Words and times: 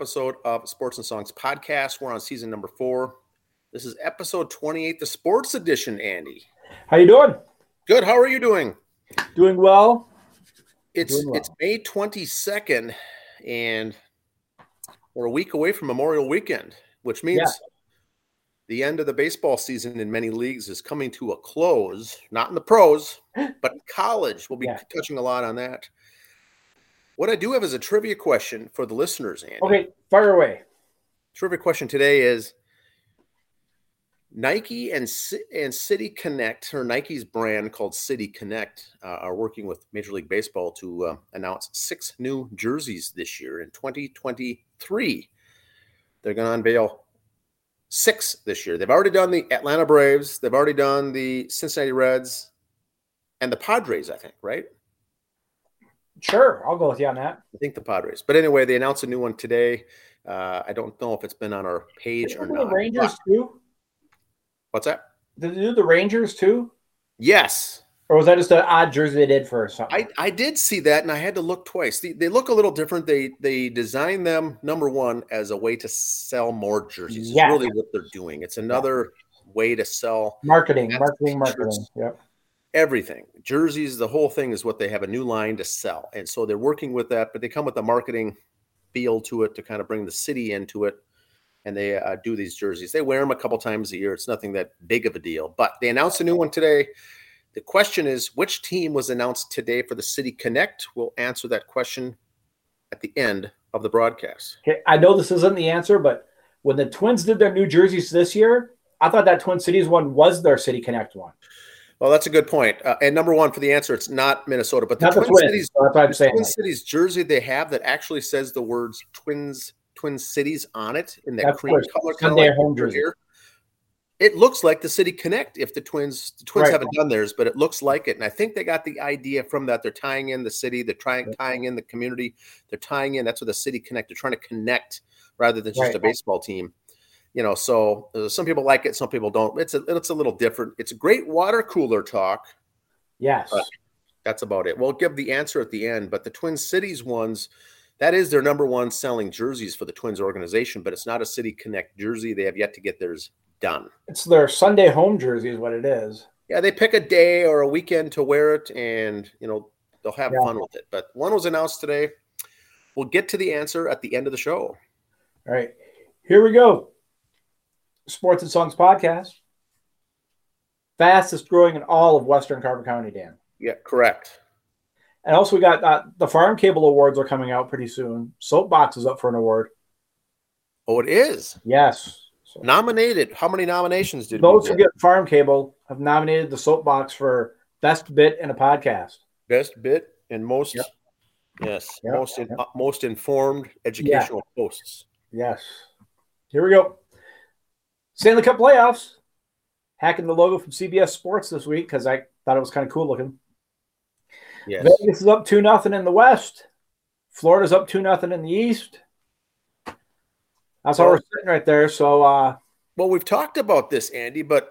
episode 0.00 0.34
of 0.44 0.68
Sports 0.68 0.98
and 0.98 1.06
Songs 1.06 1.32
podcast. 1.32 2.02
We're 2.02 2.12
on 2.12 2.20
season 2.20 2.50
number 2.50 2.68
four. 2.68 3.14
This 3.72 3.86
is 3.86 3.96
episode 4.02 4.50
28, 4.50 5.00
the 5.00 5.06
sports 5.06 5.54
edition, 5.54 5.98
Andy. 6.02 6.42
How 6.88 6.98
you 6.98 7.06
doing? 7.06 7.34
Good. 7.86 8.04
How 8.04 8.14
are 8.18 8.28
you 8.28 8.38
doing? 8.38 8.74
Doing 9.36 9.56
well. 9.56 10.10
It's 10.92 11.14
Doing 11.14 11.28
well. 11.30 11.36
it's 11.40 11.50
May 11.60 11.78
22nd, 11.78 12.94
and 13.46 13.96
we're 15.14 15.26
a 15.26 15.30
week 15.30 15.54
away 15.54 15.72
from 15.72 15.88
Memorial 15.88 16.28
Weekend, 16.28 16.74
which 17.02 17.24
means 17.24 17.40
Yeah. 17.40 17.66
the 18.68 18.84
end 18.84 19.00
of 19.00 19.06
the 19.06 19.14
baseball 19.14 19.56
season 19.56 19.98
in 19.98 20.10
many 20.10 20.28
leagues 20.28 20.68
is 20.68 20.82
coming 20.82 21.10
to 21.12 21.32
a 21.32 21.38
close. 21.38 22.18
Not 22.30 22.50
in 22.50 22.54
the 22.54 22.60
pros, 22.60 23.22
but 23.62 23.72
college. 23.88 24.50
We'll 24.50 24.58
be 24.58 24.66
Yeah. 24.66 24.78
touching 24.94 25.16
a 25.16 25.22
lot 25.22 25.42
on 25.42 25.56
that. 25.56 25.88
What 27.16 27.30
I 27.30 27.36
do 27.36 27.52
have 27.52 27.64
is 27.64 27.72
a 27.72 27.78
trivia 27.78 28.14
question 28.14 28.70
for 28.72 28.84
the 28.84 28.94
listeners, 28.94 29.42
Andy. 29.42 29.58
Okay, 29.62 29.88
fire 30.10 30.34
away. 30.34 30.62
trivia 31.34 31.58
question 31.58 31.88
today 31.88 32.20
is 32.20 32.52
Nike 34.38 34.92
and 34.92 35.10
and 35.54 35.74
City 35.74 36.10
Connect, 36.10 36.74
or 36.74 36.84
Nike's 36.84 37.24
brand 37.24 37.72
called 37.72 37.94
City 37.94 38.28
Connect, 38.28 38.90
uh, 39.02 39.16
are 39.22 39.34
working 39.34 39.66
with 39.66 39.86
Major 39.94 40.12
League 40.12 40.28
Baseball 40.28 40.72
to 40.72 41.06
uh, 41.06 41.16
announce 41.32 41.70
six 41.72 42.12
new 42.18 42.50
jerseys 42.54 43.12
this 43.16 43.40
year 43.40 43.62
in 43.62 43.70
2023. 43.70 45.30
They're 46.22 46.34
going 46.34 46.46
to 46.46 46.52
unveil 46.52 47.04
six 47.88 48.36
this 48.44 48.66
year. 48.66 48.76
They've 48.76 48.90
already 48.90 49.10
done 49.10 49.30
the 49.30 49.46
Atlanta 49.50 49.86
Braves, 49.86 50.38
they've 50.38 50.52
already 50.52 50.74
done 50.74 51.12
the 51.12 51.48
Cincinnati 51.48 51.92
Reds, 51.92 52.50
and 53.40 53.50
the 53.50 53.56
Padres. 53.56 54.10
I 54.10 54.16
think, 54.16 54.34
right? 54.42 54.66
Sure, 56.20 56.62
I'll 56.66 56.76
go 56.78 56.88
with 56.90 57.00
you 57.00 57.06
on 57.06 57.14
that. 57.16 57.42
I 57.54 57.58
think 57.58 57.74
the 57.74 57.80
Padres. 57.80 58.22
But 58.26 58.36
anyway, 58.36 58.64
they 58.64 58.76
announced 58.76 59.02
a 59.04 59.06
new 59.06 59.20
one 59.20 59.34
today. 59.34 59.84
Uh, 60.26 60.62
I 60.66 60.72
don't 60.72 60.98
know 61.00 61.14
if 61.14 61.22
it's 61.24 61.34
been 61.34 61.52
on 61.52 61.66
our 61.66 61.86
page 61.98 62.30
Did 62.30 62.38
or 62.38 62.46
do 62.46 62.52
the 62.54 62.64
not. 62.64 62.72
Rangers 62.72 63.16
but- 63.26 63.32
too? 63.32 63.60
What's 64.70 64.86
that? 64.86 65.04
Did 65.38 65.54
they 65.54 65.60
do 65.60 65.74
the 65.74 65.84
Rangers 65.84 66.34
too? 66.34 66.72
Yes, 67.18 67.82
Or 68.08 68.16
was 68.16 68.26
that 68.26 68.36
just 68.38 68.50
an 68.50 68.58
odd 68.66 68.92
jersey 68.92 69.16
they 69.16 69.26
did 69.26 69.48
for 69.48 69.68
something? 69.68 70.06
I, 70.18 70.26
I 70.26 70.30
did 70.30 70.58
see 70.58 70.80
that, 70.80 71.02
and 71.02 71.10
I 71.12 71.16
had 71.16 71.34
to 71.36 71.40
look 71.40 71.64
twice. 71.64 72.00
They, 72.00 72.12
they 72.12 72.28
look 72.28 72.48
a 72.48 72.52
little 72.54 72.70
different. 72.70 73.06
They 73.06 73.30
they 73.40 73.68
designed 73.68 74.26
them 74.26 74.58
number 74.62 74.88
one 74.90 75.22
as 75.30 75.50
a 75.50 75.56
way 75.56 75.76
to 75.76 75.88
sell 75.88 76.52
more 76.52 76.88
jerseys. 76.88 77.30
Yeah. 77.30 77.46
Is 77.48 77.52
really 77.52 77.70
what 77.72 77.86
they're 77.92 78.06
doing. 78.12 78.42
It's 78.42 78.58
another 78.58 79.12
way 79.54 79.74
to 79.74 79.84
sell 79.84 80.38
marketing, 80.44 80.92
marketing, 80.98 81.38
marketing. 81.38 81.86
Yep. 81.96 82.20
Everything. 82.76 83.24
Jerseys, 83.42 83.96
the 83.96 84.06
whole 84.06 84.28
thing 84.28 84.52
is 84.52 84.64
what 84.64 84.78
they 84.78 84.88
have 84.88 85.02
a 85.02 85.06
new 85.08 85.24
line 85.24 85.56
to 85.56 85.64
sell, 85.64 86.10
and 86.12 86.28
so 86.28 86.46
they're 86.46 86.58
working 86.58 86.92
with 86.92 87.08
that. 87.08 87.30
But 87.32 87.40
they 87.40 87.48
come 87.48 87.64
with 87.64 87.76
a 87.78 87.82
marketing 87.82 88.36
feel 88.92 89.20
to 89.22 89.42
it 89.42 89.54
to 89.56 89.62
kind 89.62 89.80
of 89.80 89.88
bring 89.88 90.04
the 90.04 90.12
city 90.12 90.52
into 90.52 90.84
it, 90.84 90.94
and 91.64 91.76
they 91.76 91.96
uh, 91.96 92.16
do 92.22 92.36
these 92.36 92.54
jerseys. 92.54 92.92
They 92.92 93.00
wear 93.00 93.20
them 93.20 93.30
a 93.32 93.36
couple 93.36 93.58
times 93.58 93.90
a 93.92 93.96
year. 93.96 94.12
It's 94.12 94.28
nothing 94.28 94.52
that 94.52 94.70
big 94.86 95.06
of 95.06 95.16
a 95.16 95.18
deal. 95.18 95.54
But 95.56 95.72
they 95.80 95.88
announced 95.88 96.20
a 96.20 96.24
new 96.24 96.36
one 96.36 96.50
today. 96.50 96.88
The 97.54 97.62
question 97.62 98.06
is, 98.06 98.36
which 98.36 98.60
team 98.60 98.92
was 98.92 99.08
announced 99.08 99.50
today 99.50 99.80
for 99.82 99.94
the 99.94 100.02
City 100.02 100.30
Connect? 100.30 100.86
We'll 100.94 101.14
answer 101.16 101.48
that 101.48 101.66
question 101.66 102.14
at 102.92 103.00
the 103.00 103.12
end 103.16 103.50
of 103.72 103.82
the 103.82 103.88
broadcast. 103.88 104.58
Okay, 104.68 104.80
I 104.86 104.98
know 104.98 105.16
this 105.16 105.30
isn't 105.30 105.54
the 105.54 105.70
answer, 105.70 105.98
but 105.98 106.28
when 106.62 106.76
the 106.76 106.86
Twins 106.86 107.24
did 107.24 107.38
their 107.38 107.52
new 107.52 107.66
jerseys 107.66 108.10
this 108.10 108.34
year, 108.34 108.72
I 109.00 109.08
thought 109.08 109.24
that 109.24 109.40
Twin 109.40 109.60
Cities 109.60 109.88
one 109.88 110.12
was 110.14 110.42
their 110.42 110.58
City 110.58 110.80
Connect 110.80 111.16
one. 111.16 111.32
Well, 111.98 112.10
that's 112.10 112.26
a 112.26 112.30
good 112.30 112.46
point. 112.46 112.76
Uh, 112.84 112.96
and 113.00 113.14
number 113.14 113.34
one 113.34 113.52
for 113.52 113.60
the 113.60 113.72
answer, 113.72 113.94
it's 113.94 114.08
not 114.10 114.46
Minnesota, 114.46 114.86
but 114.86 115.00
the 115.00 115.06
Not 115.06 115.14
the 115.14 115.22
Twin. 115.22 115.48
Cities 115.48 115.70
so 115.74 115.82
that's 115.84 115.94
what 115.94 116.04
I'm 116.04 116.10
the 116.10 116.14
saying. 116.14 116.32
Twin 116.32 116.44
Cities 116.44 116.82
jersey 116.82 117.22
they 117.22 117.40
have 117.40 117.70
that 117.70 117.80
actually 117.84 118.20
says 118.20 118.52
the 118.52 118.60
words 118.62 119.02
Twins 119.14 119.72
Twin 119.94 120.18
Cities 120.18 120.66
on 120.74 120.94
it 120.96 121.18
in 121.26 121.36
that 121.36 121.56
cream 121.56 121.80
color, 121.98 122.12
kind 122.14 122.38
of 122.38 122.54
home 122.56 122.76
jersey. 122.76 122.98
here. 122.98 123.16
It 124.18 124.36
looks 124.36 124.64
like 124.64 124.80
the 124.80 124.88
City 124.88 125.12
Connect 125.12 125.58
if 125.58 125.72
the 125.74 125.80
Twins 125.80 126.32
the 126.38 126.44
Twins 126.44 126.64
Right. 126.64 126.72
haven't 126.72 126.92
done 126.92 127.08
theirs, 127.08 127.32
but 127.36 127.46
it 127.46 127.56
looks 127.56 127.80
like 127.82 128.08
it. 128.08 128.16
And 128.16 128.24
I 128.24 128.28
think 128.30 128.54
they 128.54 128.64
got 128.64 128.84
the 128.84 128.98
idea 129.00 129.42
from 129.44 129.64
that. 129.66 129.82
They're 129.82 129.90
tying 129.92 130.30
in 130.30 130.42
the 130.42 130.50
city, 130.50 130.82
they're 130.82 130.94
trying 130.94 131.32
tying 131.34 131.64
in 131.64 131.76
the 131.76 131.82
community, 131.82 132.34
they're 132.68 132.78
tying 132.78 133.14
in. 133.16 133.24
That's 133.24 133.40
what 133.40 133.46
the 133.46 133.54
City 133.54 133.78
Connect. 133.80 134.08
They're 134.08 134.16
trying 134.16 134.32
to 134.34 134.38
connect 134.38 135.00
rather 135.38 135.60
than 135.62 135.72
just 135.72 135.80
Right. 135.80 135.94
a 135.94 135.98
baseball 135.98 136.40
team. 136.40 136.72
You 137.36 137.42
know, 137.42 137.54
so 137.54 138.08
uh, 138.14 138.28
some 138.28 138.46
people 138.46 138.64
like 138.64 138.86
it, 138.86 138.96
some 138.96 139.10
people 139.10 139.30
don't. 139.30 139.60
It's 139.60 139.74
a 139.74 139.82
it's 139.94 140.08
a 140.08 140.14
little 140.14 140.34
different. 140.34 140.72
It's 140.78 140.92
a 140.92 140.96
great 140.96 141.28
water 141.28 141.62
cooler 141.62 142.02
talk 142.02 142.46
Yes. 143.18 143.52
That's 144.24 144.42
about 144.42 144.66
it. 144.66 144.76
We'll 144.76 144.92
give 144.92 145.14
the 145.16 145.32
answer 145.32 145.60
at 145.60 145.70
the 145.70 145.86
end, 145.86 146.10
but 146.10 146.24
the 146.24 146.30
Twin 146.30 146.56
Cities 146.56 147.04
ones, 147.04 147.48
that 147.98 148.12
is 148.12 148.28
their 148.30 148.42
number 148.42 148.66
one 148.66 148.90
selling 148.90 149.30
jerseys 149.30 149.76
for 149.76 149.84
the 149.84 149.92
Twins 149.92 150.20
organization, 150.20 150.82
but 150.82 150.92
it's 150.92 151.06
not 151.06 151.22
a 151.22 151.26
City 151.26 151.52
Connect 151.52 151.96
jersey. 151.96 152.34
They 152.34 152.42
have 152.42 152.56
yet 152.56 152.74
to 152.74 152.80
get 152.80 152.98
theirs 152.98 153.30
done. 153.60 153.88
It's 154.08 154.24
their 154.24 154.48
Sunday 154.48 154.88
home 154.88 155.18
jersey, 155.18 155.50
is 155.50 155.58
what 155.58 155.72
it 155.72 155.84
is. 155.84 156.26
Yeah, 156.48 156.60
they 156.60 156.72
pick 156.72 156.94
a 156.94 157.00
day 157.00 157.44
or 157.44 157.60
a 157.60 157.68
weekend 157.68 158.12
to 158.12 158.22
wear 158.22 158.54
it 158.54 158.70
and, 158.70 159.30
you 159.40 159.46
know, 159.46 159.70
they'll 160.02 160.12
have 160.12 160.32
Yeah. 160.32 160.40
fun 160.44 160.60
with 160.60 160.74
it. 160.74 160.86
But 160.90 161.06
one 161.14 161.32
was 161.32 161.46
announced 161.46 161.80
today. 161.80 162.10
We'll 162.96 163.08
get 163.08 163.28
to 163.30 163.36
the 163.36 163.52
answer 163.52 163.88
at 163.88 164.00
the 164.02 164.14
end 164.14 164.26
of 164.26 164.32
the 164.32 164.36
show. 164.38 164.76
All 165.46 165.54
right. 165.54 165.72
Here 166.26 166.42
we 166.42 166.52
go. 166.52 166.90
Sports 168.08 168.42
and 168.42 168.50
Songs 168.50 168.74
podcast. 168.74 169.30
Fastest 170.98 171.48
growing 171.48 171.76
in 171.76 171.82
all 171.82 172.16
of 172.16 172.24
Western 172.24 172.62
Carver 172.62 172.82
County, 172.82 173.10
Dan. 173.10 173.34
Yeah, 173.58 173.74
correct. 173.84 174.40
And 175.24 175.34
also, 175.34 175.56
we 175.56 175.60
got 175.60 175.82
uh, 175.84 176.04
the 176.18 176.28
Farm 176.28 176.56
Cable 176.56 176.86
Awards 176.88 177.18
are 177.18 177.26
coming 177.26 177.50
out 177.50 177.68
pretty 177.68 177.88
soon. 177.88 178.32
Soapbox 178.38 178.96
is 178.96 179.06
up 179.06 179.20
for 179.20 179.28
an 179.28 179.34
award. 179.34 179.68
Oh, 180.88 181.00
it 181.00 181.08
is. 181.08 181.58
Yes. 181.64 182.20
So 182.44 182.60
Nominated. 182.62 183.32
How 183.32 183.48
many 183.48 183.66
nominations 183.66 184.28
did 184.28 184.40
those 184.40 184.64
we 184.64 184.70
who 184.70 184.76
get? 184.76 184.88
Farm 185.00 185.26
Cable 185.26 185.76
have 185.88 185.98
nominated 185.98 186.48
the 186.48 186.56
Soapbox 186.56 187.12
for 187.12 187.56
Best 187.82 188.14
Bit 188.14 188.38
in 188.40 188.50
a 188.50 188.54
Podcast. 188.54 189.16
Best 189.48 189.80
bit 189.82 190.08
and 190.30 190.46
most 190.46 190.74
Yep. 190.74 190.86
yes, 191.62 192.00
Yep, 192.04 192.14
most 192.14 192.38
in, 192.38 192.48
yep. 192.48 192.58
uh, 192.60 192.64
most 192.76 193.04
informed 193.04 193.68
educational 193.84 194.42
posts. 194.56 195.06
Yes. 195.32 195.62
Here 196.48 196.64
we 196.64 196.70
go. 196.70 196.98
Stanley 198.16 198.42
Cup 198.42 198.58
playoffs. 198.58 199.12
Hacking 199.98 200.26
the 200.26 200.34
logo 200.34 200.58
from 200.58 200.72
CBS 200.72 201.08
Sports 201.08 201.48
this 201.48 201.66
week 201.66 201.86
because 201.86 202.06
I 202.06 202.24
thought 202.44 202.58
it 202.58 202.60
was 202.60 202.70
kind 202.70 202.86
of 202.86 202.92
cool 202.92 203.08
looking. 203.08 203.38
Yes. 204.66 204.82
Vegas 205.00 205.22
is 205.22 205.26
up 205.26 205.46
two 205.46 205.62
nothing 205.62 205.94
in 205.94 206.04
the 206.04 206.12
West. 206.12 206.66
Florida's 207.30 207.72
up 207.72 207.88
two 207.88 208.02
nothing 208.02 208.30
in 208.30 208.42
the 208.42 208.50
East. 208.50 209.00
That's 210.84 210.98
how 210.98 211.04
Well- 211.04 211.12
we're 211.14 211.20
sitting 211.34 211.48
right 211.48 211.64
there. 211.64 211.88
So 211.88 212.22
uh 212.22 212.56
Well, 212.96 213.08
we've 213.08 213.24
talked 213.24 213.56
about 213.56 213.88
this, 213.88 214.10
Andy, 214.10 214.42
but 214.42 214.70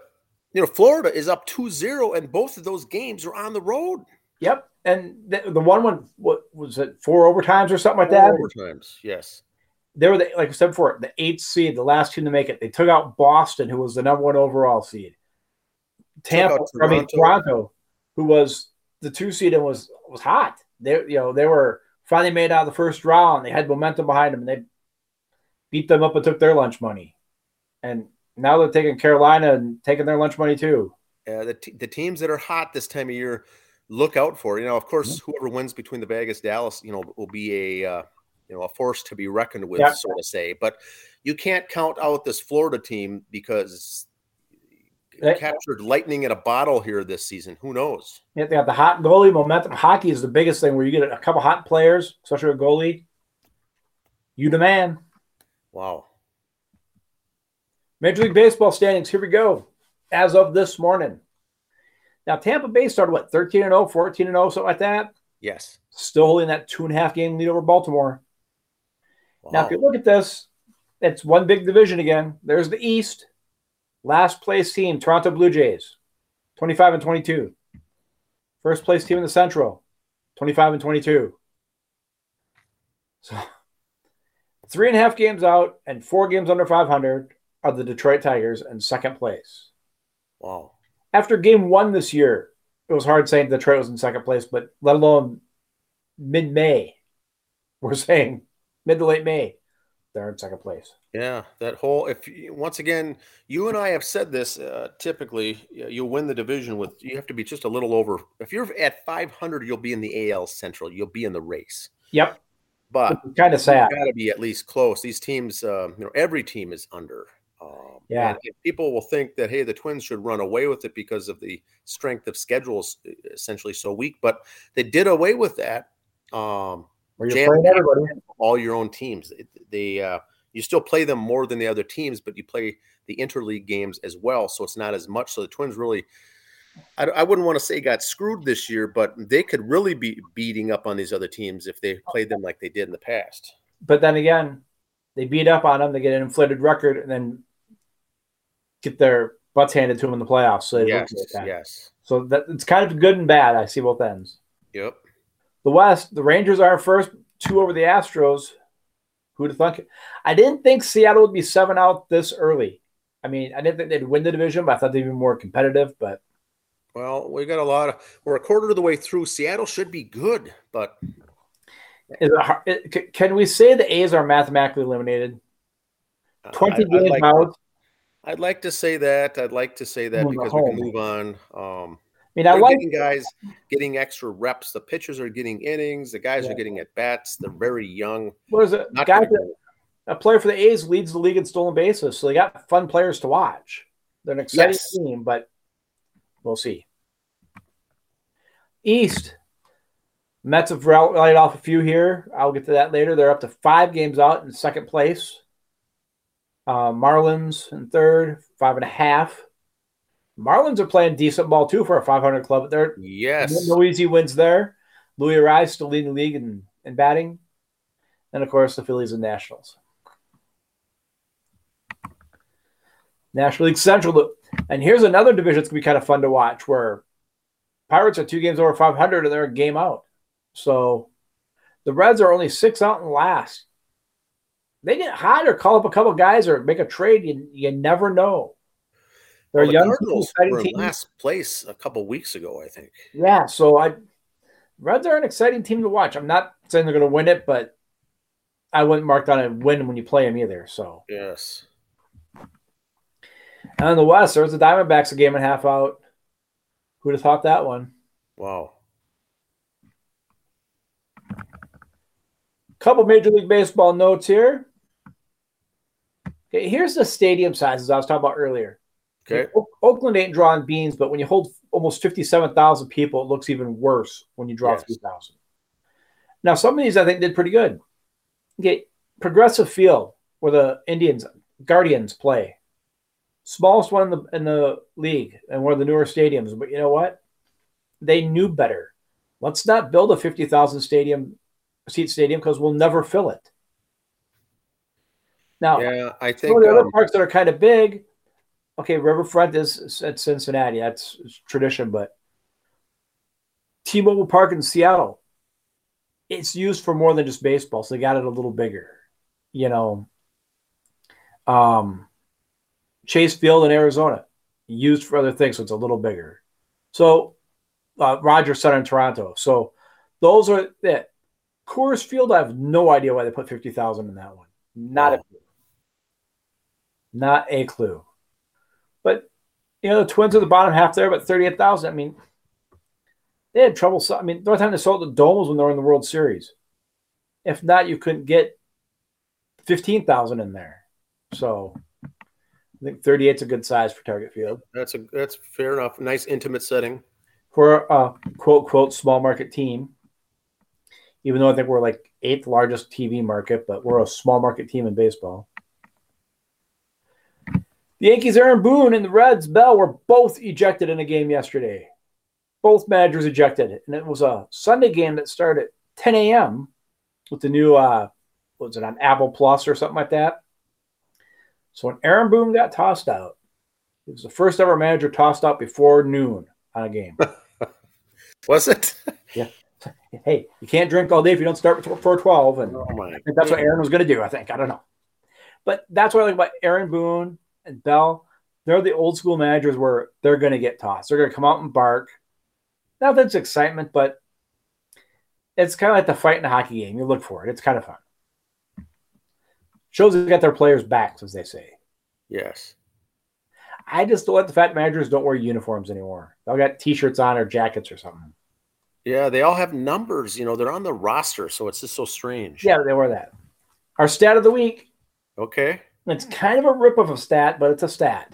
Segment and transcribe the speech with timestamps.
[0.54, 4.06] you know, Florida is up 2-0 and both of those games are on the road.
[4.40, 4.70] yep.
[4.86, 8.30] And the, the one one what was it four overtimes or something like that?
[8.38, 8.98] Four overtimes.
[9.02, 9.42] Yes.
[9.96, 12.50] They were the, like I said before, the eighth seed, the last team to make
[12.50, 12.60] it.
[12.60, 15.16] They took out Boston, who was the number one overall seed.
[16.24, 17.72] Tampa, I mean Toronto.
[18.16, 18.70] Who was
[19.02, 20.58] the two seed and was was hot.
[20.80, 23.46] They you know they were finally made out of the first round.
[23.46, 24.64] They had momentum behind them, and they
[25.72, 27.16] beat them up and took their lunch money.
[27.84, 28.08] And
[28.38, 30.94] now they're taking Carolina and taking their lunch money too.
[31.28, 33.46] Uh, the, t- the teams that are hot this time of year,
[33.90, 34.60] look out for.
[34.60, 37.92] You know, of course, whoever wins between the Vegas, Dallas, you know, will be a
[37.92, 38.04] uh,
[38.50, 39.94] you know a force to be reckoned with, Yeah.
[39.94, 40.54] so to say.
[40.54, 40.78] But
[41.24, 44.08] you can't count out this Florida team because
[45.20, 47.58] They- captured lightning in a bottle here this season.
[47.62, 48.22] Who knows?
[48.36, 49.72] Yeah, they have the hot goalie momentum.
[49.72, 53.06] Hockey is the biggest thing where you get a couple hot players, especially a goalie.
[54.36, 55.00] You the man.
[55.72, 56.06] Wow.
[58.02, 59.10] Major League Baseball standings.
[59.10, 59.68] Here we go.
[60.12, 61.22] As of this morning.
[62.28, 65.14] Now, Tampa Bay started what, 13 and 0, 14 and 0, something like that.
[65.40, 65.80] Yes.
[65.92, 68.22] Still holding that two and a half game lead over Baltimore.
[69.52, 70.48] Now, if you look at this,
[71.02, 72.40] it's one big division again.
[72.44, 73.28] There's the East.
[74.04, 75.98] Last place team, Toronto Blue Jays,
[76.60, 77.54] 25 and 22.
[78.62, 79.84] First place team in the Central,
[80.38, 81.34] 25 and 22.
[83.22, 83.36] So
[84.70, 87.34] Three and a half games out and four games under 500
[87.64, 89.70] are the Detroit Tigers in second place.
[90.40, 90.72] Wow.
[91.14, 92.50] After game one this year,
[92.90, 95.42] it was hard saying Detroit was in second place, but let alone
[96.18, 96.96] mid May,
[97.82, 98.42] we're saying
[98.86, 99.56] mid to late May,
[100.14, 100.94] they're in second place.
[101.14, 103.18] Yeah, that whole if once again,
[103.48, 104.58] you and I have said this.
[104.58, 108.20] Uh, typically, you'll win the division with you have to be just a little over.
[108.40, 110.92] If you're at 500, you'll be in the AL Central.
[110.92, 111.90] You'll be in the race.
[112.12, 112.40] Yep.
[112.92, 113.90] But kind of sad.
[113.92, 115.02] Got to be at least close.
[115.02, 117.28] These teams, uh, you know, every team is under.
[117.62, 118.36] Um, yeah.
[118.64, 121.62] People will think that hey, the Twins should run away with it because of the
[121.84, 122.98] strength of schedules,
[123.34, 124.16] essentially so weak.
[124.22, 124.40] But
[124.76, 125.90] they did away with that.
[126.32, 126.86] Um,
[127.18, 128.22] Where you're playing everybody.
[128.38, 129.32] All your own teams.
[129.72, 130.20] They uh,
[130.54, 132.78] you still play them more than the other teams, but you play
[133.08, 135.32] the interleague games as well, so it's not as much.
[135.34, 136.06] So the Twins really,
[136.98, 140.20] I, I wouldn't want to say got screwed this year, but they could really be
[140.34, 142.98] beating up on these other teams if they played them like they did in the
[142.98, 143.54] past.
[143.86, 144.62] But then again,
[145.16, 147.44] they beat up on them, they get an inflated record, and then
[148.82, 150.64] get their butts handed to them in the playoffs.
[150.64, 151.92] So yes, yes.
[152.04, 153.56] So that it's kind of good and bad.
[153.56, 154.40] I see both ends.
[154.74, 154.96] Yep.
[155.64, 157.10] The West, the Rangers are first,
[157.48, 158.52] two over the Astros.
[159.36, 159.88] Who'd have thunk it?
[160.24, 162.82] I didn't think Seattle would be seven out this early.
[163.24, 165.36] I mean, I didn't think they'd win the division, but I thought they'd be more
[165.36, 165.98] competitive.
[166.00, 166.22] But
[166.94, 168.20] well, we got a lot of.
[168.24, 169.26] We're a quarter of the way through.
[169.26, 170.98] Seattle should be good, but
[172.22, 172.32] is
[172.66, 175.40] it, can we say the A's are mathematically eliminated?
[176.54, 177.58] Twenty games like, out.
[178.24, 179.38] I'd like to say that.
[179.38, 181.36] I'd like to say that because we can move on.
[181.54, 182.00] Um,
[182.36, 183.26] mean, I like guys
[183.70, 184.72] getting extra reps.
[184.72, 186.12] The pitchers are getting innings.
[186.12, 186.52] The guys yeah.
[186.52, 187.38] are getting at bats.
[187.38, 188.32] They're very young.
[188.50, 188.88] What is it?
[188.94, 189.54] Guys that,
[190.08, 192.88] a player for the A's leads the league in stolen bases, so they got fun
[192.88, 193.86] players to watch.
[194.24, 194.92] They're an exciting yes.
[194.92, 195.50] team, but
[196.44, 196.86] we'll see.
[198.84, 199.36] East
[200.46, 202.30] Mets have rallied off a few here.
[202.38, 203.16] I'll get to that later.
[203.16, 205.42] They're up to five games out in second place.
[206.68, 209.44] Uh, Marlins in third, five and a half.
[210.38, 212.70] Marlins are playing decent ball too for a 500 club.
[212.70, 214.76] They're yes, no easy wins there.
[215.18, 217.40] Luis Arraez still leading the league in, in batting,
[218.34, 219.78] and of course the Phillies and Nationals.
[223.34, 224.32] National League Central,
[224.70, 227.04] and here's another division that's gonna be kind of fun to watch where
[227.90, 230.04] Pirates are two games over 500 and they're a game out.
[230.54, 231.10] So
[231.86, 233.66] the Reds are only six out and last.
[234.84, 237.26] They get hot or call up a couple guys or make a trade.
[237.26, 238.55] You, you never know.
[239.56, 242.92] They're well, the young Cardinals were in last place a couple weeks ago, I think.
[243.14, 243.94] Yeah, so I
[244.80, 246.18] Reds are an exciting team to watch.
[246.18, 247.78] I'm not saying they're going to win it, but
[248.74, 250.68] I wouldn't mark down a win when you play them either.
[250.68, 251.68] So yes.
[253.80, 256.02] And in the West, there's the Diamondbacks a game and a half out.
[257.00, 257.94] Who'd have thought that one?
[258.36, 258.74] Wow.
[262.80, 264.66] Couple Major League Baseball notes here.
[266.54, 268.82] Okay, here's the stadium sizes I was talking about earlier.
[269.30, 269.50] Okay.
[269.82, 274.26] Oakland ain't drawing beans, but when you hold almost 57,000 people, it looks even worse
[274.36, 274.84] when you draw yes.
[274.86, 275.36] 3,000.
[276.44, 277.80] Now, some of these I think did pretty good.
[278.60, 278.86] Okay,
[279.20, 281.26] Progressive Field, where the Indians,
[281.64, 282.58] Guardians play.
[283.46, 286.58] Smallest one in the, in the league and one of the newer stadiums.
[286.58, 287.22] But you know what?
[288.02, 288.94] They knew better.
[289.42, 291.38] Let's not build a 50,000 stadium
[291.90, 293.52] seat stadium because we'll never fill it.
[295.62, 298.04] Now, yeah, I think some of the um, other parks that are kind of big,
[298.80, 300.80] okay, Riverfront is at Cincinnati.
[300.80, 301.18] That's
[301.48, 302.16] tradition, but
[303.86, 305.22] T-Mobile Park in Seattle,
[306.30, 308.90] it's used for more than just baseball, so they got it a little bigger.
[309.54, 310.10] You know,
[311.48, 312.08] um,
[313.06, 314.26] Chase Field in Arizona,
[314.68, 316.42] used for other things, so it's a little bigger.
[316.92, 317.36] So,
[318.00, 319.34] uh, Rogers Center in Toronto.
[319.38, 319.74] So,
[320.22, 321.12] those are it.
[321.68, 324.48] Coors Field, I have no idea why they put fifty thousand in that one.
[324.76, 325.18] Not wow.
[325.18, 325.40] a clue.
[327.14, 328.05] Not a clue.
[329.06, 329.30] But
[329.84, 331.94] you know, the Twins are the bottom half there, but thirty-eight thousand.
[331.94, 332.16] I mean,
[333.54, 334.04] they had trouble.
[334.10, 335.84] I mean, the only time they sold the dome was when they were in the
[335.84, 336.54] World Series.
[337.46, 338.60] If not, you couldn't get
[339.66, 340.82] fifteen thousand in there.
[341.34, 342.10] So I
[342.84, 344.62] think 38 is a good size for Target Field.
[344.74, 346.00] That's a that's fair enough.
[346.00, 347.04] Nice intimate setting
[347.54, 349.90] for a quote quote small market team.
[351.24, 354.68] Even though I think we're like eighth largest TV market, but we're a small market
[354.68, 355.48] team in baseball.
[358.00, 361.88] The Yankees, Aaron Boone, and the Reds, Bell, were both ejected in a game yesterday.
[362.62, 366.68] Both managers ejected, and it was a Sunday game that started at 10 a.m.
[367.32, 368.10] with the new, uh,
[368.60, 370.42] was it on Apple Plus or something like that?
[371.74, 373.38] So when Aaron Boone got tossed out,
[374.08, 377.18] it was the first ever manager tossed out before noon on a game.
[378.48, 378.96] was it?
[379.34, 379.48] yeah.
[380.24, 382.60] Hey, you can't drink all day if you don't start before 12.
[382.60, 383.10] And Oh my!
[383.10, 384.52] I think that's what Aaron was going to do, I think.
[384.52, 384.82] I don't know.
[385.66, 388.26] But that's what I like about Aaron Boone and Bell.
[388.66, 391.10] They're the old school managers where they're going to get tossed.
[391.10, 392.10] They're going to come out and bark.
[393.00, 394.20] Now that's excitement, but
[395.58, 396.98] it's kind of like the fight in a hockey game.
[396.98, 397.50] You look for it.
[397.50, 397.98] It's kind of fun.
[399.92, 401.72] Shows they got their players' backs, as they say.
[402.28, 402.76] Yes.
[403.88, 406.36] I just don't like the fat managers don't wear uniforms anymore.
[406.46, 408.34] They'll got t-shirts on or jackets or something.
[409.06, 410.38] Yeah, they all have numbers.
[410.38, 412.64] You know, they're on the roster, so it's just so strange.
[412.64, 413.32] Yeah, they wear that.
[414.00, 414.92] Our stat of the week.
[415.38, 415.82] Okay.
[416.08, 418.34] It's kind of a rip of a stat, but it's a stat.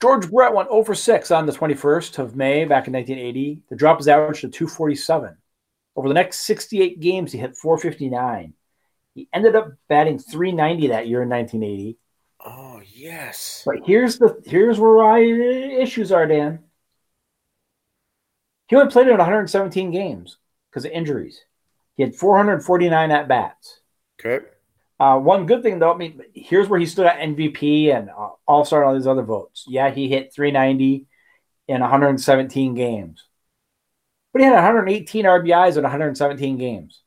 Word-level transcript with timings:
George 0.00 0.30
Brett 0.30 0.54
went 0.54 0.70
0 0.70 0.82
for 0.84 0.94
6 0.94 1.30
on 1.30 1.46
the 1.46 1.52
21st 1.52 2.18
of 2.18 2.34
May 2.34 2.64
back 2.64 2.86
in 2.86 2.94
1980. 2.94 3.62
The 3.68 3.76
drop 3.76 3.98
was 3.98 4.08
averaged 4.08 4.40
to 4.40 4.48
247. 4.48 5.36
Over 5.94 6.08
the 6.08 6.14
next 6.14 6.38
68 6.46 7.00
games, 7.00 7.32
he 7.32 7.38
hit 7.38 7.56
459. 7.56 8.54
He 9.14 9.28
ended 9.32 9.56
up 9.56 9.72
batting 9.88 10.18
390 10.18 10.88
that 10.88 11.06
year 11.06 11.22
in 11.22 11.28
1980. 11.28 11.98
Oh 12.44 12.80
yes. 12.94 13.62
But 13.66 13.80
here's 13.84 14.18
the 14.18 14.40
here's 14.46 14.78
where 14.78 14.96
my 14.96 15.18
issues 15.18 16.10
are, 16.10 16.26
Dan. 16.26 16.60
He 18.68 18.76
only 18.76 18.90
played 18.90 19.08
in 19.08 19.18
117 19.18 19.90
games 19.90 20.38
because 20.70 20.84
of 20.84 20.92
injuries. 20.92 21.44
He 21.96 22.04
had 22.04 22.14
449 22.14 23.10
at 23.10 23.28
bats. 23.28 23.80
Okay. 24.18 24.46
Uh, 25.00 25.18
one 25.18 25.46
good 25.46 25.62
thing 25.62 25.78
though, 25.78 25.94
I 25.94 25.96
mean, 25.96 26.20
here's 26.34 26.68
where 26.68 26.78
he 26.78 26.84
stood 26.84 27.06
at 27.06 27.20
MVP 27.20 27.92
and 27.96 28.10
uh, 28.10 28.32
All 28.46 28.66
Star 28.66 28.82
and 28.82 28.88
all 28.88 28.94
these 28.94 29.06
other 29.06 29.22
votes. 29.22 29.64
Yeah, 29.66 29.90
he 29.90 30.10
hit 30.10 30.34
390 30.34 31.06
in 31.68 31.80
117 31.80 32.74
games, 32.74 33.24
but 34.32 34.40
he 34.40 34.44
had 34.44 34.52
118 34.52 35.24
RBIs 35.24 35.78
in 35.78 35.84
117 35.84 36.58
games. 36.58 37.00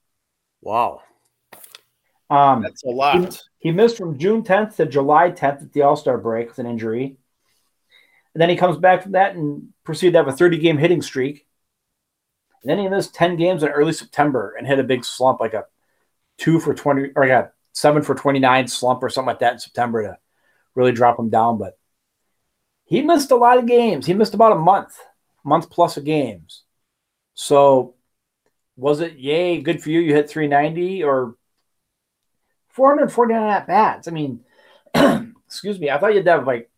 Wow. 0.61 1.01
Um, 2.31 2.63
That's 2.63 2.83
a 2.83 2.89
lot. 2.89 3.39
he 3.59 3.69
missed 3.71 3.97
from 3.97 4.17
June 4.17 4.41
10th 4.41 4.77
to 4.77 4.87
July 4.87 5.29
10th 5.29 5.61
at 5.61 5.73
the 5.73 5.83
All 5.83 5.95
Star 5.95 6.17
break 6.17 6.47
with 6.47 6.57
an 6.57 6.65
injury, 6.65 7.17
and 8.33 8.41
then 8.41 8.49
he 8.49 8.55
comes 8.55 8.77
back 8.77 9.03
from 9.03 9.11
that 9.11 9.35
and 9.35 9.67
proceeded 9.83 10.13
to 10.13 10.17
have 10.17 10.27
a 10.27 10.31
30 10.35 10.57
game 10.57 10.79
hitting 10.79 11.03
streak. 11.03 11.45
And 12.63 12.71
then 12.71 12.79
he 12.79 12.87
missed 12.87 13.13
10 13.13 13.35
games 13.35 13.61
in 13.61 13.69
early 13.69 13.93
September 13.93 14.55
and 14.57 14.65
hit 14.65 14.79
a 14.79 14.83
big 14.83 15.05
slump, 15.05 15.39
like 15.39 15.53
a 15.53 15.65
two 16.39 16.59
for 16.59 16.73
20 16.73 17.11
or 17.15 17.27
yeah, 17.27 17.47
seven 17.73 18.01
for 18.03 18.15
29 18.15 18.67
slump 18.67 19.03
or 19.03 19.09
something 19.09 19.27
like 19.27 19.39
that 19.39 19.53
in 19.53 19.59
September 19.59 20.03
to 20.03 20.17
really 20.75 20.91
drop 20.91 21.19
him 21.19 21.29
down. 21.29 21.57
But 21.57 21.77
he 22.85 23.01
missed 23.01 23.31
a 23.31 23.35
lot 23.35 23.57
of 23.57 23.65
games. 23.65 24.05
He 24.05 24.13
missed 24.13 24.33
about 24.33 24.53
a 24.53 24.59
month, 24.59 24.97
month 25.43 25.69
plus 25.69 25.97
of 25.97 26.05
games. 26.05 26.63
So 27.33 27.95
was 28.75 29.01
it 29.01 29.17
yay, 29.17 29.61
good 29.61 29.81
for 29.81 29.89
you? 29.89 29.99
You 29.99 30.13
hit 30.13 30.29
390 30.29 31.03
or 31.03 31.35
449 32.69 33.49
at 33.49 33.67
bats? 33.67 34.07
I 34.07 34.11
mean, 34.11 34.41
excuse 35.45 35.79
me, 35.79 35.89
I 35.89 35.97
thought 35.97 36.13
you'd 36.13 36.27
have 36.27 36.47
like 36.47 36.69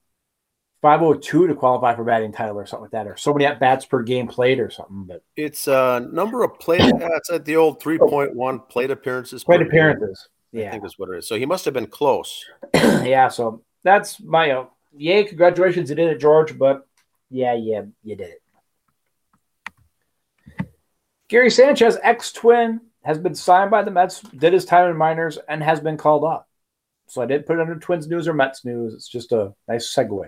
502 0.81 1.47
to 1.47 1.55
qualify 1.55 1.95
for 1.95 2.03
batting 2.03 2.31
title 2.31 2.59
or 2.59 2.65
something 2.65 2.83
like 2.83 2.91
that, 2.91 3.07
or 3.07 3.17
so 3.17 3.33
many 3.33 3.45
at 3.45 3.59
bats 3.59 3.85
per 3.85 4.03
game 4.03 4.27
played 4.27 4.59
or 4.59 4.69
something. 4.69 5.05
But 5.05 5.23
It's 5.35 5.67
uh 5.67 5.99
number 5.99 6.43
of 6.43 6.59
plate. 6.59 6.81
It's 6.83 7.29
at 7.29 7.45
the 7.45 7.55
old 7.55 7.81
three 7.81 7.97
point 7.97 8.35
one 8.35 8.59
plate 8.59 8.91
appearances. 8.91 9.43
plate 9.43 9.61
per 9.67 10.13
appearances. 10.59 10.67
I 10.67 10.71
think 10.71 10.85
is 10.85 10.99
what 10.99 11.09
it 11.09 11.17
is. 11.17 11.27
So 11.27 11.37
he 11.37 11.45
must 11.45 11.65
have 11.65 11.73
been 11.73 11.87
close. 11.87 12.45
yeah, 12.73 13.27
so 13.27 13.63
that's 13.83 14.19
my 14.19 14.51
uh, 14.51 14.65
yay, 14.95 15.23
congratulations, 15.23 15.89
you 15.89 15.95
did 15.95 16.09
it, 16.09 16.19
George. 16.19 16.57
But 16.57 16.87
yeah, 17.29 17.53
yeah, 17.53 17.83
you 18.03 18.15
did 18.15 18.29
it. 18.29 18.41
Gary 21.27 21.49
Sanchez, 21.49 21.97
ex 22.03 22.31
twin, 22.31 22.81
has 23.03 23.17
been 23.17 23.35
signed 23.35 23.71
by 23.71 23.83
the 23.83 23.91
Mets, 23.91 24.21
did 24.21 24.53
his 24.53 24.65
time 24.65 24.89
in 24.89 24.97
minors, 24.97 25.37
and 25.47 25.61
has 25.63 25.79
been 25.79 25.97
called 25.97 26.23
up. 26.23 26.47
So 27.07 27.21
I 27.21 27.25
didn't 27.25 27.45
put 27.45 27.57
it 27.57 27.61
under 27.61 27.75
Twins 27.75 28.07
news 28.07 28.27
or 28.27 28.33
Mets 28.33 28.65
news. 28.65 28.93
It's 28.93 29.07
just 29.07 29.31
a 29.31 29.53
nice 29.67 29.93
segue. 29.93 30.25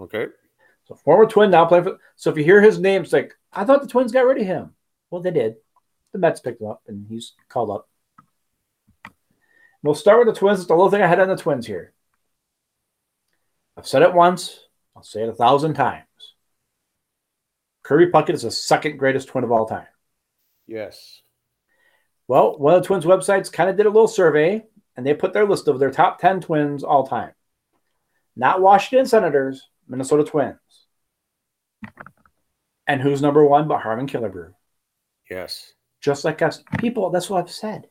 Okay. 0.00 0.26
So 0.84 0.94
former 0.94 1.26
twin 1.26 1.50
now 1.50 1.66
playing 1.66 1.84
for. 1.84 1.98
So 2.16 2.30
if 2.30 2.36
you 2.36 2.44
hear 2.44 2.60
his 2.60 2.78
name, 2.78 3.02
it's 3.02 3.12
like 3.12 3.34
I 3.52 3.64
thought 3.64 3.82
the 3.82 3.88
Twins 3.88 4.12
got 4.12 4.26
rid 4.26 4.40
of 4.40 4.46
him. 4.46 4.74
Well, 5.10 5.22
they 5.22 5.30
did. 5.30 5.56
The 6.12 6.18
Mets 6.18 6.40
picked 6.40 6.60
him 6.60 6.68
up, 6.68 6.82
and 6.86 7.06
he's 7.08 7.34
called 7.48 7.70
up. 7.70 7.88
We'll 9.82 9.94
start 9.94 10.18
with 10.24 10.34
the 10.34 10.38
Twins. 10.38 10.60
It's 10.60 10.68
the 10.68 10.74
little 10.74 10.90
thing 10.90 11.02
I 11.02 11.06
had 11.06 11.20
on 11.20 11.28
the 11.28 11.36
Twins 11.36 11.66
here. 11.66 11.92
I've 13.76 13.86
said 13.86 14.02
it 14.02 14.12
once. 14.12 14.58
I'll 14.96 15.04
say 15.04 15.22
it 15.22 15.28
a 15.28 15.34
thousand 15.34 15.74
times. 15.74 16.04
Kirby 17.84 18.10
Puckett 18.10 18.34
is 18.34 18.42
the 18.42 18.50
second 18.50 18.98
greatest 18.98 19.28
twin 19.28 19.44
of 19.44 19.52
all 19.52 19.66
time. 19.66 19.86
Yes. 20.66 21.22
Well, 22.26 22.58
one 22.58 22.74
of 22.74 22.82
the 22.82 22.86
Twins 22.86 23.04
websites 23.04 23.52
kind 23.52 23.70
of 23.70 23.76
did 23.76 23.86
a 23.86 23.90
little 23.90 24.08
survey, 24.08 24.64
and 24.96 25.06
they 25.06 25.14
put 25.14 25.32
their 25.32 25.46
list 25.46 25.68
of 25.68 25.78
their 25.78 25.90
top 25.90 26.20
10 26.20 26.40
Twins 26.40 26.82
all 26.82 27.06
time. 27.06 27.32
Not 28.36 28.60
Washington 28.60 29.06
Senators, 29.06 29.68
Minnesota 29.88 30.24
Twins. 30.24 30.58
And 32.86 33.00
who's 33.00 33.22
number 33.22 33.44
one 33.44 33.68
but 33.68 33.80
Harmon 33.80 34.06
Killebrew? 34.06 34.52
Yes. 35.30 35.72
Just 36.00 36.24
like 36.24 36.42
us. 36.42 36.62
People, 36.78 37.10
that's 37.10 37.30
what 37.30 37.40
I've 37.40 37.50
said. 37.50 37.88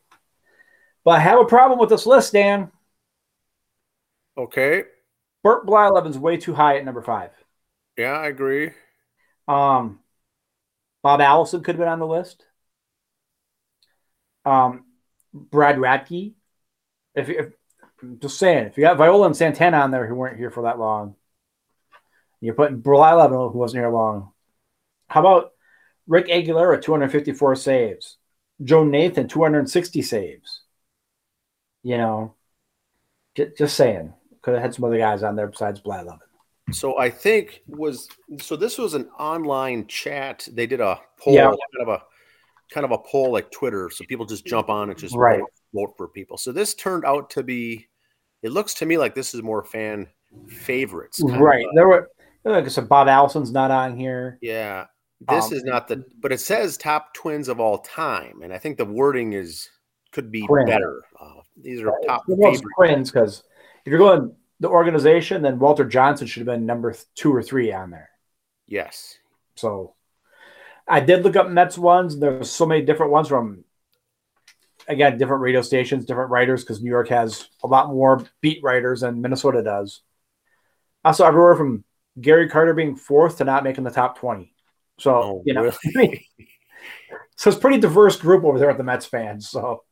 But 1.04 1.12
I 1.12 1.20
have 1.20 1.40
a 1.40 1.44
problem 1.44 1.78
with 1.78 1.88
this 1.88 2.06
list, 2.06 2.32
Dan. 2.32 2.70
Okay. 4.36 4.84
Burt 5.42 5.66
Blyleven's 5.66 6.18
way 6.18 6.36
too 6.36 6.54
high 6.54 6.78
at 6.78 6.84
number 6.84 7.02
five. 7.02 7.30
Yeah, 7.96 8.12
I 8.12 8.26
agree. 8.26 8.70
Um, 9.46 10.00
Bob 11.02 11.20
Allison 11.20 11.62
could 11.62 11.74
have 11.74 11.80
been 11.80 11.88
on 11.88 11.98
the 11.98 12.06
list. 12.06 12.44
Um, 14.44 14.84
Brad 15.32 15.76
Radke. 15.76 16.34
If, 17.14 17.28
if 17.28 17.52
I'm 18.02 18.18
just 18.20 18.38
saying, 18.38 18.66
if 18.66 18.76
you 18.76 18.84
got 18.84 18.96
Viola 18.96 19.26
and 19.26 19.36
Santana 19.36 19.78
on 19.78 19.90
there 19.90 20.06
who 20.06 20.14
weren't 20.14 20.38
here 20.38 20.50
for 20.50 20.64
that 20.64 20.78
long, 20.78 21.16
you're 22.40 22.54
putting 22.54 22.82
Blyleven 22.82 23.52
who 23.52 23.58
wasn't 23.58 23.82
here 23.82 23.90
long. 23.90 24.32
How 25.08 25.20
about 25.20 25.52
Rick 26.06 26.28
Aguilera, 26.28 26.80
254 26.80 27.56
saves? 27.56 28.18
Joe 28.62 28.84
Nathan, 28.84 29.28
260 29.28 30.02
saves. 30.02 30.57
You 31.88 31.96
know, 31.96 32.34
just, 33.34 33.56
just 33.56 33.76
saying. 33.76 34.12
Could 34.42 34.52
have 34.54 34.62
had 34.62 34.74
some 34.74 34.84
other 34.84 34.98
guys 34.98 35.22
on 35.22 35.36
there 35.36 35.46
besides 35.46 35.80
Blyleven. 35.80 36.18
So 36.70 36.98
I 36.98 37.08
think 37.08 37.62
was 37.66 38.08
so 38.42 38.56
this 38.56 38.76
was 38.76 38.92
an 38.92 39.08
online 39.18 39.86
chat. 39.86 40.46
They 40.52 40.66
did 40.66 40.82
a 40.82 41.00
poll, 41.18 41.32
Yeah. 41.32 41.44
kind 41.46 41.56
of 41.80 41.88
a 41.88 42.02
kind 42.74 42.84
of 42.84 42.90
a 42.90 42.98
poll 42.98 43.32
like 43.32 43.50
Twitter. 43.50 43.88
So 43.88 44.04
people 44.06 44.26
just 44.26 44.44
jump 44.44 44.68
on 44.68 44.90
and 44.90 44.98
just 44.98 45.16
Right. 45.16 45.40
vote, 45.40 45.50
vote 45.72 45.94
for 45.96 46.08
people. 46.08 46.36
So 46.36 46.52
this 46.52 46.74
turned 46.74 47.06
out 47.06 47.30
to 47.30 47.42
be 47.42 47.88
it 48.42 48.52
looks 48.52 48.74
to 48.74 48.86
me 48.86 48.98
like 48.98 49.14
this 49.14 49.34
is 49.34 49.42
more 49.42 49.64
fan 49.64 50.08
favorites. 50.46 51.22
of 51.22 51.30
Right. 51.40 51.64
There 51.74 51.88
were, 51.88 52.10
like 52.44 52.68
said, 52.68 52.86
Bob 52.88 53.08
Allison's 53.08 53.50
not 53.50 53.70
on 53.70 53.96
here. 53.96 54.38
yeah. 54.42 54.86
This 55.26 55.46
Um, 55.46 55.52
is 55.54 55.64
not 55.64 55.88
the 55.88 56.04
but 56.20 56.32
it 56.32 56.38
says 56.40 56.76
top 56.76 57.14
twins 57.14 57.48
of 57.48 57.58
all 57.60 57.78
time. 57.78 58.42
And 58.42 58.52
I 58.52 58.58
think 58.58 58.76
the 58.76 58.84
wording 58.84 59.32
is 59.32 59.68
could 60.12 60.30
be 60.30 60.46
Twin. 60.46 60.66
better. 60.66 61.02
Uh, 61.20 61.40
these 61.56 61.80
are 61.82 61.92
top 62.06 62.24
favorites. 62.26 62.62
Twins 62.76 63.10
because 63.10 63.42
if 63.84 63.90
you're 63.90 63.98
going 63.98 64.34
the 64.60 64.68
organization, 64.68 65.42
then 65.42 65.58
Walter 65.58 65.84
Johnson 65.84 66.26
should 66.26 66.40
have 66.40 66.46
been 66.46 66.66
number 66.66 66.94
two 67.14 67.34
or 67.34 67.42
three 67.42 67.72
on 67.72 67.90
there. 67.90 68.10
Yes. 68.66 69.16
So 69.56 69.94
I 70.86 71.00
did 71.00 71.22
look 71.22 71.36
up 71.36 71.48
Mets 71.48 71.78
ones. 71.78 72.18
There's 72.18 72.50
so 72.50 72.66
many 72.66 72.82
different 72.82 73.12
ones 73.12 73.28
from 73.28 73.64
again 74.86 75.18
different 75.18 75.42
radio 75.42 75.62
stations, 75.62 76.04
different 76.04 76.30
writers 76.30 76.62
because 76.62 76.82
New 76.82 76.90
York 76.90 77.08
has 77.08 77.48
a 77.62 77.66
lot 77.66 77.88
more 77.88 78.24
beat 78.40 78.62
writers 78.62 79.00
than 79.00 79.20
Minnesota 79.20 79.62
does. 79.62 80.00
Also, 81.04 81.24
everywhere 81.24 81.54
from 81.54 81.84
Gary 82.20 82.48
Carter 82.48 82.74
being 82.74 82.96
fourth 82.96 83.38
to 83.38 83.44
not 83.44 83.64
making 83.64 83.84
the 83.84 83.90
top 83.90 84.18
twenty. 84.18 84.52
So 84.98 85.12
Oh, 85.12 85.42
you 85.46 85.54
know, 85.54 85.70
really? 85.94 86.26
so 87.36 87.50
it's 87.50 87.58
pretty 87.58 87.78
diverse 87.78 88.16
group 88.16 88.44
over 88.44 88.58
there 88.58 88.70
at 88.70 88.78
the 88.78 88.84
Mets 88.84 89.06
fans. 89.06 89.48
So 89.48 89.84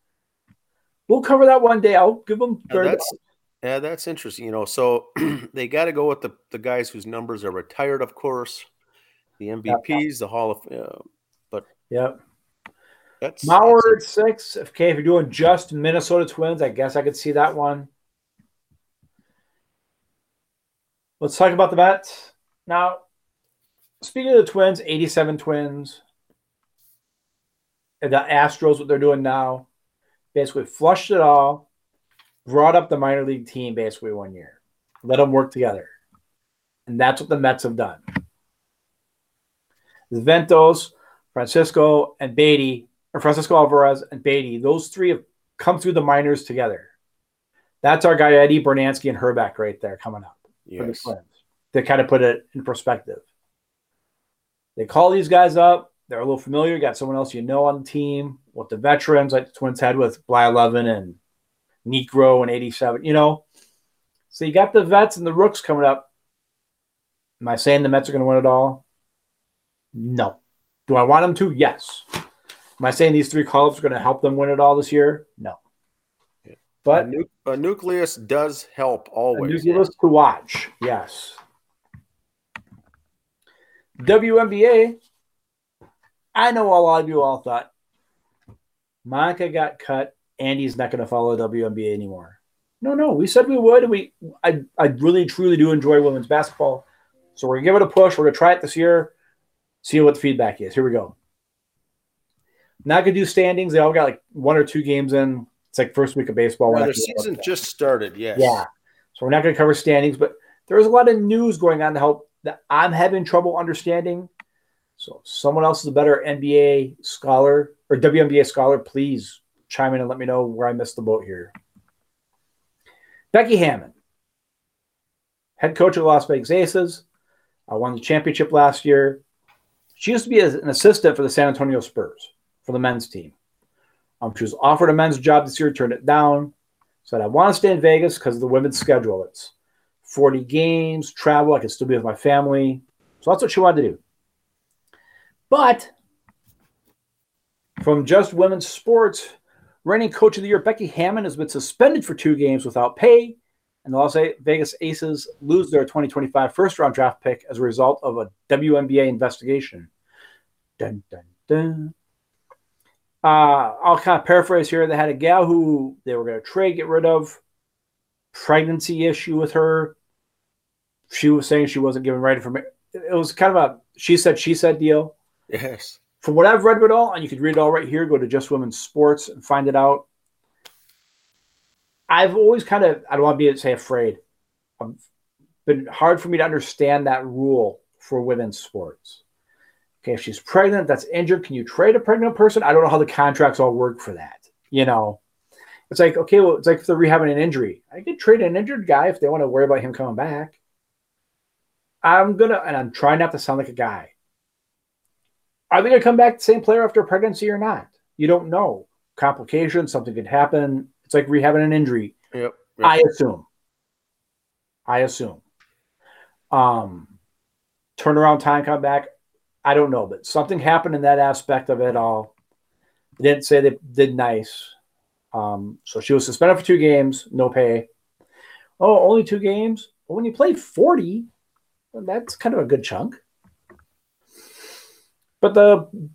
we'll 1.09 1.23
cover 1.23 1.47
that 1.47 1.63
one 1.63 1.81
day. 1.81 1.97
I'll 1.97 2.23
give 2.27 2.39
them. 2.39 2.63
Yeah, 2.71 2.83
that's 2.83 3.15
yeah, 3.63 3.79
that's 3.79 4.07
interesting. 4.07 4.45
You 4.45 4.53
know, 4.53 4.65
so 4.65 5.07
they 5.55 5.69
got 5.69 5.87
to 5.87 5.93
go 5.93 6.09
with 6.09 6.21
the 6.21 6.33
the 6.51 6.59
guys 6.59 6.89
whose 6.89 7.07
numbers 7.07 7.45
are 7.45 7.51
retired, 7.51 8.03
of 8.03 8.15
course, 8.15 8.65
the 9.39 9.49
MVPs, 9.49 10.19
the 10.19 10.29
Hall 10.29 10.51
of. 10.51 10.73
Uh, 10.73 10.99
Yep. 11.91 12.21
that's 13.21 13.45
Mauer 13.45 13.97
at 13.97 14.03
six. 14.03 14.57
Okay, 14.57 14.91
if 14.91 14.97
you're 14.97 15.05
doing 15.05 15.31
just 15.31 15.73
Minnesota 15.73 16.27
Twins, 16.27 16.63
I 16.63 16.69
guess 16.69 16.97
I 16.97 17.03
could 17.03 17.17
see 17.17 17.33
that 17.33 17.55
one. 17.55 17.89
Let's 21.21 21.37
talk 21.37 21.53
about 21.53 21.71
the 21.71 21.77
Mets. 21.77 22.33
Now, 22.67 22.99
speaking 24.03 24.33
of 24.33 24.45
the 24.45 24.51
Twins, 24.51 24.83
87 24.85 25.39
Twins. 25.39 26.03
the 28.03 28.09
Astros, 28.09 28.79
what 28.79 28.89
they're 28.89 28.99
doing 28.99 29.23
now, 29.23 29.69
basically 30.37 30.67
flushed 30.67 31.11
it 31.11 31.19
all, 31.19 31.71
brought 32.45 32.77
up 32.77 32.91
the 32.91 32.99
minor 32.99 33.25
league 33.25 33.47
team 33.47 33.75
basically 33.75 34.13
one 34.13 34.35
year, 34.35 34.61
let 35.03 35.17
them 35.17 35.33
work 35.33 35.51
together. 35.51 35.89
And 36.87 37.01
that's 37.01 37.23
what 37.23 37.31
the 37.31 37.41
Mets 37.41 37.63
have 37.63 37.75
done. 37.75 38.01
The 40.11 40.21
Vientos, 40.21 40.91
Francisco, 41.33 42.17
and 42.21 42.37
Baty, 42.37 42.87
or 43.15 43.21
Francisco 43.23 43.57
Alvarez 43.57 44.05
and 44.13 44.23
Baty, 44.23 44.59
those 44.59 44.89
three 44.89 45.09
have 45.09 45.23
come 45.57 45.79
through 45.81 45.93
the 45.95 46.03
minors 46.03 46.45
together. 46.45 46.91
That's 47.83 48.05
our 48.05 48.15
guy 48.15 48.35
Eddie 48.35 48.63
Brunansky 48.63 49.09
and 49.09 49.19
Hrbek 49.19 49.57
right 49.57 49.81
there 49.81 49.97
coming 49.97 50.23
up 50.23 50.37
Yes. 50.67 50.81
for 50.81 50.87
the 50.87 51.15
Twins. 51.15 51.29
To 51.73 51.83
kind 51.83 52.03
of 52.03 52.09
put 52.09 52.21
it 52.21 52.47
in 52.55 52.63
perspective. 52.63 53.21
They 54.77 54.85
call 54.85 55.11
these 55.11 55.29
guys 55.29 55.57
up. 55.57 55.95
They're 56.09 56.21
a 56.21 56.25
little 56.25 56.39
familiar. 56.39 56.79
Got 56.79 56.97
someone 56.97 57.17
else 57.17 57.35
you 57.35 57.43
know 57.43 57.65
on 57.65 57.83
the 57.83 57.89
team. 57.91 58.39
What 58.53 58.69
the 58.69 58.77
veterans 58.77 59.33
like 59.33 59.47
the 59.47 59.53
Twins 59.53 59.81
had 59.81 59.97
with 59.97 60.25
Blyleven 60.27 60.87
and 60.87 61.17
Niekro 61.87 62.43
and 62.43 62.51
87, 62.51 63.05
you 63.05 63.13
know. 63.13 63.45
So 64.29 64.45
you 64.45 64.53
got 64.53 64.73
the 64.73 64.85
vets 64.85 65.17
and 65.17 65.27
the 65.27 65.33
rooks 65.33 65.61
coming 65.61 65.85
up. 65.85 66.11
Am 67.41 67.49
I 67.49 67.57
saying 67.57 67.83
the 67.83 67.89
Mets 67.89 68.09
are 68.09 68.13
going 68.13 68.21
to 68.21 68.27
win 68.27 68.39
it 68.39 68.47
all? 68.47 68.87
No. 69.93 70.39
Do 70.87 70.97
I 70.97 71.03
want 71.03 71.23
them 71.23 71.35
to? 71.35 71.55
Yes. 71.57 72.03
Am 72.15 72.85
I 72.85 72.91
saying 72.91 73.13
these 73.13 73.31
three 73.31 73.45
call-ups 73.45 73.79
are 73.79 73.83
going 73.83 73.93
to 73.93 73.99
help 73.99 74.23
them 74.23 74.37
win 74.37 74.51
it 74.51 74.61
all 74.61 74.77
this 74.77 74.93
year? 74.93 75.27
No. 75.39 75.59
a, 76.47 76.57
But 76.85 77.09
nu- 77.09 77.29
a 77.47 77.57
nucleus 77.57 78.15
does 78.17 78.67
help 78.75 79.09
a 79.09 79.11
always. 79.13 79.65
nucleus 79.65 79.89
to 80.01 80.07
watch. 80.07 80.69
Yes. 80.81 81.35
WNBA. 83.99 84.97
I 86.37 86.53
know 86.53 86.69
a 86.69 86.79
lot 86.79 87.03
of 87.03 87.09
you 87.09 87.23
all 87.23 87.39
thought 87.39 87.73
Monika 89.07 89.53
got 89.53 89.79
cut. 89.79 90.15
Andy's 90.39 90.77
not 90.77 90.91
going 90.91 91.01
to 91.01 91.07
follow 91.07 91.37
WNBA 91.37 91.93
anymore. 91.93 92.39
No, 92.83 92.95
no, 92.95 93.13
we 93.13 93.27
said 93.27 93.49
we 93.49 93.59
would. 93.59 93.83
And 93.83 93.91
we, 93.91 94.13
I, 94.45 94.61
I 94.79 94.87
really 94.87 95.25
truly 95.25 95.57
do 95.57 95.73
enjoy 95.73 96.01
women's 96.03 96.27
basketball. 96.27 96.87
So 97.35 97.49
we're 97.49 97.57
gonna 97.57 97.65
give 97.65 97.77
it 97.77 97.83
a 97.83 97.87
push. 97.87 98.17
We're 98.17 98.27
gonna 98.27 98.37
try 98.37 98.53
it 98.53 98.63
this 98.63 98.77
year. 98.77 99.13
See 99.83 100.01
what 100.01 100.15
the 100.15 100.21
feedback 100.21 100.61
is. 100.61 100.75
Here 100.75 100.85
we 100.85 100.91
go. 100.91 101.17
Not 102.85 103.05
gonna 103.05 103.15
do 103.15 103.27
standings. 103.27 103.73
They 103.73 103.79
all 103.79 103.93
got 103.93 104.05
like 104.05 104.23
one 104.33 104.57
or 104.57 104.65
two 104.65 104.83
games 104.83 105.13
in. 105.13 105.47
It's 105.71 105.79
like 105.79 105.95
first 105.95 106.17
week 106.17 106.31
of 106.31 106.35
baseball. 106.35 106.75
Their 106.75 106.95
season 106.95 107.39
just 107.45 107.65
started. 107.65 108.17
Yes. 108.17 108.39
Yeah. 108.41 108.65
So 109.17 109.25
we're 109.25 109.31
not 109.31 109.43
going 109.43 109.55
to 109.55 109.59
cover 109.59 109.75
standings, 109.75 110.17
but 110.17 110.35
there's 110.69 110.87
a 110.87 110.91
lot 110.91 111.09
of 111.09 111.21
news 111.21 111.57
going 111.57 111.83
on 111.83 111.95
to 111.95 111.99
help 111.99 112.31
that 112.45 112.61
I'm 112.69 112.93
having 112.93 113.25
trouble 113.25 113.57
understanding. 113.57 114.29
So 114.97 115.21
someone 115.25 115.65
else 115.65 115.81
is 115.81 115.89
a 115.89 115.93
better 115.93 116.23
NBA 116.27 117.05
scholar 117.05 117.73
or 117.89 117.97
WNBA 117.97 118.47
scholar, 118.47 118.79
please 118.79 119.41
chime 119.69 119.95
in 119.95 120.01
and 120.01 120.09
let 120.09 120.19
me 120.19 120.27
know 120.27 120.47
where 120.47 120.69
I 120.69 120.73
missed 120.73 120.97
the 120.97 121.03
boat 121.03 121.25
here. 121.25 121.53
Becky 123.33 123.57
Hammon, 123.57 123.93
head 125.57 125.77
coach 125.77 125.97
of 125.97 126.03
the 126.03 126.09
Las 126.09 126.27
Vegas 126.27 126.51
Aces, 126.51 127.05
uh, 127.71 127.77
won 127.77 127.95
the 127.95 128.01
championship 128.01 128.53
last 128.53 128.85
year. 128.85 129.23
She 129.95 130.13
used 130.13 130.25
to 130.25 130.31
be 130.31 130.41
an 130.41 130.69
assistant 130.69 131.17
for 131.17 131.23
the 131.23 131.31
San 131.31 131.49
Antonio 131.49 131.81
Spurs 131.81 132.31
for 132.65 132.73
the 132.73 132.79
men's 132.79 133.09
team. 133.09 133.33
Um, 134.21 134.35
she 134.35 134.45
was 134.45 134.55
offered 134.61 134.91
a 134.91 134.95
men's 134.95 135.19
job 135.19 135.45
this 135.45 135.61
year, 135.61 135.73
turned 135.73 135.93
it 135.93 136.07
down. 136.07 136.55
Said, 137.05 137.21
I 137.21 137.27
want 137.27 137.51
to 137.51 137.59
stay 137.59 137.71
in 137.71 137.81
Vegas 137.81 138.19
because 138.19 138.35
of 138.35 138.41
the 138.41 138.47
women's 138.47 138.79
schedule. 138.79 139.25
It's 139.25 139.53
40 140.05 140.43
games, 140.45 141.13
travel. 141.13 141.55
I 141.55 141.61
can 141.61 141.69
still 141.69 141.87
be 141.87 141.95
with 141.95 142.05
my 142.05 142.15
family. 142.15 142.83
So 143.21 143.31
that's 143.31 143.43
what 143.43 143.51
she 143.51 143.61
wanted 143.61 143.83
to 143.83 143.89
do. 143.91 143.99
But 145.51 145.91
from 147.83 148.05
just 148.05 148.35
women's 148.35 148.67
sports, 148.67 149.29
reigning 149.85 150.11
coach 150.11 150.37
of 150.37 150.43
the 150.43 150.49
year, 150.49 150.61
Becky 150.61 150.87
Hammon 150.87 151.25
has 151.25 151.37
been 151.37 151.49
suspended 151.49 152.05
for 152.05 152.15
two 152.15 152.37
games 152.37 152.65
without 152.65 152.97
pay. 152.97 153.37
And 153.85 153.95
the 153.95 153.99
Las 153.99 154.17
Vegas 154.41 154.75
Aces 154.81 155.29
lose 155.41 155.71
their 155.71 155.85
2025 155.85 156.55
first 156.55 156.79
round 156.79 156.95
draft 156.95 157.23
pick 157.23 157.45
as 157.49 157.59
a 157.59 157.63
result 157.63 158.01
of 158.03 158.19
a 158.19 158.31
WNBA 158.49 159.07
investigation. 159.07 159.89
Dun, 160.79 161.05
dun, 161.11 161.25
dun. 161.47 161.95
Uh, 163.23 163.75
I'll 163.85 163.99
kind 163.99 164.21
of 164.21 164.27
paraphrase 164.27 164.69
here. 164.69 164.87
They 164.87 164.97
had 164.97 165.09
a 165.09 165.15
gal 165.15 165.47
who 165.47 165.97
they 166.05 166.15
were 166.15 166.25
going 166.25 166.41
to 166.41 166.47
trade, 166.47 166.77
get 166.77 166.89
rid 166.89 167.05
of, 167.05 167.41
pregnancy 168.33 169.07
issue 169.07 169.37
with 169.37 169.53
her. 169.53 169.97
She 171.11 171.31
was 171.31 171.47
saying 171.47 171.67
she 171.67 171.79
wasn't 171.79 172.05
given 172.05 172.21
right 172.21 172.37
information. 172.37 172.71
It 172.93 173.15
was 173.15 173.33
kind 173.33 173.57
of 173.57 173.71
a 173.71 173.81
she 173.97 174.17
said, 174.17 174.39
she 174.39 174.55
said 174.55 174.79
deal. 174.79 175.16
Yes. 175.49 175.99
From 176.23 176.35
what 176.35 176.47
I've 176.47 176.65
read 176.65 176.79
of 176.79 176.83
it 176.83 176.91
all, 176.91 177.13
and 177.13 177.23
you 177.23 177.29
can 177.29 177.41
read 177.41 177.57
it 177.57 177.59
all 177.59 177.71
right 177.71 177.89
here, 177.89 178.05
go 178.05 178.19
to 178.19 178.27
Just 178.27 178.51
Women's 178.51 178.79
Sports 178.79 179.29
and 179.29 179.45
find 179.45 179.69
it 179.69 179.77
out. 179.77 180.07
I've 182.09 182.37
always 182.37 182.65
kind 182.65 182.85
of, 182.85 183.05
I 183.09 183.15
don't 183.15 183.25
want 183.25 183.39
to 183.39 183.53
be 183.53 183.57
say 183.57 183.73
afraid. 183.73 184.19
It's 184.81 185.09
been 185.67 185.87
hard 185.87 186.21
for 186.21 186.29
me 186.29 186.39
to 186.39 186.45
understand 186.45 187.07
that 187.07 187.27
rule 187.27 187.81
for 187.99 188.23
women's 188.23 188.59
sports. 188.59 189.23
Okay, 190.03 190.15
if 190.15 190.23
she's 190.23 190.39
pregnant, 190.39 190.87
that's 190.87 191.05
injured. 191.05 191.45
Can 191.45 191.57
you 191.57 191.65
trade 191.65 191.97
a 191.97 192.01
pregnant 192.01 192.37
person? 192.37 192.63
I 192.63 192.73
don't 192.73 192.85
know 192.85 192.91
how 192.91 192.99
the 192.99 193.07
contracts 193.07 193.59
all 193.59 193.73
work 193.73 194.01
for 194.01 194.15
that. 194.15 194.49
You 194.71 194.85
know, 194.85 195.21
it's 195.91 196.01
like, 196.01 196.17
okay, 196.17 196.41
well, 196.41 196.57
it's 196.57 196.67
like 196.67 196.79
if 196.79 196.87
they're 196.87 196.97
rehabbing 196.97 197.31
an 197.31 197.39
injury. 197.39 197.83
I 197.93 198.01
could 198.01 198.19
trade 198.19 198.41
an 198.41 198.57
injured 198.57 198.87
guy 198.87 199.09
if 199.09 199.21
they 199.21 199.29
want 199.29 199.43
to 199.43 199.49
worry 199.49 199.65
about 199.65 199.81
him 199.81 199.93
coming 199.93 200.15
back. 200.17 200.61
I'm 202.03 202.37
going 202.37 202.51
to, 202.51 202.61
and 202.61 202.77
I'm 202.77 202.93
trying 202.93 203.19
not 203.19 203.33
to 203.33 203.39
sound 203.39 203.59
like 203.59 203.69
a 203.69 203.73
guy. 203.73 204.11
Are 205.77 205.83
they 205.83 205.91
going 205.91 206.01
to 206.01 206.05
come 206.05 206.17
back 206.17 206.39
the 206.39 206.43
same 206.43 206.63
player 206.63 206.83
after 206.83 207.03
pregnancy 207.03 207.51
or 207.51 207.59
not? 207.59 207.89
You 208.17 208.27
don't 208.29 208.49
know. 208.49 208.87
Complications, 209.15 209.93
something 209.93 210.15
could 210.15 210.27
happen. 210.27 210.89
It's 211.05 211.13
like 211.13 211.27
rehabbing 211.27 211.63
an 211.63 211.75
injury. 211.75 212.15
Yep. 212.33 212.55
yep. 212.79 212.87
I 212.87 213.03
assume. 213.07 213.47
I 214.87 215.01
assume. 215.01 215.43
Um, 216.51 217.19
turnaround 217.99 218.41
time 218.41 218.65
come 218.65 218.81
back. 218.81 219.09
I 219.63 219.75
don't 219.75 219.91
know, 219.91 220.07
but 220.07 220.25
something 220.25 220.59
happened 220.59 220.95
in 220.95 221.03
that 221.03 221.19
aspect 221.19 221.69
of 221.69 221.83
it 221.83 221.95
all. 221.95 222.35
They 223.19 223.29
didn't 223.29 223.45
say 223.45 223.61
they 223.61 223.77
did 223.93 224.15
nice. 224.15 224.71
Um, 225.35 225.79
so 225.85 226.01
she 226.01 226.15
was 226.15 226.25
suspended 226.25 226.59
for 226.59 226.65
two 226.65 226.79
games, 226.79 227.29
no 227.31 227.51
pay. 227.51 227.89
Oh, 228.81 229.11
only 229.11 229.25
two 229.25 229.41
games? 229.41 229.91
Well, 230.09 230.17
when 230.17 230.25
you 230.25 230.33
play 230.33 230.55
40, 230.55 231.27
well, 231.93 232.05
that's 232.07 232.35
kind 232.35 232.55
of 232.55 232.63
a 232.63 232.67
good 232.67 232.83
chunk. 232.83 233.17
But 235.47 235.55
the 235.55 236.09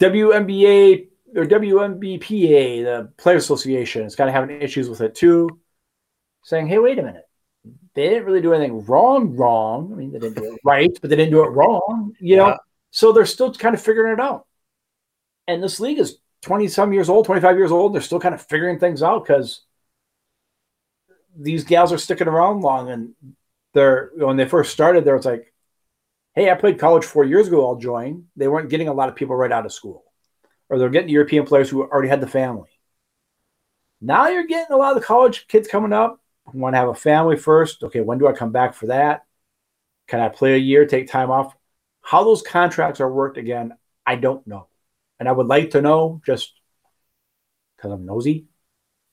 WNBA 0.00 1.08
or 1.34 1.44
WNBPA, 1.44 2.84
the 2.84 3.12
Player 3.16 3.36
Association, 3.36 4.04
is 4.04 4.14
kind 4.14 4.28
of 4.28 4.34
having 4.34 4.62
issues 4.62 4.88
with 4.88 5.00
it 5.00 5.14
too, 5.14 5.60
saying, 6.44 6.68
hey, 6.68 6.78
wait 6.78 6.98
a 6.98 7.02
minute. 7.02 7.28
They 7.94 8.08
didn't 8.08 8.24
really 8.24 8.42
do 8.42 8.52
anything 8.52 8.84
wrong, 8.84 9.34
wrong. 9.34 9.90
I 9.92 9.96
mean, 9.96 10.12
they 10.12 10.18
didn't 10.18 10.36
do 10.36 10.54
it 10.54 10.60
right, 10.64 10.96
but 11.00 11.10
they 11.10 11.16
didn't 11.16 11.32
do 11.32 11.42
it 11.42 11.48
wrong, 11.48 12.12
you 12.20 12.36
know? 12.36 12.48
Yeah. 12.48 12.56
So 12.90 13.12
they're 13.12 13.26
still 13.26 13.52
kind 13.52 13.74
of 13.74 13.82
figuring 13.82 14.12
it 14.12 14.20
out. 14.20 14.46
And 15.48 15.62
this 15.62 15.80
league 15.80 15.98
is 15.98 16.18
20 16.42 16.68
some 16.68 16.92
years 16.92 17.08
old, 17.08 17.26
25 17.26 17.56
years 17.56 17.72
old. 17.72 17.94
They're 17.94 18.02
still 18.02 18.20
kind 18.20 18.34
of 18.34 18.42
figuring 18.42 18.78
things 18.78 19.02
out 19.02 19.24
because 19.24 19.62
these 21.36 21.64
gals 21.64 21.92
are 21.92 21.98
sticking 21.98 22.28
around 22.28 22.60
long. 22.60 22.90
And 22.90 23.14
they're, 23.74 24.10
when 24.14 24.36
they 24.36 24.46
first 24.46 24.72
started, 24.72 25.04
there 25.04 25.16
was 25.16 25.26
like, 25.26 25.52
hey, 26.36 26.50
I 26.50 26.54
played 26.54 26.78
college 26.78 27.04
four 27.04 27.24
years 27.24 27.48
ago, 27.48 27.66
I'll 27.66 27.76
join. 27.76 28.26
They 28.36 28.46
weren't 28.46 28.70
getting 28.70 28.88
a 28.88 28.92
lot 28.94 29.08
of 29.08 29.16
people 29.16 29.34
right 29.34 29.50
out 29.50 29.66
of 29.66 29.72
school, 29.72 30.04
or 30.68 30.78
they're 30.78 30.90
getting 30.90 31.08
European 31.08 31.46
players 31.46 31.68
who 31.68 31.82
already 31.82 32.08
had 32.08 32.20
the 32.20 32.28
family. 32.28 32.68
Now 34.00 34.28
you're 34.28 34.46
getting 34.46 34.74
a 34.74 34.76
lot 34.76 34.94
of 34.94 35.00
the 35.00 35.06
college 35.06 35.48
kids 35.48 35.66
coming 35.66 35.94
up 35.94 36.20
who 36.44 36.58
want 36.58 36.74
to 36.74 36.78
have 36.78 36.90
a 36.90 36.94
family 36.94 37.36
first. 37.36 37.82
Okay, 37.82 38.02
when 38.02 38.18
do 38.18 38.28
I 38.28 38.32
come 38.32 38.52
back 38.52 38.74
for 38.74 38.86
that? 38.86 39.24
Can 40.06 40.20
I 40.20 40.28
play 40.28 40.54
a 40.54 40.58
year, 40.58 40.86
take 40.86 41.08
time 41.08 41.30
off? 41.30 41.54
How 42.02 42.22
those 42.22 42.42
contracts 42.42 43.00
are 43.00 43.10
worked 43.10 43.38
again, 43.38 43.74
I 44.04 44.16
don't 44.16 44.46
know. 44.46 44.68
And 45.18 45.28
I 45.28 45.32
would 45.32 45.46
like 45.46 45.70
to 45.70 45.82
know 45.82 46.20
just 46.24 46.52
because 47.76 47.90
I'm 47.90 48.04
nosy. 48.04 48.46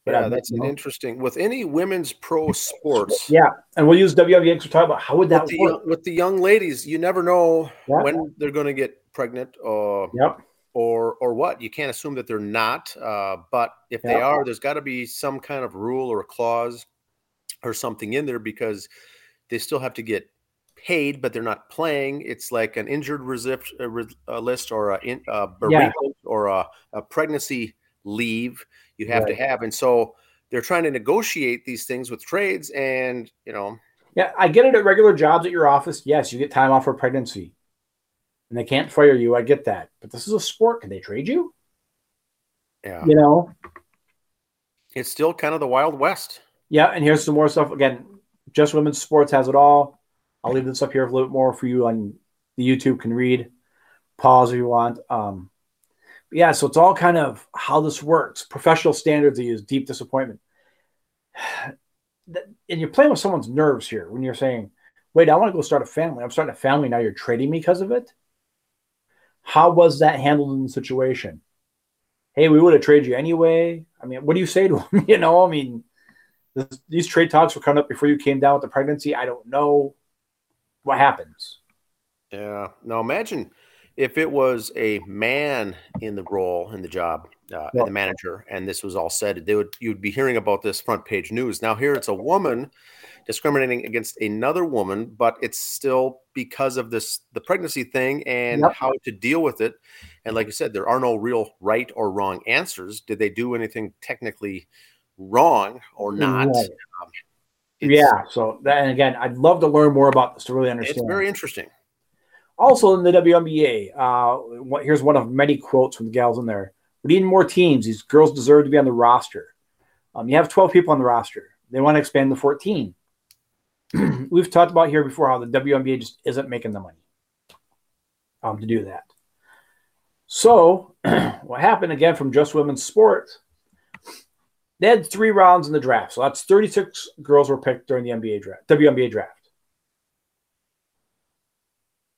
But 0.05 0.11
Yeah, 0.13 0.27
that's 0.27 0.51
an 0.51 0.63
interesting. 0.65 1.17
With 1.17 1.37
any 1.37 1.63
women's 1.63 2.11
pro 2.11 2.51
sports, 2.51 3.29
Yeah, 3.29 3.49
and 3.77 3.87
we'll 3.87 3.97
use 3.97 4.13
WNBA 4.13 4.59
to 4.61 4.69
talk 4.69 4.85
about 4.85 5.01
how 5.01 5.15
would 5.15 5.29
that 5.29 5.43
with 5.43 5.51
the, 5.51 5.59
work. 5.59 5.85
with 5.85 6.03
the 6.03 6.11
young 6.11 6.39
ladies, 6.41 6.85
you 6.85 6.97
never 6.97 7.23
know 7.23 7.71
Yeah. 7.87 8.03
when 8.03 8.33
they're 8.37 8.51
going 8.51 8.65
to 8.65 8.73
get 8.73 8.99
pregnant 9.13 9.55
or 9.63 10.09
Yep. 10.13 10.41
or 10.73 11.15
or 11.21 11.33
what. 11.33 11.61
You 11.61 11.69
can't 11.69 11.89
assume 11.89 12.15
that 12.15 12.27
they're 12.27 12.39
not. 12.39 12.95
Uh, 12.97 13.37
but 13.51 13.73
if 13.91 14.01
they 14.01 14.15
are, 14.15 14.43
there's 14.43 14.59
got 14.59 14.73
to 14.73 14.81
be 14.81 15.05
some 15.05 15.39
kind 15.39 15.63
of 15.63 15.75
rule 15.75 16.09
or 16.09 16.19
a 16.19 16.25
clause 16.25 16.85
or 17.63 17.73
something 17.73 18.13
in 18.13 18.25
there 18.25 18.39
because 18.39 18.89
they 19.49 19.57
still 19.57 19.79
have 19.79 19.93
to 19.93 20.01
get 20.01 20.29
paid, 20.75 21.21
but 21.21 21.31
they're 21.31 21.41
not 21.43 21.69
playing. 21.69 22.21
It's 22.23 22.51
like 22.51 22.75
an 22.75 22.89
injured 22.89 23.21
resip, 23.21 23.63
uh, 23.79 24.33
uh, 24.33 24.39
list 24.39 24.69
or 24.71 24.91
a, 24.91 24.99
in, 25.05 25.21
a 25.29 25.47
bereavement 25.47 26.17
or 26.25 26.47
a, 26.47 26.67
a 26.91 27.01
pregnancy 27.01 27.75
leave 28.03 28.65
you 28.97 29.07
have 29.07 29.23
Right. 29.23 29.35
to 29.35 29.35
have, 29.35 29.61
and 29.61 29.73
so 29.73 30.15
they're 30.51 30.61
trying 30.61 30.83
to 30.83 30.91
negotiate 30.91 31.65
these 31.65 31.85
things 31.85 32.11
with 32.11 32.23
trades, 32.25 32.69
and 32.71 33.31
you 33.45 33.53
know, 33.53 33.79
Yeah, 34.15 34.31
I 34.37 34.47
get 34.47 34.65
it 34.65 34.75
at 34.75 34.83
regular 34.85 35.13
jobs 35.13 35.45
at 35.45 35.51
your 35.51 35.67
office. 35.67 36.05
Yes, 36.05 36.31
you 36.31 36.37
get 36.39 36.51
time 36.51 36.71
off 36.71 36.83
for 36.83 36.93
pregnancy. 36.93 37.53
And 38.49 38.59
they 38.59 38.63
can't 38.63 38.91
fire 38.91 39.15
you. 39.15 39.35
I 39.35 39.41
get 39.41 39.65
that. 39.65 39.89
But 40.01 40.11
this 40.11 40.27
is 40.27 40.33
a 40.33 40.39
sport. 40.39 40.81
Can 40.81 40.91
they 40.91 40.99
trade 40.99 41.27
you? 41.27 41.55
Yeah. 42.83 43.03
You 43.05 43.15
know, 43.15 43.51
it's 44.93 45.09
still 45.09 45.33
kind 45.33 45.55
of 45.55 45.59
the 45.59 45.67
Wild 45.67 45.97
West. 45.97 46.41
Yeah, 46.69 46.87
and 46.87 47.03
here's 47.03 47.23
some 47.23 47.33
more 47.33 47.49
stuff. 47.49 47.71
Again, 47.71 48.05
just 48.51 48.75
women's 48.75 49.01
sports 49.01 49.31
has 49.31 49.47
it 49.47 49.55
all. 49.55 49.99
I'll 50.43 50.53
leave 50.53 50.65
this 50.65 50.81
up 50.83 50.91
here 50.91 51.07
a 51.07 51.11
little 51.11 51.27
bit 51.27 51.33
more 51.33 51.53
for 51.53 51.65
you 51.65 51.87
on 51.87 52.13
the 52.57 52.67
YouTube 52.67 52.99
can 52.99 53.13
read. 53.13 53.49
Pause 54.17 54.51
if 54.51 54.57
you 54.57 54.67
want. 54.67 54.99
Um, 55.09 55.49
yeah, 56.33 56.51
so 56.51 56.67
it's 56.67 56.77
all 56.77 56.93
kind 56.93 57.17
of 57.17 57.47
how 57.55 57.81
this 57.81 58.01
works. 58.01 58.43
Professional 58.43 58.93
standards 58.93 59.39
use 59.39 59.61
deep 59.61 59.87
disappointment. 59.87 60.39
And 62.69 62.79
you're 62.79 62.87
playing 62.87 63.09
with 63.11 63.19
someone's 63.19 63.49
nerves 63.49 63.85
here 63.85 64.09
when 64.09 64.23
you're 64.23 64.33
saying, 64.33 64.71
wait, 65.13 65.27
I 65.27 65.35
want 65.35 65.49
to 65.49 65.53
go 65.53 65.61
start 65.61 65.81
a 65.81 65.85
family. 65.85 66.23
I'm 66.23 66.31
starting 66.31 66.53
a 66.53 66.57
family. 66.57 66.87
Now 66.87 66.99
you're 66.99 67.11
trading 67.11 67.49
me 67.49 67.59
because 67.59 67.81
of 67.81 67.91
it. 67.91 68.13
How 69.41 69.71
was 69.71 69.99
that 69.99 70.21
handled 70.21 70.53
in 70.53 70.63
the 70.63 70.69
situation? 70.69 71.41
Hey, 72.33 72.47
we 72.47 72.61
would 72.61 72.71
have 72.71 72.81
traded 72.81 73.07
you 73.07 73.15
anyway. 73.15 73.85
I 74.01 74.05
mean, 74.05 74.25
what 74.25 74.35
do 74.35 74.39
you 74.39 74.45
say 74.45 74.69
to 74.69 74.75
them? 74.91 75.05
you 75.07 75.17
know, 75.17 75.45
I 75.45 75.49
mean, 75.49 75.83
this, 76.55 76.79
these 76.87 77.07
trade 77.07 77.29
talks 77.29 77.55
were 77.55 77.61
coming 77.61 77.81
up 77.81 77.89
before 77.89 78.07
you 78.07 78.15
came 78.15 78.39
down 78.39 78.53
with 78.53 78.61
the 78.61 78.69
pregnancy. 78.69 79.13
I 79.13 79.25
don't 79.25 79.45
know 79.45 79.95
what 80.83 80.97
happens. 80.97 81.59
Yeah. 82.31 82.69
Now 82.83 82.99
imagine 83.01 83.51
if 83.95 84.17
it 84.17 84.29
was 84.29 84.71
a 84.75 84.99
man 84.99 85.75
in 86.01 86.15
the 86.15 86.23
role 86.23 86.71
in 86.71 86.81
the 86.81 86.87
job, 86.87 87.27
uh, 87.53 87.69
the 87.73 87.91
manager, 87.91 88.45
and 88.49 88.67
this 88.67 88.83
was 88.83 88.95
all 88.95 89.09
said, 89.09 89.45
they 89.45 89.55
would 89.55 89.75
you'd 89.79 90.01
be 90.01 90.09
hearing 90.09 90.37
about 90.37 90.61
this 90.61 90.81
front 90.81 91.05
page 91.05 91.31
news. 91.31 91.61
Now 91.61 91.75
here 91.75 91.93
it's 91.93 92.07
a 92.07 92.13
woman 92.13 92.71
discriminating 93.25 93.85
against 93.85 94.19
another 94.19 94.65
woman, 94.65 95.05
but 95.05 95.37
it's 95.41 95.59
still 95.59 96.21
because 96.33 96.77
of 96.77 96.89
this 96.89 97.19
the 97.33 97.41
pregnancy 97.41 97.83
thing 97.83 98.23
and 98.23 98.61
yep. 98.61 98.73
how 98.73 98.91
to 99.03 99.11
deal 99.11 99.43
with 99.43 99.61
it. 99.61 99.75
And 100.25 100.35
like 100.35 100.47
you 100.47 100.51
said, 100.51 100.73
there 100.73 100.87
are 100.89 100.99
no 100.99 101.15
real 101.15 101.51
right 101.61 101.91
or 101.95 102.11
wrong 102.11 102.41
answers. 102.47 103.01
Did 103.01 103.19
they 103.19 103.29
do 103.29 103.53
anything 103.53 103.93
technically 104.01 104.67
wrong 105.17 105.79
or 105.95 106.13
not? 106.13 106.47
Right. 106.47 106.69
Um, 107.01 107.09
yeah. 107.79 108.23
So 108.29 108.59
that, 108.63 108.77
and 108.77 108.91
again, 108.91 109.15
I'd 109.17 109.37
love 109.37 109.59
to 109.59 109.67
learn 109.67 109.93
more 109.93 110.07
about 110.07 110.35
this 110.35 110.45
to 110.45 110.53
really 110.53 110.71
understand. 110.71 110.97
It's 110.97 111.07
very 111.07 111.27
interesting. 111.27 111.67
Also 112.57 112.93
in 112.93 113.03
the 113.03 113.11
WNBA, 113.11 113.91
uh, 113.97 114.79
here's 114.81 115.01
one 115.01 115.17
of 115.17 115.31
many 115.31 115.57
quotes 115.57 115.97
from 115.97 116.07
the 116.07 116.11
gals 116.11 116.37
in 116.37 116.45
there. 116.45 116.73
We 117.03 117.15
need 117.15 117.25
more 117.25 117.43
teams. 117.43 117.85
These 117.85 118.03
girls 118.03 118.33
deserve 118.33 118.65
to 118.65 118.69
be 118.69 118.77
on 118.77 118.85
the 118.85 118.91
roster. 118.91 119.53
Um, 120.15 120.29
you 120.29 120.35
have 120.35 120.49
12 120.49 120.71
people 120.71 120.93
on 120.93 120.99
the 120.99 121.05
roster. 121.05 121.49
They 121.71 121.81
want 121.81 121.95
to 121.95 121.99
expand 121.99 122.29
to 122.29 122.35
14. 122.35 122.93
We've 124.29 124.49
talked 124.49 124.71
about 124.71 124.89
here 124.89 125.03
before 125.03 125.27
how 125.29 125.39
the 125.39 125.47
WNBA 125.47 125.99
just 125.99 126.19
isn't 126.23 126.49
making 126.49 126.71
the 126.71 126.79
money 126.79 126.99
um, 128.43 128.59
to 128.59 128.65
do 128.65 128.85
that. 128.85 129.03
So, 130.27 130.95
what 131.43 131.59
happened 131.59 131.91
again 131.91 132.15
from 132.15 132.31
Just 132.31 132.55
Women's 132.55 132.83
Sports? 132.83 133.39
They 134.79 134.87
had 134.87 135.09
three 135.09 135.31
rounds 135.31 135.67
in 135.67 135.73
the 135.73 135.79
draft. 135.79 136.13
So 136.13 136.21
that's 136.21 136.43
36 136.43 137.09
girls 137.21 137.49
were 137.49 137.57
picked 137.57 137.87
during 137.87 138.03
the 138.03 138.11
NBA 138.11 138.41
draft, 138.41 138.67
WNBA 138.67 139.11
draft. 139.11 139.42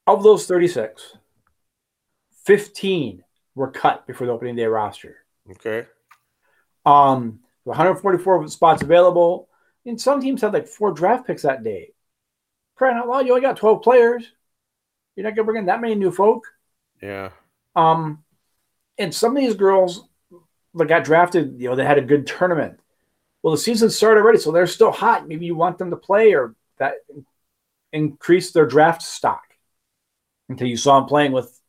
Of 0.07 0.21
those 0.23 0.45
36, 0.45 1.17
15 2.45 3.23
were 3.55 3.71
cut 3.71 4.05
before 4.05 4.27
the 4.27 4.33
opening 4.33 4.55
day 4.55 4.65
roster. 4.65 5.17
Okay. 5.49 5.87
Um, 6.85 7.39
144 7.63 8.47
spots 8.47 8.83
available. 8.83 9.49
And 9.85 9.99
some 9.99 10.21
teams 10.21 10.41
had 10.41 10.53
like 10.53 10.67
four 10.67 10.91
draft 10.91 11.25
picks 11.25 11.43
that 11.43 11.63
day. 11.63 11.93
Crying 12.75 12.97
out 12.97 13.07
loud, 13.07 13.25
you 13.25 13.31
only 13.31 13.41
got 13.41 13.57
12 13.57 13.81
players. 13.81 14.31
You're 15.15 15.23
not 15.23 15.35
gonna 15.35 15.45
bring 15.45 15.57
in 15.57 15.65
that 15.67 15.81
many 15.81 15.95
new 15.95 16.11
folk. 16.11 16.45
Yeah. 17.01 17.31
Um, 17.75 18.23
and 18.97 19.13
some 19.13 19.35
of 19.35 19.41
these 19.41 19.55
girls 19.55 20.07
that 20.75 20.87
got 20.87 21.03
drafted, 21.03 21.59
you 21.59 21.69
know, 21.69 21.75
they 21.75 21.85
had 21.85 21.97
a 21.97 22.01
good 22.01 22.27
tournament. 22.27 22.79
Well, 23.41 23.53
the 23.53 23.57
season 23.59 23.89
started 23.89 24.21
already, 24.21 24.39
so 24.39 24.51
they're 24.51 24.67
still 24.67 24.91
hot. 24.91 25.27
Maybe 25.27 25.45
you 25.45 25.55
want 25.55 25.77
them 25.77 25.91
to 25.91 25.95
play 25.95 26.33
or 26.33 26.55
that 26.77 26.95
increase 27.93 28.51
their 28.51 28.65
draft 28.65 29.01
stock 29.01 29.54
until 30.49 30.67
you 30.67 30.77
saw 30.77 30.97
him 30.97 31.05
playing 31.05 31.31
with 31.31 31.59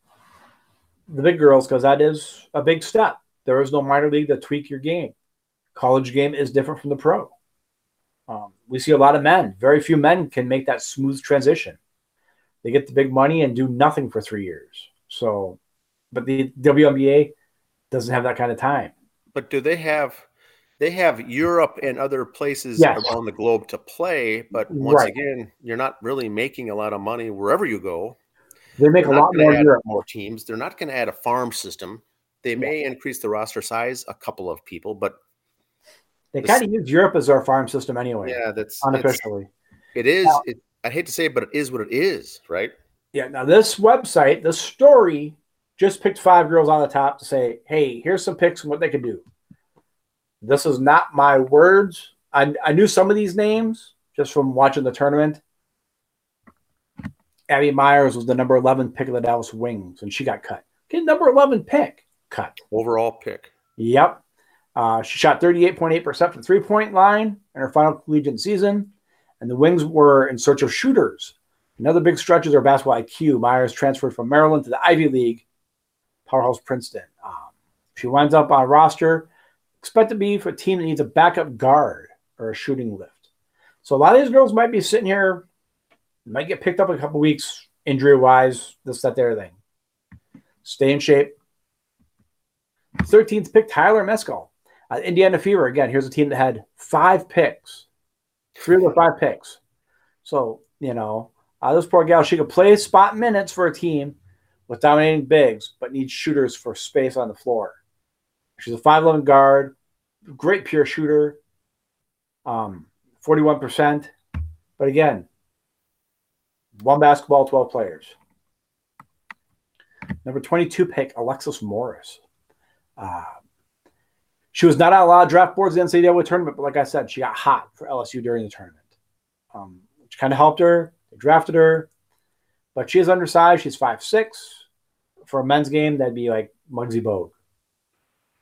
the 1.09 1.23
big 1.23 1.39
girls 1.39 1.67
because 1.67 1.83
that 1.83 2.01
is 2.01 2.49
a 2.55 2.62
big 2.62 2.83
step. 2.83 3.19
There 3.45 3.61
is 3.62 3.73
no 3.73 3.83
minor 3.83 4.11
league 4.11 4.29
to 4.29 4.37
tweak 4.37 4.69
your 4.69 4.81
game. 4.81 5.15
College 5.75 6.12
game 6.12 6.35
is 6.35 6.51
different 6.51 6.81
from 6.81 6.91
the 6.91 6.97
pro. 6.97 7.31
Um, 8.29 8.53
we 8.67 8.79
see 8.79 8.91
a 8.91 8.99
lot 8.99 9.15
of 9.15 9.23
men. 9.23 9.55
Very 9.59 9.81
few 9.81 9.97
men 9.97 10.31
can 10.31 10.49
make 10.49 10.67
that 10.67 10.83
smooth 10.83 11.23
transition. 11.23 11.79
They 12.65 12.73
get 12.73 12.89
the 12.89 12.93
big 12.93 13.12
money 13.12 13.43
and 13.43 13.55
do 13.55 13.69
nothing 13.69 14.11
for 14.11 14.21
three 14.21 14.45
years. 14.45 14.89
So, 15.09 15.61
but 16.12 16.27
the 16.27 16.53
WNBA 16.61 17.33
doesn't 17.91 18.12
have 18.12 18.25
that 18.25 18.37
kind 18.37 18.51
of 18.51 18.59
time. 18.59 18.93
But 19.33 19.51
do 19.51 19.61
they 19.61 19.77
have? 19.77 20.17
They 20.79 20.91
have 20.91 21.31
Europe 21.31 21.79
and 21.83 21.99
other 21.99 22.25
places 22.27 22.81
yes. 22.81 22.99
around 22.99 23.25
the 23.25 23.33
globe 23.33 23.69
to 23.69 23.79
play, 23.79 24.47
but 24.51 24.71
once 24.71 24.99
right. 24.99 25.09
again, 25.09 25.51
you're 25.62 25.79
not 25.79 25.97
really 26.03 26.29
making 26.29 26.69
a 26.69 26.75
lot 26.75 26.93
of 26.93 27.01
money 27.01 27.31
wherever 27.31 27.65
you 27.65 27.81
go. 27.81 28.19
They 28.79 28.89
make 28.89 29.07
They're 29.07 29.15
a 29.15 29.21
lot 29.21 29.35
more 29.35 29.53
Europe. 29.55 29.83
more 29.85 30.05
teams. 30.05 30.45
They're 30.45 30.57
not 30.57 30.79
going 30.79 30.89
to 30.89 30.95
add 30.97 31.09
a 31.09 31.12
farm 31.12 31.53
system. 31.53 32.03
They 32.43 32.55
may 32.55 32.85
increase 32.85 33.19
the 33.21 33.29
roster 33.29 33.62
size 33.62 34.05
a 34.09 34.15
couple 34.15 34.51
of 34.51 34.65
people, 34.65 34.95
but 34.95 35.17
they 36.33 36.43
kind 36.43 36.62
of 36.62 36.73
use 36.73 36.91
Europe 36.91 37.17
as 37.17 37.31
our 37.31 37.45
farm 37.45 37.67
system 37.67 37.97
anyway. 37.97 38.31
Yeah, 38.31 38.53
that's 38.53 38.79
unofficially. 38.85 39.49
It 39.95 40.07
is. 40.07 40.27
Now, 40.27 40.43
it, 40.45 40.59
I 40.85 40.91
hate 40.91 41.07
to 41.07 41.12
say 41.12 41.25
it, 41.27 41.35
but 41.35 41.45
it 41.45 41.49
is 41.53 41.73
what 41.73 41.81
it 41.81 41.91
is, 41.91 42.41
right? 42.49 42.73
Yeah. 43.12 43.29
Now 43.29 43.45
this 43.45 43.77
website, 43.77 44.43
this 44.43 44.61
story, 44.61 45.35
just 45.79 46.03
picked 46.03 46.19
five 46.19 46.49
girls 46.49 46.69
on 46.69 46.83
the 46.83 46.89
top 46.89 47.19
to 47.19 47.25
say, 47.25 47.61
"Hey, 47.67 48.01
here's 48.03 48.23
some 48.23 48.37
picks 48.37 48.62
and 48.62 48.71
what 48.71 48.81
they 48.81 48.91
could 48.91 49.03
do." 49.03 49.23
This 50.43 50.67
is 50.67 50.79
not 50.79 51.15
my 51.15 51.39
words. 51.39 52.12
I, 52.33 52.55
I 52.62 52.73
knew 52.73 52.87
some 52.87 53.09
of 53.09 53.17
these 53.17 53.35
names 53.35 53.95
just 54.15 54.33
from 54.33 54.55
watching 54.55 54.85
the 54.85 54.93
tournament. 54.93 55.41
Abby 57.48 57.70
Meyers 57.70 58.16
was 58.16 58.26
the 58.26 58.35
number 58.35 58.56
11 58.56 58.92
pick 58.92 59.09
of 59.09 59.14
the 59.14 59.20
Dallas 59.20 59.54
Wings, 59.54 60.02
and 60.02 60.12
she 60.12 60.24
got 60.24 60.42
cut. 60.42 60.64
Okay, 60.90 61.02
number 61.02 61.28
11 61.28 61.64
pick 61.64 62.06
cut. 62.30 62.59
Overall 62.72 63.12
pick. 63.12 63.52
Yep. 63.76 64.22
Uh, 64.74 65.02
she 65.02 65.18
shot 65.18 65.40
38.8% 65.40 66.32
from 66.32 66.42
three 66.42 66.61
point 66.61 66.92
line 66.92 67.38
in 67.54 67.61
her 67.61 67.70
final 67.70 67.94
collegiate 67.94 68.40
season, 68.40 68.92
and 69.40 69.50
the 69.50 69.56
Wings 69.56 69.85
were 69.85 70.26
in 70.26 70.38
search 70.38 70.62
of 70.62 70.74
shooters. 70.74 71.35
Another 71.78 72.00
big 72.00 72.18
stretch 72.18 72.46
is 72.46 72.52
her 72.52 72.61
basketball 72.61 73.02
IQ. 73.02 73.40
Meyers 73.40 73.72
transferred 73.72 74.14
from 74.14 74.28
Maryland 74.28 74.64
to 74.64 74.70
the 74.70 74.85
Ivy 74.85 75.09
League, 75.09 75.46
powerhouse 76.26 76.61
Princeton. 76.61 77.04
Um, 77.24 77.50
she 77.94 78.06
winds 78.06 78.35
up 78.35 78.50
on 78.50 78.62
a 78.62 78.66
roster, 78.66 79.28
expect 79.80 80.11
to 80.11 80.14
be 80.14 80.38
for 80.38 80.50
a 80.50 80.56
team 80.56 80.78
that 80.78 80.85
needs 80.85 81.00
a 81.00 81.04
backup 81.04 81.56
guard 81.56 82.09
or 82.38 82.50
a 82.50 82.54
shooting 82.54 82.96
lift. 82.98 83.12
So 83.82 83.94
a 83.94 83.98
lot 83.98 84.16
of 84.16 84.22
these 84.22 84.32
girls 84.32 84.52
might 84.52 84.72
be 84.72 84.80
sitting 84.80 85.06
here 85.06 85.46
might 86.27 86.49
get 86.49 86.61
picked 86.61 86.81
up 86.81 86.91
in 86.91 86.97
a 86.97 86.99
couple 86.99 87.21
weeks, 87.21 87.67
injury 87.85 88.17
wise, 88.17 88.77
this, 88.85 89.03
that, 89.03 89.17
there 89.17 89.35
thing. 89.35 89.53
Stay 90.62 90.93
in 90.93 90.99
shape. 90.99 91.35
13th 92.99 93.53
pick, 93.53 93.69
Taylor 93.69 94.05
Mikesell. 94.05 94.49
Uh, 94.91 94.99
Indiana 94.99 95.39
Fever, 95.39 95.67
again, 95.67 95.91
here's 95.91 96.07
a 96.07 96.11
team 96.11 96.29
that 96.29 96.37
had 96.37 96.65
five 96.77 97.29
picks, 97.29 97.87
three 98.57 98.77
of 98.77 98.83
the 98.83 98.93
five 98.95 99.19
picks. 99.19 99.59
So, 100.23 100.61
you 100.81 100.95
know, 100.95 101.31
uh, 101.61 101.75
this 101.75 101.87
poor 101.87 102.05
gal, 102.05 102.23
she 102.23 102.37
could 102.37 102.49
play 102.49 102.77
spot 102.77 103.17
minutes 103.17 103.53
for 103.53 103.67
a 103.67 103.75
team 103.75 104.17
with 104.69 104.81
dominating 104.81 105.27
bigs, 105.27 105.75
but 105.81 105.93
needs 105.93 106.12
shooters 106.12 106.55
for 106.55 106.75
space 106.75 107.17
on 107.17 107.29
the 107.29 107.35
floor. 107.35 107.75
She's 108.61 108.75
a 108.75 108.79
5'11 108.79 109.25
guard, 109.25 109.77
great 110.37 110.65
pure 110.65 110.87
shooter, 110.87 111.39
um, 112.45 112.87
41%. 113.27 114.09
But 114.79 114.89
again, 114.89 115.29
one 116.83 117.01
basketball, 117.01 117.47
12 117.47 117.71
players. 117.71 118.07
Number 120.25 120.41
22 120.41 120.87
pick, 120.87 121.12
Alexis 121.17 121.62
Morris. 121.62 122.21
Uh, 122.97 123.25
she 124.53 124.67
was 124.67 124.79
not 124.79 124.93
on 124.93 125.03
a 125.03 125.07
lot 125.07 125.25
of 125.25 125.29
draft 125.29 125.55
boards 125.55 125.77
in 125.77 125.87
the 125.87 125.93
NCAA 125.93 126.25
tournament, 126.25 126.57
but 126.57 126.62
like 126.62 126.77
I 126.77 126.85
said, 126.85 127.11
she 127.11 127.21
got 127.21 127.37
hot 127.37 127.69
for 127.75 127.87
LSU 127.87 128.23
during 128.23 128.45
the 128.45 128.51
tournament, 128.51 128.87
um, 129.55 129.81
which 129.99 130.19
kind 130.19 130.33
of 130.33 130.39
helped 130.39 130.61
her. 130.61 130.95
They 131.11 131.19
drafted 131.19 131.55
her, 131.55 131.91
but 132.75 132.89
she 132.89 132.99
is 132.99 133.09
undersized. 133.09 133.62
She's 133.62 133.77
five 133.77 134.03
six. 134.03 134.65
For 135.27 135.41
a 135.41 135.45
men's 135.45 135.69
game, 135.69 135.99
that'd 135.99 136.15
be 136.15 136.31
like 136.31 136.55
Muggsy 136.73 137.03
Bogue. 137.03 137.33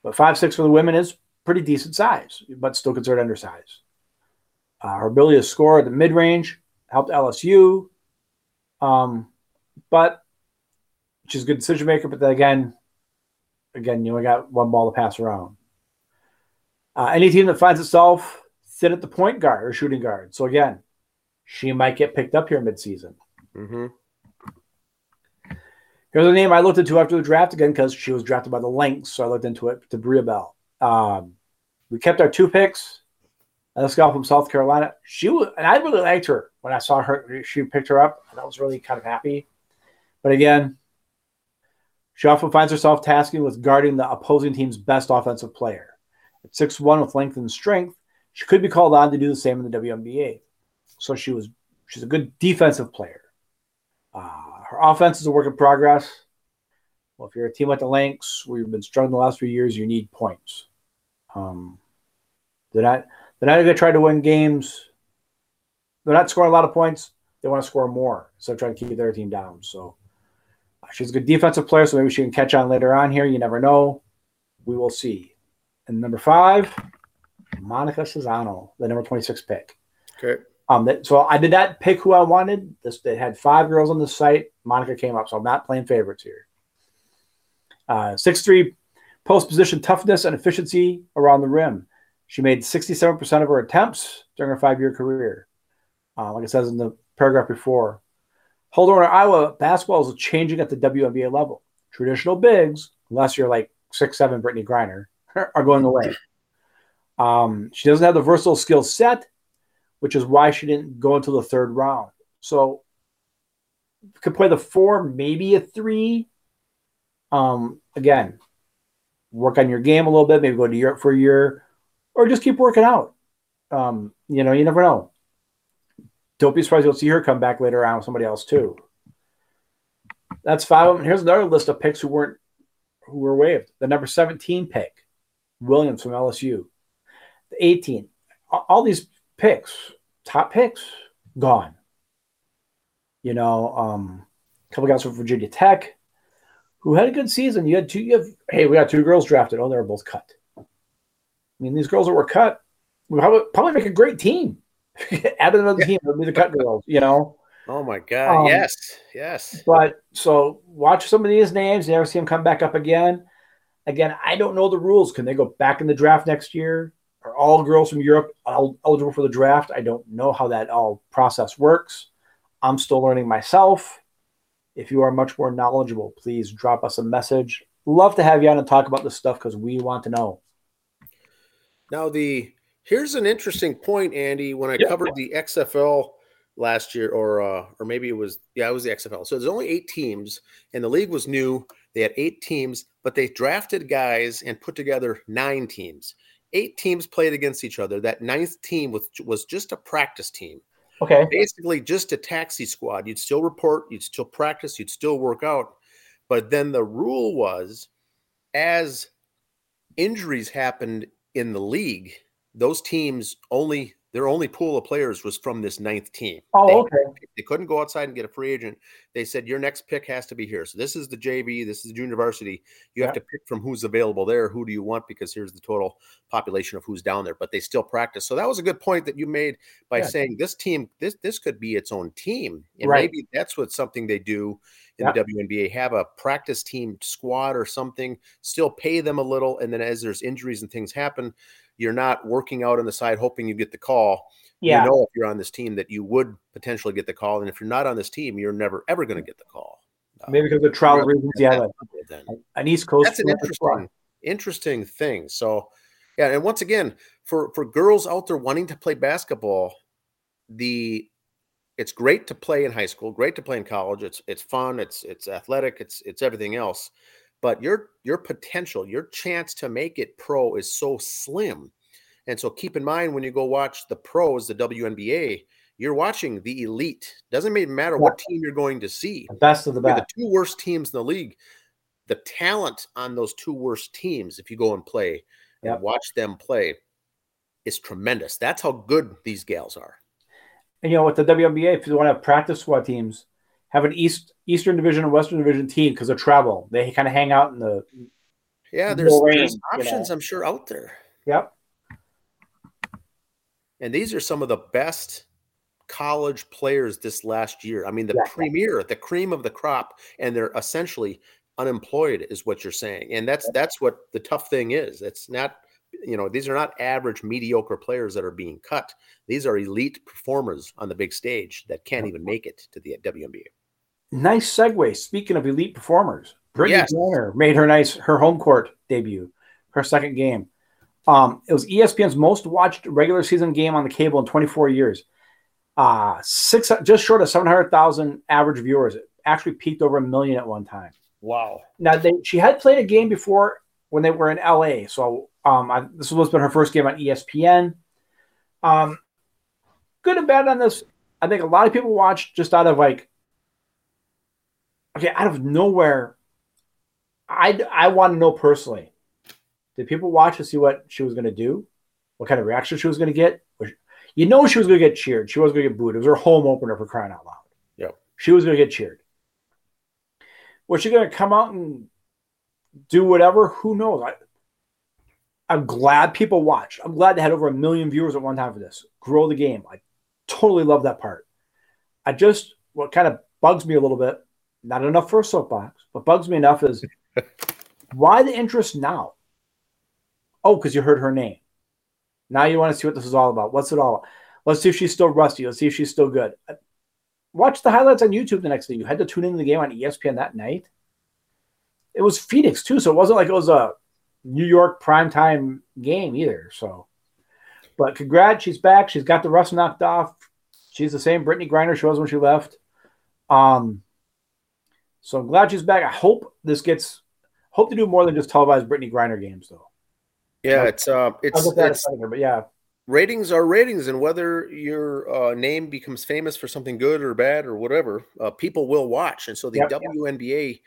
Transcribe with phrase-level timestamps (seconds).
[0.02, 3.80] But five six for the women is pretty decent size, but still considered undersized.
[4.80, 7.88] Uh, her ability to score at the mid range helped LSU.
[8.84, 9.28] Um,
[9.90, 10.22] but
[11.28, 12.08] she's a good decision maker.
[12.08, 12.74] But then again,
[13.74, 15.56] again, you only got one ball to pass around.
[16.96, 20.34] Uh, any team that finds itself thin at the point guard or shooting guard.
[20.34, 20.80] So again,
[21.44, 23.14] she might get picked up here midseason.
[23.56, 23.86] Mm-hmm.
[26.12, 28.60] Here's a name I looked into after the draft again because she was drafted by
[28.60, 30.54] the Lynx, so I looked into it to Brea Beal.
[30.80, 31.32] Um,
[31.90, 33.00] we kept our two picks.
[33.76, 34.94] Let's go from South Carolina.
[35.02, 37.42] She was, and I really liked her when I saw her.
[37.44, 39.48] She picked her up, and I was really kind of happy.
[40.22, 40.78] But again,
[42.14, 45.90] she often finds herself tasking with guarding the opposing team's best offensive player.
[46.44, 47.96] At six one with length and strength,
[48.32, 50.40] she could be called on to do the same in the WNBA.
[50.98, 51.48] So she was
[51.88, 53.22] she's a good defensive player.
[54.14, 56.08] Uh, her offense is a work in progress.
[57.18, 59.48] Well, if you're a team like the Lynx, where you've been struggling the last few
[59.48, 60.66] years, you need points.
[61.34, 61.78] Um,
[62.72, 63.06] they're not
[63.44, 64.86] they're not going to try to win games.
[66.04, 67.10] They're not scoring a lot of points.
[67.42, 69.62] They want to score more, so trying to keep their team down.
[69.62, 69.96] So
[70.82, 73.26] uh, she's a good defensive player, so maybe she can catch on later on here.
[73.26, 74.02] You never know.
[74.64, 75.34] We will see.
[75.86, 76.74] And number five,
[77.56, 79.76] Monika Czinano, the number 26 pick.
[80.22, 80.42] Okay.
[80.70, 82.74] Um, that, so I did not pick who I wanted.
[82.82, 84.46] This they had five girls on the site.
[84.66, 86.46] Monika came up, so I'm not playing favorites here.
[87.86, 88.76] Uh, six three
[89.26, 91.86] post position toughness and efficiency around the rim.
[92.34, 95.46] She made 67% of her attempts during her five year career.
[96.18, 98.00] Uh, like it says in the paragraph before.
[98.70, 101.62] Holder in Iowa, basketball is changing at the WNBA level.
[101.92, 105.04] Traditional bigs, unless you're like six seven Brittney Griner,
[105.54, 106.14] are going away.
[107.18, 109.26] Um, she doesn't have the versatile skill set
[110.04, 112.10] which is why she didn't go into the third round.
[112.42, 112.82] So
[114.20, 116.28] could play the four, maybe a three.
[117.32, 118.38] Um, again,
[119.32, 121.63] work on your game a little bit, maybe go to Europe for a year,
[122.14, 123.14] or just keep working out.
[123.70, 125.10] Um, you know, you never know.
[126.38, 128.76] Don't be surprised you'll see her come back later on with somebody else too.
[130.42, 131.04] That's five of them.
[131.04, 132.38] Here's another list of picks who weren't
[133.06, 133.70] who were waived.
[133.80, 134.92] The number 17 pick,
[135.60, 136.66] Williams from LSU.
[137.50, 138.08] The 18.
[138.50, 139.74] All these picks,
[140.24, 140.84] top picks,
[141.38, 141.74] gone.
[143.22, 144.26] You know, um,
[144.70, 145.96] a couple guys from Virginia Tech
[146.84, 147.66] who had a good season.
[147.66, 149.58] You had two, you have, hey, we got two girls drafted.
[149.58, 150.30] Oh, they were both cut.
[151.64, 152.60] I mean, these girls that were cut
[153.08, 153.20] would
[153.52, 154.58] probably make a great team.
[155.38, 157.36] Add another team, would be the cut girls, you know?
[157.66, 158.42] Oh my God.
[158.42, 158.76] Um, yes.
[159.14, 159.62] Yes.
[159.66, 161.88] But so watch some of these names.
[161.88, 163.24] You never see them come back up again.
[163.86, 165.12] Again, I don't know the rules.
[165.12, 166.92] Can they go back in the draft next year?
[167.24, 169.70] are all girls from Europe eligible for the draft?
[169.74, 172.10] I don't know how that all process works.
[172.62, 173.98] I'm still learning myself.
[174.76, 177.64] If you are much more knowledgeable, please drop us a message.
[177.86, 180.40] Love to have you on and talk about this stuff because we want to know.
[181.94, 182.52] Now, the
[182.82, 184.52] here's an interesting point, Andy.
[184.52, 184.88] When I yep.
[184.88, 186.10] covered the XFL
[186.56, 189.24] last year, or uh, or maybe it was yeah, it was the XFL.
[189.24, 190.40] So there's only eight teams,
[190.72, 191.64] and the league was new.
[191.94, 196.16] They had eight teams, but they drafted guys and put together nine teams
[196.54, 198.00] eight teams played against each other.
[198.00, 200.60] That ninth team was was just a practice team.
[201.02, 201.26] Okay.
[201.30, 203.06] Basically, just a taxi squad.
[203.06, 205.74] You'd still report, you'd still practice, you'd still work out.
[206.28, 207.88] But then the rule was
[208.54, 209.08] as
[209.96, 212.12] injuries happened in the league,
[212.54, 216.40] those teams only their only pool of players was from this ninth team.
[216.54, 217.26] Oh, they, okay.
[217.36, 218.78] They couldn't go outside and get a free agent.
[219.12, 220.64] They said your next pick has to be here.
[220.64, 222.62] So this is the JV, this is junior varsity.
[222.94, 223.06] You yeah.
[223.06, 224.48] have to pick from who's available there.
[224.48, 225.08] Who do you want?
[225.08, 225.98] Because here's the total
[226.30, 227.34] population of who's down there.
[227.34, 228.24] But they still practice.
[228.24, 229.58] So that was a good point that you made
[229.90, 230.06] by yeah.
[230.06, 233.10] saying this team, this this could be its own team, and right.
[233.10, 234.60] maybe that's what something they do
[235.00, 235.12] in yeah.
[235.12, 235.72] the WNBA.
[235.72, 238.16] Have a practice team squad or something.
[238.42, 241.34] Still pay them a little, and then as there's injuries and things happen
[241.76, 244.26] you're not working out on the side hoping you get the call.
[244.60, 244.84] Yeah.
[244.84, 247.48] You know, if you're on this team, that you would potentially get the call, and
[247.48, 249.80] if you're not on this team, you're never ever going to get the call.
[250.22, 251.32] Uh, Maybe because of travel reasons.
[251.36, 251.66] Yeah,
[252.08, 252.24] then.
[252.56, 253.04] an East Coast.
[253.04, 253.88] That's an interesting,
[254.22, 255.28] interesting thing.
[255.28, 255.68] So,
[256.16, 259.74] yeah, and once again, for for girls out there wanting to play basketball,
[260.48, 261.08] the
[261.76, 264.02] it's great to play in high school, great to play in college.
[264.02, 266.90] It's it's fun, it's it's athletic, it's it's everything else
[267.44, 271.70] but your your potential, your chance to make it pro is so slim.
[272.26, 275.44] And so keep in mind when you go watch the pros, the WNBA,
[275.76, 277.14] you're watching the elite.
[277.30, 279.26] Doesn't even matter what team you're going to see.
[279.28, 280.06] The best of the best.
[280.16, 281.36] The two worst teams in the league.
[282.06, 285.22] The talent on those two worst teams, if you go and play
[285.62, 285.74] yep.
[285.74, 286.76] and watch them play,
[287.66, 288.38] is tremendous.
[288.38, 289.96] That's how good these gals are.
[290.82, 293.26] And you know, with the WNBA, if you want to have practice squad teams,
[293.74, 296.68] have an East Eastern Division and Western Division team because of travel.
[296.70, 297.84] They kind of hang out in the
[298.72, 298.94] yeah.
[298.94, 300.14] There's, rain, there's options know.
[300.14, 300.96] I'm sure out there.
[301.26, 301.52] Yep.
[303.80, 305.24] And these are some of the best
[305.88, 307.84] college players this last year.
[307.86, 308.30] I mean, the yeah.
[308.32, 311.20] premier, the cream of the crop, and they're essentially
[311.58, 313.08] unemployed, is what you're saying.
[313.12, 315.02] And that's that's what the tough thing is.
[315.02, 315.56] It's not
[316.04, 318.92] you know these are not average mediocre players that are being cut
[319.28, 322.98] these are elite performers on the big stage that can't even make it to the
[323.04, 323.44] WNBA
[324.14, 324.96] nice segue.
[324.96, 326.92] Speaking of elite performers, Brittney Yes.
[326.92, 329.32] Griner made her nice her home court debut,
[329.70, 330.48] her second game.
[331.06, 335.02] Um, it was ESPN's most watched regular season game on the cable in 24 years.
[335.76, 338.94] Uh, six just short of 700,000 average viewers.
[338.94, 340.92] It actually peaked over a million at one time.
[341.20, 341.60] Wow.
[341.78, 343.58] Now they she had played a game before
[343.90, 344.86] when they were in LA.
[344.86, 347.74] So um, I, this was been her first game on ESPN.
[348.62, 348.98] Um,
[350.02, 350.84] good and bad on this.
[351.20, 353.08] I think a lot of people watched just out of like,
[354.96, 356.16] okay, out of nowhere.
[357.28, 358.92] I I want to know personally.
[359.76, 361.66] Did people watch to see what she was going to do?
[362.18, 363.44] What kind of reaction she was going to get?
[364.14, 365.28] You know she was going to get cheered.
[365.28, 365.96] She was going to get booed.
[365.96, 367.34] It was her home opener for crying out loud.
[367.78, 367.96] Yep.
[368.16, 369.00] She was going to get cheered.
[370.68, 371.88] Was she going to come out and
[372.88, 373.48] do whatever?
[373.48, 374.04] Who knows?
[374.06, 374.14] I,
[375.52, 376.80] I'm glad people watched.
[376.84, 378.86] I'm glad they had over a million viewers at one time for this.
[379.00, 379.64] Grow the game.
[379.70, 379.80] I
[380.28, 381.26] totally love that part.
[382.06, 384.24] I just, what kind of bugs me a little bit,
[384.64, 386.84] not enough for a soapbox, but bugs me enough is
[387.94, 389.12] why the interest now?
[390.42, 391.36] Oh, because you heard her name.
[392.30, 393.52] Now you want to see what this is all about.
[393.52, 394.08] What's it all about?
[394.44, 395.46] Let's see if she's still rusty.
[395.46, 396.34] Let's see if she's still good.
[397.32, 398.74] Watch the highlights on YouTube the next day.
[398.74, 400.68] You had to tune into the game on ESPN that night.
[401.94, 403.72] It was Phoenix too, so it wasn't like it was a
[404.24, 406.50] New York primetime game either.
[406.52, 406.86] So,
[407.78, 408.88] but congrats, she's back.
[408.88, 410.14] She's got the rust knocked off.
[410.72, 412.56] She's the same Brittney Griner she was when she left.
[413.30, 413.82] Um,
[415.04, 415.84] so I'm glad she's back.
[415.84, 417.02] I hope this gets.
[417.50, 419.68] Hope to do more than just televised Brittney Griner games, though.
[420.42, 422.44] Yeah, it's uh, it's, get that in a it's but yeah,
[422.86, 427.44] ratings are ratings, and whether your uh, name becomes famous for something good or bad
[427.44, 429.28] or whatever, uh, people will watch.
[429.28, 429.82] And so the Yep, yep.
[429.94, 430.60] WNBA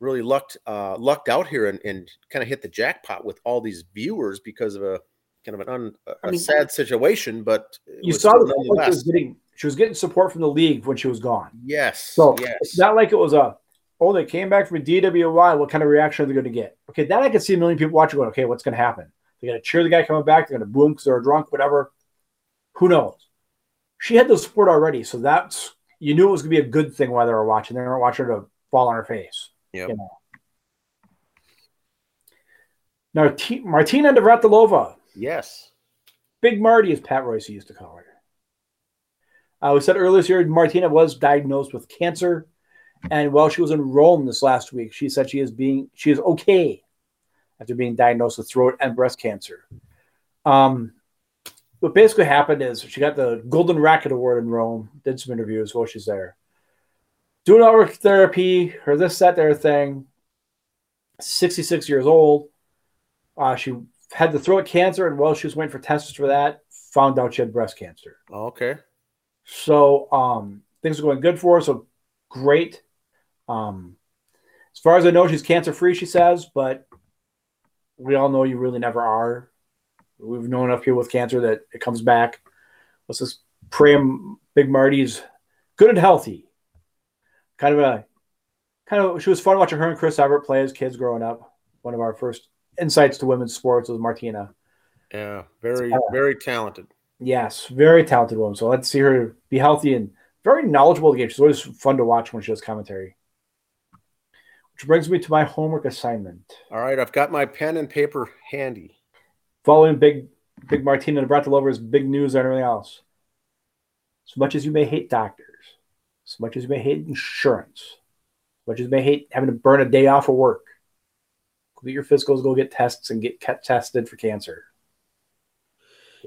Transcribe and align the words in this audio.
really 0.00 0.22
lucked 0.22 0.56
uh, 0.66 0.96
lucked 0.96 1.28
out 1.28 1.46
here 1.46 1.66
and, 1.66 1.78
and 1.84 2.10
kind 2.30 2.42
of 2.42 2.48
hit 2.48 2.62
the 2.62 2.68
jackpot 2.68 3.26
with 3.26 3.40
all 3.44 3.60
these 3.60 3.84
viewers 3.94 4.40
because 4.40 4.74
of 4.74 4.82
a 4.82 5.00
kind 5.44 5.60
of 5.60 5.60
an 5.60 5.68
un, 5.68 5.92
a, 6.06 6.14
I 6.24 6.30
mean, 6.30 6.40
sad 6.40 6.70
situation, 6.70 7.42
but 7.42 7.78
you 8.02 8.14
saw 8.14 8.32
the 8.32 8.46
that 8.46 8.54
she 8.62 8.68
nonetheless. 8.68 8.88
was 8.88 9.02
getting 9.02 9.36
she 9.60 9.66
was 9.66 9.76
getting 9.76 9.92
support 9.92 10.32
from 10.32 10.40
the 10.40 10.48
league 10.48 10.86
when 10.86 10.96
she 10.96 11.06
was 11.06 11.20
gone. 11.20 11.50
Yes, 11.62 12.00
So 12.14 12.34
yes, 12.40 12.56
it's 12.62 12.78
not 12.78 12.96
like 12.96 13.12
it 13.12 13.16
was 13.16 13.34
a 13.34 13.58
oh 14.00 14.10
they 14.14 14.24
came 14.24 14.48
back 14.48 14.66
from 14.66 14.82
DWI. 14.82 15.58
What 15.58 15.68
kind 15.68 15.84
of 15.84 15.90
reaction 15.90 16.24
are 16.24 16.28
they 16.28 16.32
going 16.32 16.44
to 16.44 16.50
get? 16.50 16.78
Okay, 16.88 17.04
then 17.04 17.22
I 17.22 17.28
could 17.28 17.42
see 17.42 17.52
a 17.52 17.58
million 17.58 17.76
people 17.76 17.92
watching 17.92 18.16
going, 18.16 18.30
okay, 18.30 18.46
what's 18.46 18.62
going 18.62 18.72
to 18.72 18.82
happen? 18.82 19.12
They're 19.38 19.50
going 19.50 19.60
to 19.60 19.62
cheer 19.62 19.82
the 19.82 19.90
guy 19.90 20.02
coming 20.02 20.24
back. 20.24 20.48
They're 20.48 20.56
going 20.56 20.66
to 20.66 20.72
boo 20.72 20.86
him 20.86 20.92
because 20.92 21.04
they're 21.04 21.20
drunk, 21.20 21.52
whatever. 21.52 21.92
Who 22.76 22.88
knows? 22.88 23.16
She 23.98 24.14
had 24.14 24.28
the 24.28 24.38
support 24.38 24.70
already, 24.70 25.04
so 25.04 25.18
that's 25.18 25.74
you 25.98 26.14
knew 26.14 26.28
it 26.28 26.32
was 26.32 26.40
going 26.40 26.56
to 26.56 26.62
be 26.62 26.66
a 26.66 26.70
good 26.70 26.94
thing 26.94 27.10
while 27.10 27.26
they 27.26 27.32
were 27.34 27.44
watching. 27.44 27.76
They 27.76 27.82
weren't 27.82 28.00
watching 28.00 28.24
her 28.24 28.36
to 28.36 28.46
fall 28.70 28.88
on 28.88 28.94
her 28.94 29.04
face. 29.04 29.50
Yep. 29.74 29.90
You 29.90 29.96
know. 29.96 30.10
Now, 33.12 33.28
T- 33.28 33.60
Martina 33.60 34.14
Navratilova, 34.14 34.94
yes. 35.14 35.70
Big 36.40 36.62
Marty, 36.62 36.92
as 36.92 37.00
Pat 37.00 37.24
Royce 37.24 37.50
used 37.50 37.66
to 37.66 37.74
call 37.74 37.96
her. 37.96 38.06
Uh, 39.62 39.72
we 39.74 39.80
said 39.80 39.96
earlier 39.96 40.20
this 40.20 40.28
year, 40.28 40.46
Martina 40.46 40.88
was 40.88 41.16
diagnosed 41.16 41.74
with 41.74 41.88
cancer, 41.88 42.46
and 43.10 43.32
while 43.32 43.48
she 43.48 43.60
was 43.60 43.70
in 43.70 43.80
Rome 43.80 44.26
this 44.26 44.42
last 44.42 44.72
week, 44.72 44.92
she 44.92 45.08
said 45.08 45.28
she 45.28 45.40
is 45.40 45.50
being 45.50 45.90
she 45.94 46.10
is 46.10 46.18
okay 46.20 46.82
after 47.60 47.74
being 47.74 47.94
diagnosed 47.94 48.38
with 48.38 48.48
throat 48.48 48.76
and 48.80 48.96
breast 48.96 49.18
cancer. 49.20 49.64
Um, 50.44 50.92
what 51.80 51.94
basically 51.94 52.24
happened 52.24 52.62
is 52.62 52.82
she 52.82 53.00
got 53.00 53.16
the 53.16 53.42
Golden 53.48 53.78
Racket 53.78 54.12
Award 54.12 54.42
in 54.42 54.50
Rome, 54.50 54.90
did 55.04 55.20
some 55.20 55.32
interviews 55.32 55.74
while 55.74 55.86
she's 55.86 56.06
there, 56.06 56.36
doing 57.44 57.62
her 57.62 57.86
therapy, 57.86 58.68
her 58.68 58.96
this, 58.96 59.18
that, 59.18 59.36
there 59.36 59.54
thing. 59.54 60.06
66 61.20 61.88
years 61.88 62.06
old. 62.06 62.48
Uh, 63.36 63.56
she 63.56 63.74
had 64.12 64.32
the 64.32 64.38
throat 64.38 64.66
cancer, 64.66 65.06
and 65.06 65.18
while 65.18 65.34
she 65.34 65.46
was 65.46 65.56
waiting 65.56 65.70
for 65.70 65.78
tests 65.78 66.12
for 66.12 66.28
that, 66.28 66.60
found 66.92 67.18
out 67.18 67.34
she 67.34 67.42
had 67.42 67.52
breast 67.52 67.78
cancer. 67.78 68.16
Okay. 68.32 68.76
So 69.52 70.10
um, 70.12 70.62
things 70.82 70.98
are 70.98 71.02
going 71.02 71.20
good 71.20 71.40
for 71.40 71.56
her. 71.56 71.60
So 71.60 71.86
great. 72.28 72.82
Um, 73.48 73.96
as 74.72 74.80
far 74.80 74.96
as 74.96 75.04
I 75.04 75.10
know, 75.10 75.26
she's 75.26 75.42
cancer 75.42 75.72
free. 75.72 75.94
She 75.94 76.06
says, 76.06 76.46
but 76.54 76.86
we 77.96 78.14
all 78.14 78.28
know 78.28 78.44
you 78.44 78.58
really 78.58 78.78
never 78.78 79.02
are. 79.02 79.50
We've 80.18 80.48
known 80.48 80.70
enough 80.70 80.84
people 80.84 80.98
with 80.98 81.10
cancer 81.10 81.40
that 81.40 81.62
it 81.72 81.80
comes 81.80 82.00
back. 82.00 82.40
Let's 83.08 83.18
just 83.18 83.40
pray 83.70 83.96
Big 84.54 84.70
Marty's 84.70 85.22
good 85.76 85.90
and 85.90 85.98
healthy. 85.98 86.46
Kind 87.58 87.74
of 87.74 87.80
a 87.80 88.06
kind 88.86 89.02
of. 89.02 89.22
She 89.22 89.30
was 89.30 89.40
fun 89.40 89.58
watching 89.58 89.78
her 89.78 89.88
and 89.88 89.98
Chris 89.98 90.18
Evert 90.18 90.46
play 90.46 90.62
as 90.62 90.72
kids 90.72 90.96
growing 90.96 91.22
up. 91.22 91.54
One 91.82 91.94
of 91.94 92.00
our 92.00 92.14
first 92.14 92.48
insights 92.80 93.18
to 93.18 93.26
women's 93.26 93.54
sports 93.54 93.88
was 93.88 93.98
Martina. 93.98 94.54
Yeah, 95.12 95.44
very, 95.60 95.92
Uh, 95.92 95.98
very 96.12 96.36
talented. 96.36 96.86
Yes, 97.20 97.66
very 97.66 98.02
talented 98.04 98.38
woman. 98.38 98.56
So 98.56 98.68
let's 98.68 98.88
see 98.88 99.00
her 99.00 99.36
be 99.50 99.58
healthy 99.58 99.94
and 99.94 100.10
very 100.42 100.62
knowledgeable 100.62 101.10
of 101.10 101.16
the 101.16 101.18
game. 101.18 101.28
She's 101.28 101.38
always 101.38 101.60
fun 101.60 101.98
to 101.98 102.04
watch 102.04 102.32
when 102.32 102.42
she 102.42 102.50
does 102.50 102.62
commentary. 102.62 103.16
Which 104.72 104.86
brings 104.86 105.10
me 105.10 105.18
to 105.18 105.30
my 105.30 105.44
homework 105.44 105.84
assignment. 105.84 106.50
All 106.70 106.80
right, 106.80 106.98
I've 106.98 107.12
got 107.12 107.30
my 107.30 107.44
pen 107.44 107.76
and 107.76 107.90
paper 107.90 108.30
handy. 108.50 108.96
Following 109.64 109.98
big 109.98 110.28
big 110.68 110.82
Martina 110.82 111.22
Navratilova 111.22 111.70
is 111.70 111.78
big 111.78 112.08
news 112.08 112.34
and 112.34 112.44
everything 112.44 112.64
else. 112.64 113.02
As 114.30 114.36
much 114.38 114.54
as 114.54 114.64
you 114.64 114.70
may 114.70 114.86
hate 114.86 115.10
doctors, 115.10 115.76
as 116.26 116.40
much 116.40 116.56
as 116.56 116.62
you 116.62 116.68
may 116.70 116.78
hate 116.78 117.06
insurance, 117.06 117.82
as 118.62 118.66
much 118.66 118.80
as 118.80 118.84
you 118.84 118.90
may 118.90 119.02
hate 119.02 119.28
having 119.30 119.48
to 119.48 119.52
burn 119.52 119.82
a 119.82 119.84
day 119.84 120.06
off 120.06 120.30
of 120.30 120.36
work, 120.36 120.64
go 121.76 121.84
get 121.84 121.92
your 121.92 122.04
physicals, 122.04 122.42
go 122.42 122.54
get 122.54 122.70
tests 122.70 123.10
and 123.10 123.20
get 123.20 123.42
tested 123.62 124.08
for 124.08 124.16
cancer. 124.16 124.64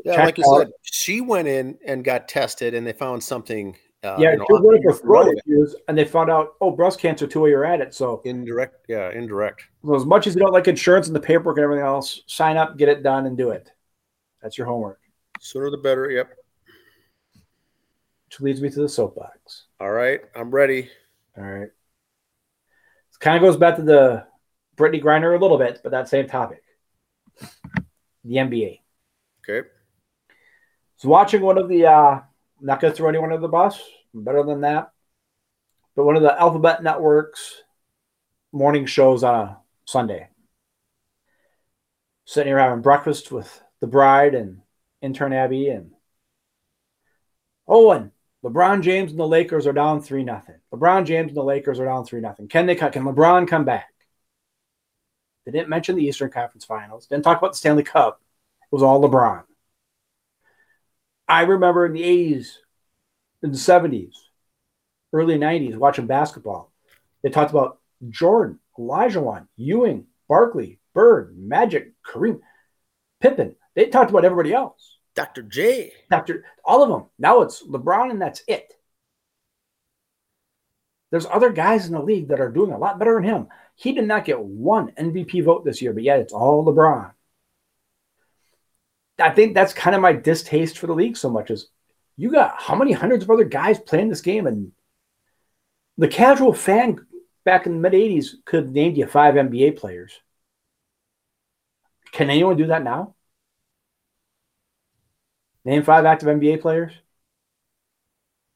Yeah, 0.03 0.15
Check 0.15 0.25
like 0.25 0.37
you 0.37 0.57
said, 0.57 0.71
she 0.81 1.21
went 1.21 1.47
in 1.47 1.77
and 1.85 2.03
got 2.03 2.27
tested, 2.27 2.73
and 2.73 2.85
they 2.85 2.93
found 2.93 3.23
something. 3.23 3.75
Uh, 4.03 4.17
yeah, 4.19 4.33
you 4.33 4.37
know, 4.37 4.91
throat 4.93 5.33
issues, 5.45 5.75
and 5.87 5.97
they 5.97 6.03
found 6.03 6.29
out, 6.29 6.55
oh, 6.59 6.71
breast 6.71 6.99
cancer 6.99 7.25
too 7.25 7.47
you're 7.47 7.63
at 7.63 7.79
it. 7.79 7.93
So 7.93 8.21
indirect. 8.25 8.85
Yeah, 8.89 9.11
indirect. 9.11 9.63
So 9.85 9.95
as 9.95 10.05
much 10.05 10.27
as 10.27 10.35
you 10.35 10.41
don't 10.41 10.51
like 10.51 10.67
insurance 10.67 11.07
and 11.07 11.15
the 11.15 11.21
paperwork 11.21 11.57
and 11.57 11.63
everything 11.63 11.85
else, 11.85 12.21
sign 12.27 12.57
up, 12.57 12.77
get 12.77 12.89
it 12.89 13.01
done, 13.01 13.27
and 13.27 13.37
do 13.37 13.51
it. 13.51 13.71
That's 14.41 14.57
your 14.57 14.67
homework. 14.67 14.99
Sooner 15.39 15.69
the 15.69 15.77
better. 15.77 16.09
Yep. 16.09 16.29
Which 18.27 18.41
leads 18.41 18.61
me 18.61 18.69
to 18.71 18.81
the 18.81 18.89
soapbox. 18.89 19.65
All 19.79 19.91
right, 19.91 20.21
I'm 20.35 20.51
ready. 20.51 20.89
All 21.37 21.43
right. 21.43 21.63
It 21.63 23.19
kind 23.19 23.37
of 23.37 23.41
goes 23.41 23.57
back 23.57 23.77
to 23.77 23.83
the 23.83 24.25
Brittney 24.75 25.01
Griner 25.01 25.37
a 25.37 25.41
little 25.41 25.57
bit, 25.57 25.79
but 25.81 25.91
that 25.91 26.09
same 26.09 26.27
topic. 26.27 26.61
The 28.25 28.35
NBA. 28.35 28.79
Okay. 29.47 29.67
So 31.03 31.09
watching 31.09 31.41
one 31.41 31.57
of 31.57 31.67
the 31.67 31.85
uh 31.85 32.11
I'm 32.11 32.25
not 32.61 32.79
gonna 32.79 32.93
throw 32.93 33.09
anyone 33.09 33.33
under 33.33 33.41
the 33.41 33.49
bus, 33.49 33.77
I'm 34.15 34.23
better 34.23 34.41
than 34.41 34.61
that. 34.61 34.93
But 35.97 36.05
one 36.05 36.15
of 36.15 36.21
the 36.21 36.39
Alphabet 36.39 36.81
Network's 36.81 37.61
morning 38.53 38.85
shows 38.85 39.21
on 39.21 39.35
a 39.35 39.57
Sunday. 39.83 40.29
Sitting 42.23 42.47
here 42.47 42.57
having 42.57 42.81
breakfast 42.81 43.33
with 43.33 43.61
the 43.81 43.87
bride 43.87 44.33
and 44.33 44.61
intern 45.01 45.33
Abby 45.33 45.67
and 45.67 45.91
Owen. 47.67 48.13
LeBron 48.41 48.81
James 48.81 49.11
and 49.11 49.19
the 49.19 49.27
Lakers 49.27 49.67
are 49.67 49.73
down 49.73 50.01
three 50.01 50.23
nothing. 50.23 50.55
LeBron 50.73 51.05
James 51.05 51.31
and 51.31 51.37
the 51.37 51.43
Lakers 51.43 51.81
are 51.81 51.85
down 51.85 52.05
three 52.05 52.21
nothing. 52.21 52.47
Can 52.47 52.65
they 52.65 52.75
cut? 52.75 52.93
Can 52.93 53.03
LeBron 53.03 53.45
come 53.49 53.65
back? 53.65 53.93
They 55.45 55.51
didn't 55.51 55.67
mention 55.67 55.97
the 55.97 56.05
Eastern 56.05 56.31
Conference 56.31 56.63
Finals. 56.63 57.07
Didn't 57.07 57.25
talk 57.25 57.39
about 57.39 57.51
the 57.51 57.57
Stanley 57.57 57.83
Cup. 57.83 58.21
It 58.71 58.73
was 58.73 58.83
all 58.83 59.01
LeBron. 59.01 59.43
I 61.27 61.41
remember 61.43 61.85
in 61.85 61.93
the 61.93 62.01
80s, 62.01 62.57
in 63.41 63.51
the 63.51 63.57
70s, 63.57 64.13
early 65.11 65.37
90s 65.37 65.77
watching 65.77 66.07
basketball. 66.07 66.71
They 67.21 67.29
talked 67.29 67.51
about 67.51 67.79
Jordan, 68.09 68.59
Olajuwon, 68.77 69.47
Ewing, 69.55 70.07
Barkley, 70.27 70.79
Bird, 70.93 71.37
Magic, 71.37 71.93
Kareem, 72.05 72.41
Pippen. 73.21 73.55
They 73.75 73.85
talked 73.87 74.09
about 74.09 74.25
everybody 74.25 74.53
else. 74.53 74.97
Dr. 75.15 75.43
J. 75.43 75.93
Dr. 76.09 76.43
All 76.65 76.83
of 76.83 76.89
them. 76.89 77.05
Now 77.19 77.41
it's 77.41 77.63
LeBron 77.63 78.11
and 78.11 78.21
that's 78.21 78.43
it. 78.47 78.73
There's 81.11 81.27
other 81.27 81.51
guys 81.51 81.85
in 81.85 81.93
the 81.93 82.01
league 82.01 82.29
that 82.29 82.41
are 82.41 82.49
doing 82.49 82.71
a 82.71 82.77
lot 82.77 82.97
better 82.97 83.13
than 83.13 83.23
him. 83.23 83.47
He 83.75 83.93
did 83.93 84.07
not 84.07 84.25
get 84.25 84.39
one 84.39 84.91
MVP 84.97 85.43
vote 85.43 85.63
this 85.63 85.81
year, 85.81 85.93
but 85.93 86.01
yet 86.01 86.19
it's 86.19 86.33
all 86.33 86.65
LeBron. 86.65 87.11
I 89.19 89.29
think 89.29 89.53
that's 89.53 89.73
kind 89.73 89.95
of 89.95 90.01
my 90.01 90.13
distaste 90.13 90.77
for 90.77 90.87
the 90.87 90.93
league 90.93 91.17
so 91.17 91.29
much 91.29 91.51
is 91.51 91.69
you 92.17 92.31
got 92.31 92.59
how 92.59 92.75
many 92.75 92.91
hundreds 92.91 93.23
of 93.23 93.29
other 93.29 93.43
guys 93.43 93.79
playing 93.79 94.09
this 94.09 94.21
game 94.21 94.47
and 94.47 94.71
the 95.97 96.07
casual 96.07 96.53
fan 96.53 97.05
back 97.43 97.65
in 97.65 97.73
the 97.73 97.79
mid 97.79 97.93
80s 97.93 98.35
could 98.45 98.65
have 98.65 98.73
named 98.73 98.97
you 98.97 99.05
five 99.05 99.35
NBA 99.35 99.77
players. 99.77 100.13
Can 102.11 102.29
anyone 102.29 102.57
do 102.57 102.67
that 102.67 102.83
now? 102.83 103.15
Name 105.65 105.83
five 105.83 106.05
active 106.05 106.29
NBA 106.29 106.61
players. 106.61 106.93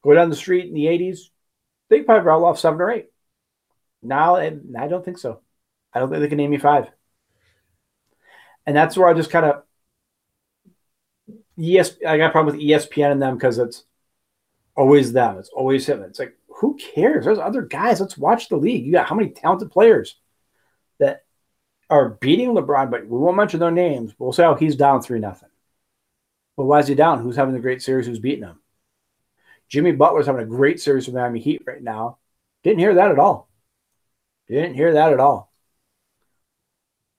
Go 0.03 0.13
down 0.13 0.29
the 0.29 0.35
street 0.35 0.67
in 0.67 0.73
the 0.73 0.85
80s, 0.85 1.29
they 1.89 2.01
probably 2.01 2.25
rattle 2.25 2.45
off 2.45 2.59
seven 2.59 2.79
or 2.79 2.91
eight. 2.91 3.07
Now, 4.01 4.35
I 4.35 4.49
don't 4.87 5.03
think 5.03 5.17
so. 5.17 5.41
I 5.93 5.99
don't 5.99 6.09
think 6.09 6.21
they 6.21 6.27
can 6.27 6.37
name 6.37 6.51
me 6.51 6.57
five. 6.57 6.89
And 8.65 8.75
that's 8.75 8.97
where 8.97 9.07
I 9.07 9.13
just 9.13 9.31
kind 9.31 9.45
of 9.45 9.63
yes, 11.57 11.95
I 12.07 12.17
got 12.17 12.29
a 12.29 12.31
problem 12.31 12.55
with 12.55 12.65
ESPN 12.65 13.11
and 13.11 13.21
them 13.21 13.35
because 13.35 13.57
it's 13.57 13.83
always 14.75 15.11
them. 15.11 15.37
It's 15.37 15.49
always 15.49 15.87
him. 15.87 16.01
It's 16.03 16.19
like, 16.19 16.37
who 16.47 16.77
cares? 16.77 17.25
There's 17.25 17.39
other 17.39 17.63
guys. 17.63 17.99
Let's 17.99 18.17
watch 18.17 18.47
the 18.47 18.55
league. 18.55 18.85
You 18.85 18.93
got 18.93 19.07
how 19.07 19.15
many 19.15 19.29
talented 19.29 19.71
players 19.71 20.15
that 20.99 21.25
are 21.89 22.09
beating 22.09 22.49
LeBron, 22.49 22.91
but 22.91 23.07
we 23.07 23.17
won't 23.17 23.37
mention 23.37 23.59
their 23.59 23.71
names. 23.71 24.13
We'll 24.17 24.33
say, 24.33 24.45
oh, 24.45 24.55
he's 24.55 24.75
down 24.75 25.01
three 25.01 25.19
nothing. 25.19 25.49
Well, 26.55 26.67
why 26.67 26.79
is 26.79 26.87
he 26.87 26.95
down? 26.95 27.21
Who's 27.21 27.35
having 27.35 27.53
the 27.53 27.59
great 27.59 27.81
series? 27.81 28.07
Who's 28.07 28.19
beating 28.19 28.43
him? 28.43 28.59
Jimmy 29.69 29.91
Butler's 29.91 30.25
having 30.25 30.41
a 30.41 30.45
great 30.45 30.79
series 30.79 31.05
with 31.05 31.15
Miami 31.15 31.39
Heat 31.39 31.61
right 31.65 31.81
now. 31.81 32.17
Didn't 32.63 32.79
hear 32.79 32.95
that 32.95 33.11
at 33.11 33.19
all. 33.19 33.49
Didn't 34.47 34.75
hear 34.75 34.93
that 34.93 35.13
at 35.13 35.19
all. 35.19 35.51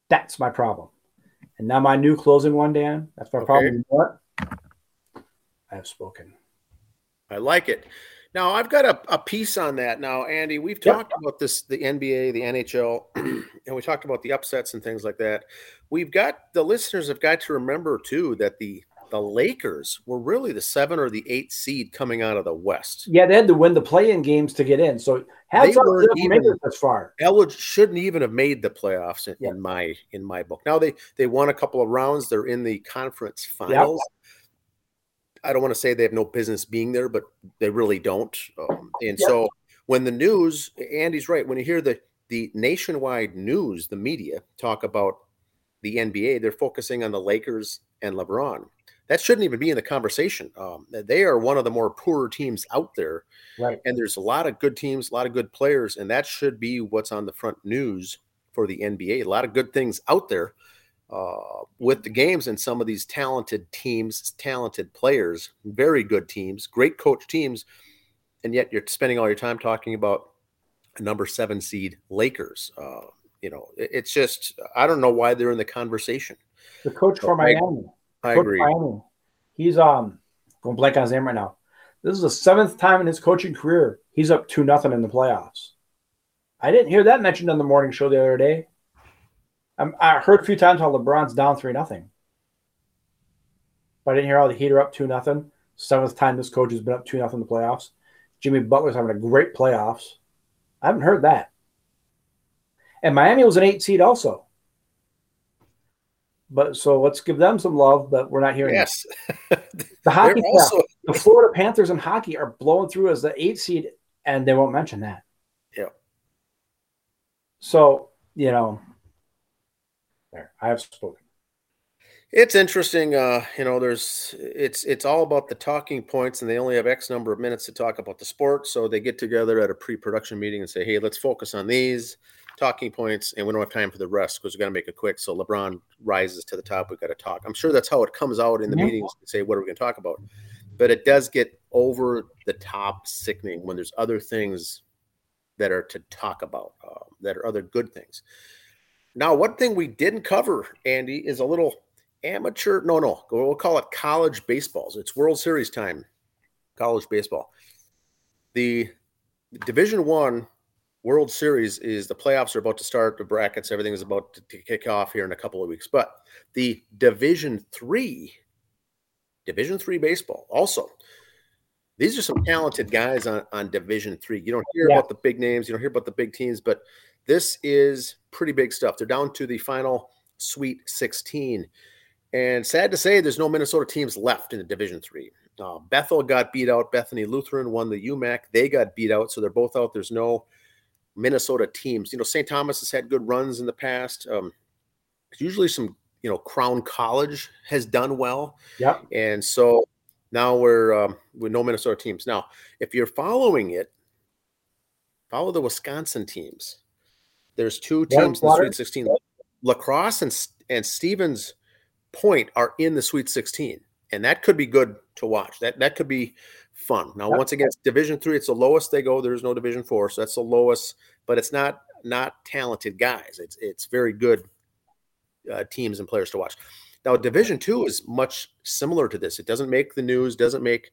That's 0.08 0.38
my 0.38 0.50
problem. 0.50 0.88
And 1.58 1.68
now 1.68 1.80
my 1.80 1.96
new 1.96 2.16
closing 2.16 2.54
one, 2.54 2.72
Dan. 2.72 3.08
That's 3.16 3.32
my 3.32 3.40
okay. 3.40 3.46
problem. 3.46 3.84
What? 3.88 4.18
I 5.70 5.76
have 5.76 5.86
spoken. 5.86 6.34
I 7.30 7.36
like 7.36 7.68
it. 7.68 7.86
Now 8.34 8.52
I've 8.52 8.68
got 8.68 8.84
a, 8.84 9.00
a 9.08 9.18
piece 9.18 9.56
on 9.56 9.76
that. 9.76 10.00
Now, 10.00 10.24
Andy, 10.26 10.58
we've 10.58 10.80
talked 10.80 11.12
yep. 11.12 11.20
about 11.22 11.38
this, 11.38 11.62
the 11.62 11.78
NBA, 11.78 12.32
the 12.32 12.40
NHL, 12.40 13.04
and 13.66 13.76
we 13.76 13.82
talked 13.82 14.04
about 14.04 14.22
the 14.22 14.32
upsets 14.32 14.74
and 14.74 14.82
things 14.82 15.04
like 15.04 15.18
that. 15.18 15.44
We've 15.90 16.10
got 16.10 16.52
the 16.52 16.62
listeners 16.62 17.08
have 17.08 17.20
got 17.20 17.40
to 17.42 17.54
remember 17.54 17.98
too 17.98 18.36
that 18.36 18.58
the 18.58 18.84
the 19.10 19.20
Lakers 19.20 20.00
were 20.06 20.18
really 20.18 20.52
the 20.52 20.60
seven 20.60 20.98
or 20.98 21.08
the 21.10 21.24
eight 21.28 21.52
seed 21.52 21.92
coming 21.92 22.22
out 22.22 22.36
of 22.36 22.44
the 22.44 22.54
West. 22.54 23.06
Yeah, 23.06 23.26
they 23.26 23.34
had 23.34 23.48
to 23.48 23.54
win 23.54 23.74
the 23.74 23.80
play-in 23.80 24.22
games 24.22 24.52
to 24.54 24.64
get 24.64 24.80
in. 24.80 24.98
So 24.98 25.24
they 25.52 25.74
weren't 25.74 26.18
even 26.18 26.42
as 26.66 26.76
far. 26.76 27.14
Elig- 27.20 27.52
shouldn't 27.52 27.98
even 27.98 28.22
have 28.22 28.32
made 28.32 28.62
the 28.62 28.70
playoffs 28.70 29.28
in, 29.28 29.36
yeah. 29.40 29.50
in, 29.50 29.60
my 29.60 29.94
in 30.12 30.24
my 30.24 30.42
book. 30.42 30.60
Now 30.66 30.78
they 30.78 30.94
they 31.16 31.26
won 31.26 31.48
a 31.48 31.54
couple 31.54 31.80
of 31.80 31.88
rounds. 31.88 32.28
They're 32.28 32.46
in 32.46 32.62
the 32.62 32.78
conference 32.80 33.44
finals. 33.44 34.00
Yep. 34.04 34.17
I 35.44 35.52
don't 35.52 35.62
want 35.62 35.74
to 35.74 35.80
say 35.80 35.94
they 35.94 36.02
have 36.02 36.12
no 36.12 36.24
business 36.24 36.64
being 36.64 36.92
there, 36.92 37.08
but 37.08 37.24
they 37.58 37.70
really 37.70 37.98
don't. 37.98 38.36
Um, 38.58 38.90
and 39.00 39.18
yep. 39.18 39.28
so 39.28 39.48
when 39.86 40.04
the 40.04 40.10
news, 40.10 40.70
Andy's 40.92 41.28
right. 41.28 41.46
When 41.46 41.58
you 41.58 41.64
hear 41.64 41.80
the 41.80 42.00
the 42.28 42.50
nationwide 42.54 43.34
news, 43.34 43.88
the 43.88 43.96
media 43.96 44.42
talk 44.60 44.84
about 44.84 45.16
the 45.82 45.96
NBA, 45.96 46.42
they're 46.42 46.52
focusing 46.52 47.02
on 47.02 47.10
the 47.10 47.20
Lakers 47.20 47.80
and 48.02 48.14
LeBron 48.14 48.66
that 49.08 49.20
shouldn't 49.20 49.44
even 49.44 49.58
be 49.58 49.70
in 49.70 49.76
the 49.76 49.82
conversation. 49.82 50.50
Um, 50.56 50.86
they 50.90 51.24
are 51.24 51.38
one 51.38 51.58
of 51.58 51.64
the 51.64 51.70
more 51.70 51.90
poorer 51.90 52.28
teams 52.28 52.64
out 52.72 52.94
there, 52.94 53.24
right? 53.58 53.80
And 53.84 53.96
there's 53.96 54.16
a 54.16 54.20
lot 54.20 54.46
of 54.46 54.58
good 54.58 54.76
teams, 54.76 55.10
a 55.10 55.14
lot 55.14 55.26
of 55.26 55.32
good 55.32 55.52
players, 55.52 55.96
and 55.96 56.10
that 56.10 56.26
should 56.26 56.60
be 56.60 56.80
what's 56.80 57.10
on 57.10 57.26
the 57.26 57.32
front 57.32 57.56
news 57.64 58.18
for 58.52 58.66
the 58.66 58.78
NBA. 58.78 59.24
A 59.24 59.28
lot 59.28 59.44
of 59.44 59.54
good 59.54 59.72
things 59.72 60.00
out 60.08 60.28
there 60.28 60.54
uh, 61.10 61.64
with 61.78 62.02
the 62.02 62.10
games 62.10 62.48
and 62.48 62.58
some 62.58 62.80
of 62.80 62.86
these 62.86 63.04
talented 63.06 63.70
teams, 63.72 64.32
talented 64.38 64.92
players, 64.92 65.50
very 65.64 66.02
good 66.02 66.28
teams, 66.28 66.66
great 66.66 66.98
coach 66.98 67.26
teams, 67.26 67.64
and 68.44 68.54
yet 68.54 68.72
you're 68.72 68.82
spending 68.86 69.18
all 69.18 69.26
your 69.26 69.34
time 69.34 69.58
talking 69.58 69.94
about 69.94 70.30
a 70.98 71.02
number 71.02 71.26
seven 71.26 71.60
seed 71.60 71.96
Lakers. 72.10 72.72
Uh, 72.76 73.06
you 73.42 73.50
know, 73.50 73.68
it, 73.76 73.90
it's 73.92 74.12
just 74.12 74.58
I 74.76 74.86
don't 74.86 75.00
know 75.00 75.12
why 75.12 75.34
they're 75.34 75.52
in 75.52 75.58
the 75.58 75.64
conversation. 75.64 76.36
The 76.84 76.90
coach 76.90 77.20
for 77.20 77.36
Miami. 77.36 77.84
I 78.22 78.34
agree. 78.34 78.58
Miami, 78.58 79.02
he's 79.54 79.78
um 79.78 80.18
going 80.62 80.76
blank 80.76 80.96
on 80.96 81.02
his 81.02 81.12
name 81.12 81.26
right 81.26 81.34
now. 81.34 81.56
This 82.02 82.14
is 82.14 82.22
the 82.22 82.30
seventh 82.30 82.78
time 82.78 83.00
in 83.00 83.06
his 83.06 83.18
coaching 83.18 83.54
career 83.54 84.00
he's 84.18 84.32
up 84.32 84.48
two 84.48 84.64
nothing 84.64 84.92
in 84.92 85.00
the 85.00 85.08
playoffs. 85.08 85.70
I 86.60 86.72
didn't 86.72 86.90
hear 86.90 87.04
that 87.04 87.22
mentioned 87.22 87.50
on 87.50 87.58
the 87.58 87.62
morning 87.62 87.92
show 87.92 88.08
the 88.08 88.18
other 88.18 88.36
day. 88.36 88.66
I'm, 89.78 89.94
i 90.00 90.18
heard 90.18 90.40
a 90.40 90.44
few 90.44 90.56
times 90.56 90.80
how 90.80 90.90
LeBron's 90.90 91.34
down 91.34 91.56
three 91.56 91.72
nothing, 91.72 92.10
but 94.04 94.12
I 94.12 94.14
didn't 94.16 94.28
hear 94.28 94.38
how 94.38 94.48
the 94.48 94.54
Heat 94.54 94.72
are 94.72 94.80
up 94.80 94.92
two 94.92 95.06
nothing. 95.06 95.50
Seventh 95.76 96.16
time 96.16 96.36
this 96.36 96.50
coach 96.50 96.72
has 96.72 96.80
been 96.80 96.94
up 96.94 97.06
two 97.06 97.18
nothing 97.18 97.40
in 97.40 97.46
the 97.46 97.52
playoffs. 97.52 97.90
Jimmy 98.40 98.60
Butler's 98.60 98.96
having 98.96 99.10
a 99.10 99.18
great 99.18 99.54
playoffs. 99.54 100.14
I 100.82 100.86
haven't 100.86 101.02
heard 101.02 101.22
that. 101.22 101.50
And 103.02 103.14
Miami 103.14 103.44
was 103.44 103.56
an 103.56 103.62
eight 103.62 103.82
seed 103.82 104.00
also. 104.00 104.44
But 106.50 106.76
so 106.76 107.00
let's 107.00 107.20
give 107.20 107.36
them 107.36 107.58
some 107.58 107.76
love, 107.76 108.10
but 108.10 108.30
we're 108.30 108.40
not 108.40 108.56
hearing 108.56 108.74
yes. 108.74 109.06
the 109.50 110.10
hockey 110.10 110.42
also- 110.44 110.82
the 111.04 111.12
Florida 111.12 111.52
Panthers 111.54 111.90
in 111.90 111.98
hockey 111.98 112.36
are 112.36 112.56
blowing 112.58 112.88
through 112.88 113.10
as 113.10 113.22
the 113.22 113.32
eight 113.36 113.58
seed, 113.58 113.90
and 114.24 114.46
they 114.46 114.54
won't 114.54 114.72
mention 114.72 115.00
that. 115.00 115.22
Yeah. 115.76 115.88
So, 117.60 118.10
you 118.34 118.50
know, 118.50 118.80
there, 120.32 120.52
I 120.60 120.68
have 120.68 120.80
spoken. 120.80 121.24
It's 122.30 122.54
interesting, 122.54 123.14
uh, 123.14 123.44
you 123.56 123.64
know. 123.64 123.78
There's 123.78 124.34
it's 124.38 124.84
it's 124.84 125.06
all 125.06 125.22
about 125.22 125.48
the 125.48 125.54
talking 125.54 126.02
points, 126.02 126.42
and 126.42 126.50
they 126.50 126.58
only 126.58 126.76
have 126.76 126.86
X 126.86 127.08
number 127.08 127.32
of 127.32 127.38
minutes 127.38 127.64
to 127.66 127.72
talk 127.72 127.98
about 127.98 128.18
the 128.18 128.26
sport. 128.26 128.66
So 128.66 128.86
they 128.86 129.00
get 129.00 129.16
together 129.16 129.60
at 129.60 129.70
a 129.70 129.74
pre-production 129.74 130.38
meeting 130.38 130.60
and 130.60 130.68
say, 130.68 130.84
"Hey, 130.84 130.98
let's 130.98 131.16
focus 131.16 131.54
on 131.54 131.66
these 131.66 132.18
talking 132.58 132.90
points, 132.90 133.32
and 133.34 133.46
we 133.46 133.52
don't 133.52 133.62
have 133.62 133.70
time 133.70 133.90
for 133.90 133.98
the 133.98 134.08
rest 134.08 134.42
because 134.42 134.54
we 134.54 134.58
got 134.58 134.66
to 134.66 134.72
make 134.72 134.88
it 134.88 134.96
quick. 134.96 135.18
So 135.18 135.34
LeBron 135.36 135.80
rises 136.04 136.44
to 136.46 136.56
the 136.56 136.62
top. 136.62 136.90
We've 136.90 137.00
got 137.00 137.06
to 137.06 137.14
talk. 137.14 137.44
I'm 137.46 137.54
sure 137.54 137.72
that's 137.72 137.88
how 137.88 138.02
it 138.02 138.12
comes 138.12 138.38
out 138.38 138.60
in 138.60 138.70
the 138.70 138.76
meetings 138.76 139.10
to 139.20 139.26
say, 139.26 139.42
what 139.42 139.56
are 139.56 139.60
we 139.60 139.66
going 139.66 139.76
to 139.76 139.80
talk 139.80 139.98
about? 139.98 140.20
But 140.76 140.90
it 140.90 141.04
does 141.04 141.28
get 141.28 141.58
over 141.72 142.26
the 142.46 142.52
top 142.54 143.06
sickening 143.06 143.64
when 143.64 143.76
there's 143.76 143.92
other 143.96 144.20
things 144.20 144.82
that 145.56 145.72
are 145.72 145.82
to 145.82 145.98
talk 146.10 146.42
about, 146.42 146.74
uh, 146.84 147.04
that 147.20 147.36
are 147.36 147.46
other 147.46 147.62
good 147.62 147.92
things. 147.92 148.22
Now, 149.14 149.34
one 149.34 149.56
thing 149.56 149.74
we 149.74 149.86
didn't 149.86 150.22
cover, 150.22 150.66
Andy, 150.84 151.18
is 151.18 151.40
a 151.40 151.44
little 151.44 151.82
amateur. 152.24 152.82
No, 152.82 152.98
no, 152.98 153.24
we'll 153.30 153.54
call 153.54 153.78
it 153.78 153.86
college 153.92 154.46
baseballs. 154.46 154.96
It's 154.96 155.16
World 155.16 155.38
Series 155.38 155.70
time, 155.70 156.04
college 156.76 157.06
baseball. 157.10 157.52
The 158.54 158.90
Division 159.66 160.04
One 160.04 160.46
World 161.02 161.30
Series 161.30 161.78
is 161.78 162.06
the 162.06 162.14
playoffs 162.14 162.54
are 162.56 162.58
about 162.58 162.78
to 162.78 162.84
start, 162.84 163.18
the 163.18 163.24
brackets, 163.24 163.70
everything 163.70 163.92
is 163.92 164.02
about 164.02 164.34
to, 164.34 164.40
to 164.42 164.58
kick 164.58 164.86
off 164.86 165.12
here 165.12 165.24
in 165.24 165.32
a 165.32 165.36
couple 165.36 165.62
of 165.62 165.68
weeks. 165.68 165.86
But 165.86 166.12
the 166.54 166.82
Division 166.98 167.64
Three, 167.72 168.32
Division 169.46 169.78
Three 169.78 169.98
baseball, 169.98 170.46
also, 170.50 170.88
these 171.96 172.18
are 172.18 172.22
some 172.22 172.44
talented 172.44 172.90
guys 172.90 173.26
on, 173.26 173.46
on 173.52 173.70
Division 173.70 174.16
Three. 174.16 174.40
You 174.40 174.52
don't 174.52 174.66
hear 174.74 174.88
yeah. 174.90 174.96
about 174.96 175.08
the 175.08 175.14
big 175.16 175.38
names, 175.38 175.68
you 175.68 175.72
don't 175.72 175.80
hear 175.80 175.90
about 175.90 176.04
the 176.04 176.12
big 176.12 176.32
teams, 176.32 176.60
but 176.60 176.82
this 177.28 177.58
is 177.62 178.16
pretty 178.32 178.52
big 178.52 178.72
stuff. 178.72 178.96
They're 178.96 179.06
down 179.06 179.32
to 179.34 179.46
the 179.46 179.58
final 179.58 180.10
Sweet 180.38 180.80
16. 180.86 181.68
And 182.32 182.66
sad 182.66 182.90
to 182.90 182.96
say, 182.96 183.20
there's 183.20 183.38
no 183.38 183.48
Minnesota 183.48 183.86
teams 183.86 184.16
left 184.16 184.52
in 184.52 184.58
the 184.58 184.64
Division 184.64 185.00
Three. 185.00 185.30
Uh, 185.60 185.78
Bethel 185.78 186.22
got 186.22 186.52
beat 186.52 186.68
out. 186.68 186.92
Bethany 186.92 187.24
Lutheran 187.24 187.70
won 187.70 187.90
the 187.90 188.08
UMAC. 188.08 188.40
They 188.52 188.68
got 188.68 188.94
beat 188.94 189.10
out, 189.10 189.30
so 189.30 189.40
they're 189.40 189.50
both 189.50 189.76
out. 189.76 189.92
There's 189.92 190.10
no 190.10 190.44
Minnesota 191.16 191.66
teams. 191.66 192.12
You 192.12 192.18
know, 192.18 192.24
St. 192.24 192.46
Thomas 192.46 192.80
has 192.80 192.90
had 192.90 193.08
good 193.08 193.26
runs 193.26 193.60
in 193.60 193.66
the 193.66 193.72
past. 193.72 194.26
Um, 194.30 194.52
usually, 195.38 195.68
some 195.68 195.96
you 196.22 196.30
know, 196.30 196.38
Crown 196.38 196.82
College 196.82 197.50
has 197.68 197.86
done 197.86 198.18
well. 198.18 198.56
Yeah, 198.78 198.98
and 199.12 199.42
so 199.42 199.84
now 200.32 200.56
we're 200.56 201.04
um, 201.04 201.16
with 201.36 201.52
no 201.52 201.62
Minnesota 201.62 201.96
teams. 201.96 202.26
Now, 202.26 202.46
if 202.80 202.94
you're 202.94 203.06
following 203.06 203.72
it, 203.72 203.90
follow 205.30 205.50
the 205.50 205.60
Wisconsin 205.60 206.26
teams. 206.26 206.78
There's 207.58 207.78
two 207.78 208.06
teams 208.06 208.40
in 208.40 208.48
the 208.48 208.56
Sweet 208.56 208.74
16. 208.74 209.08
La 209.62 209.74
Crosse 209.74 210.22
and 210.22 210.48
and 210.70 210.86
Stevens 210.86 211.54
Point 212.12 212.48
are 212.56 212.72
in 212.78 212.94
the 212.94 213.02
Sweet 213.02 213.28
16. 213.28 213.80
and 214.12 214.24
that 214.24 214.42
could 214.42 214.56
be 214.56 214.64
good 214.64 214.96
to 215.16 215.26
watch. 215.26 215.58
That 215.60 215.78
that 215.80 215.96
could 215.96 216.08
be 216.08 216.34
fun. 216.72 217.12
Now, 217.16 217.28
once 217.30 217.52
again, 217.52 217.66
it's 217.66 217.76
Division 217.76 218.18
three. 218.18 218.36
It's 218.36 218.46
the 218.46 218.54
lowest 218.54 218.90
they 218.90 219.02
go. 219.02 219.20
There's 219.20 219.42
no 219.42 219.52
Division 219.52 219.82
four, 219.82 220.08
so 220.08 220.22
that's 220.22 220.36
the 220.36 220.40
lowest. 220.40 220.94
But 221.26 221.36
it's 221.38 221.52
not 221.52 221.82
not 222.04 222.44
talented 222.44 222.98
guys. 222.98 223.40
It's 223.42 223.58
it's 223.60 223.86
very 223.86 224.12
good 224.12 224.44
uh, 225.52 225.64
teams 225.70 225.98
and 225.98 226.08
players 226.08 226.30
to 226.30 226.38
watch. 226.38 226.56
Now, 227.04 227.16
Division 227.16 227.58
two 227.58 227.84
is 227.86 228.06
much 228.06 228.52
similar 228.62 229.08
to 229.08 229.18
this. 229.18 229.38
It 229.38 229.46
doesn't 229.46 229.70
make 229.70 229.94
the 229.94 230.02
news, 230.02 230.36
doesn't 230.36 230.62
make 230.62 230.90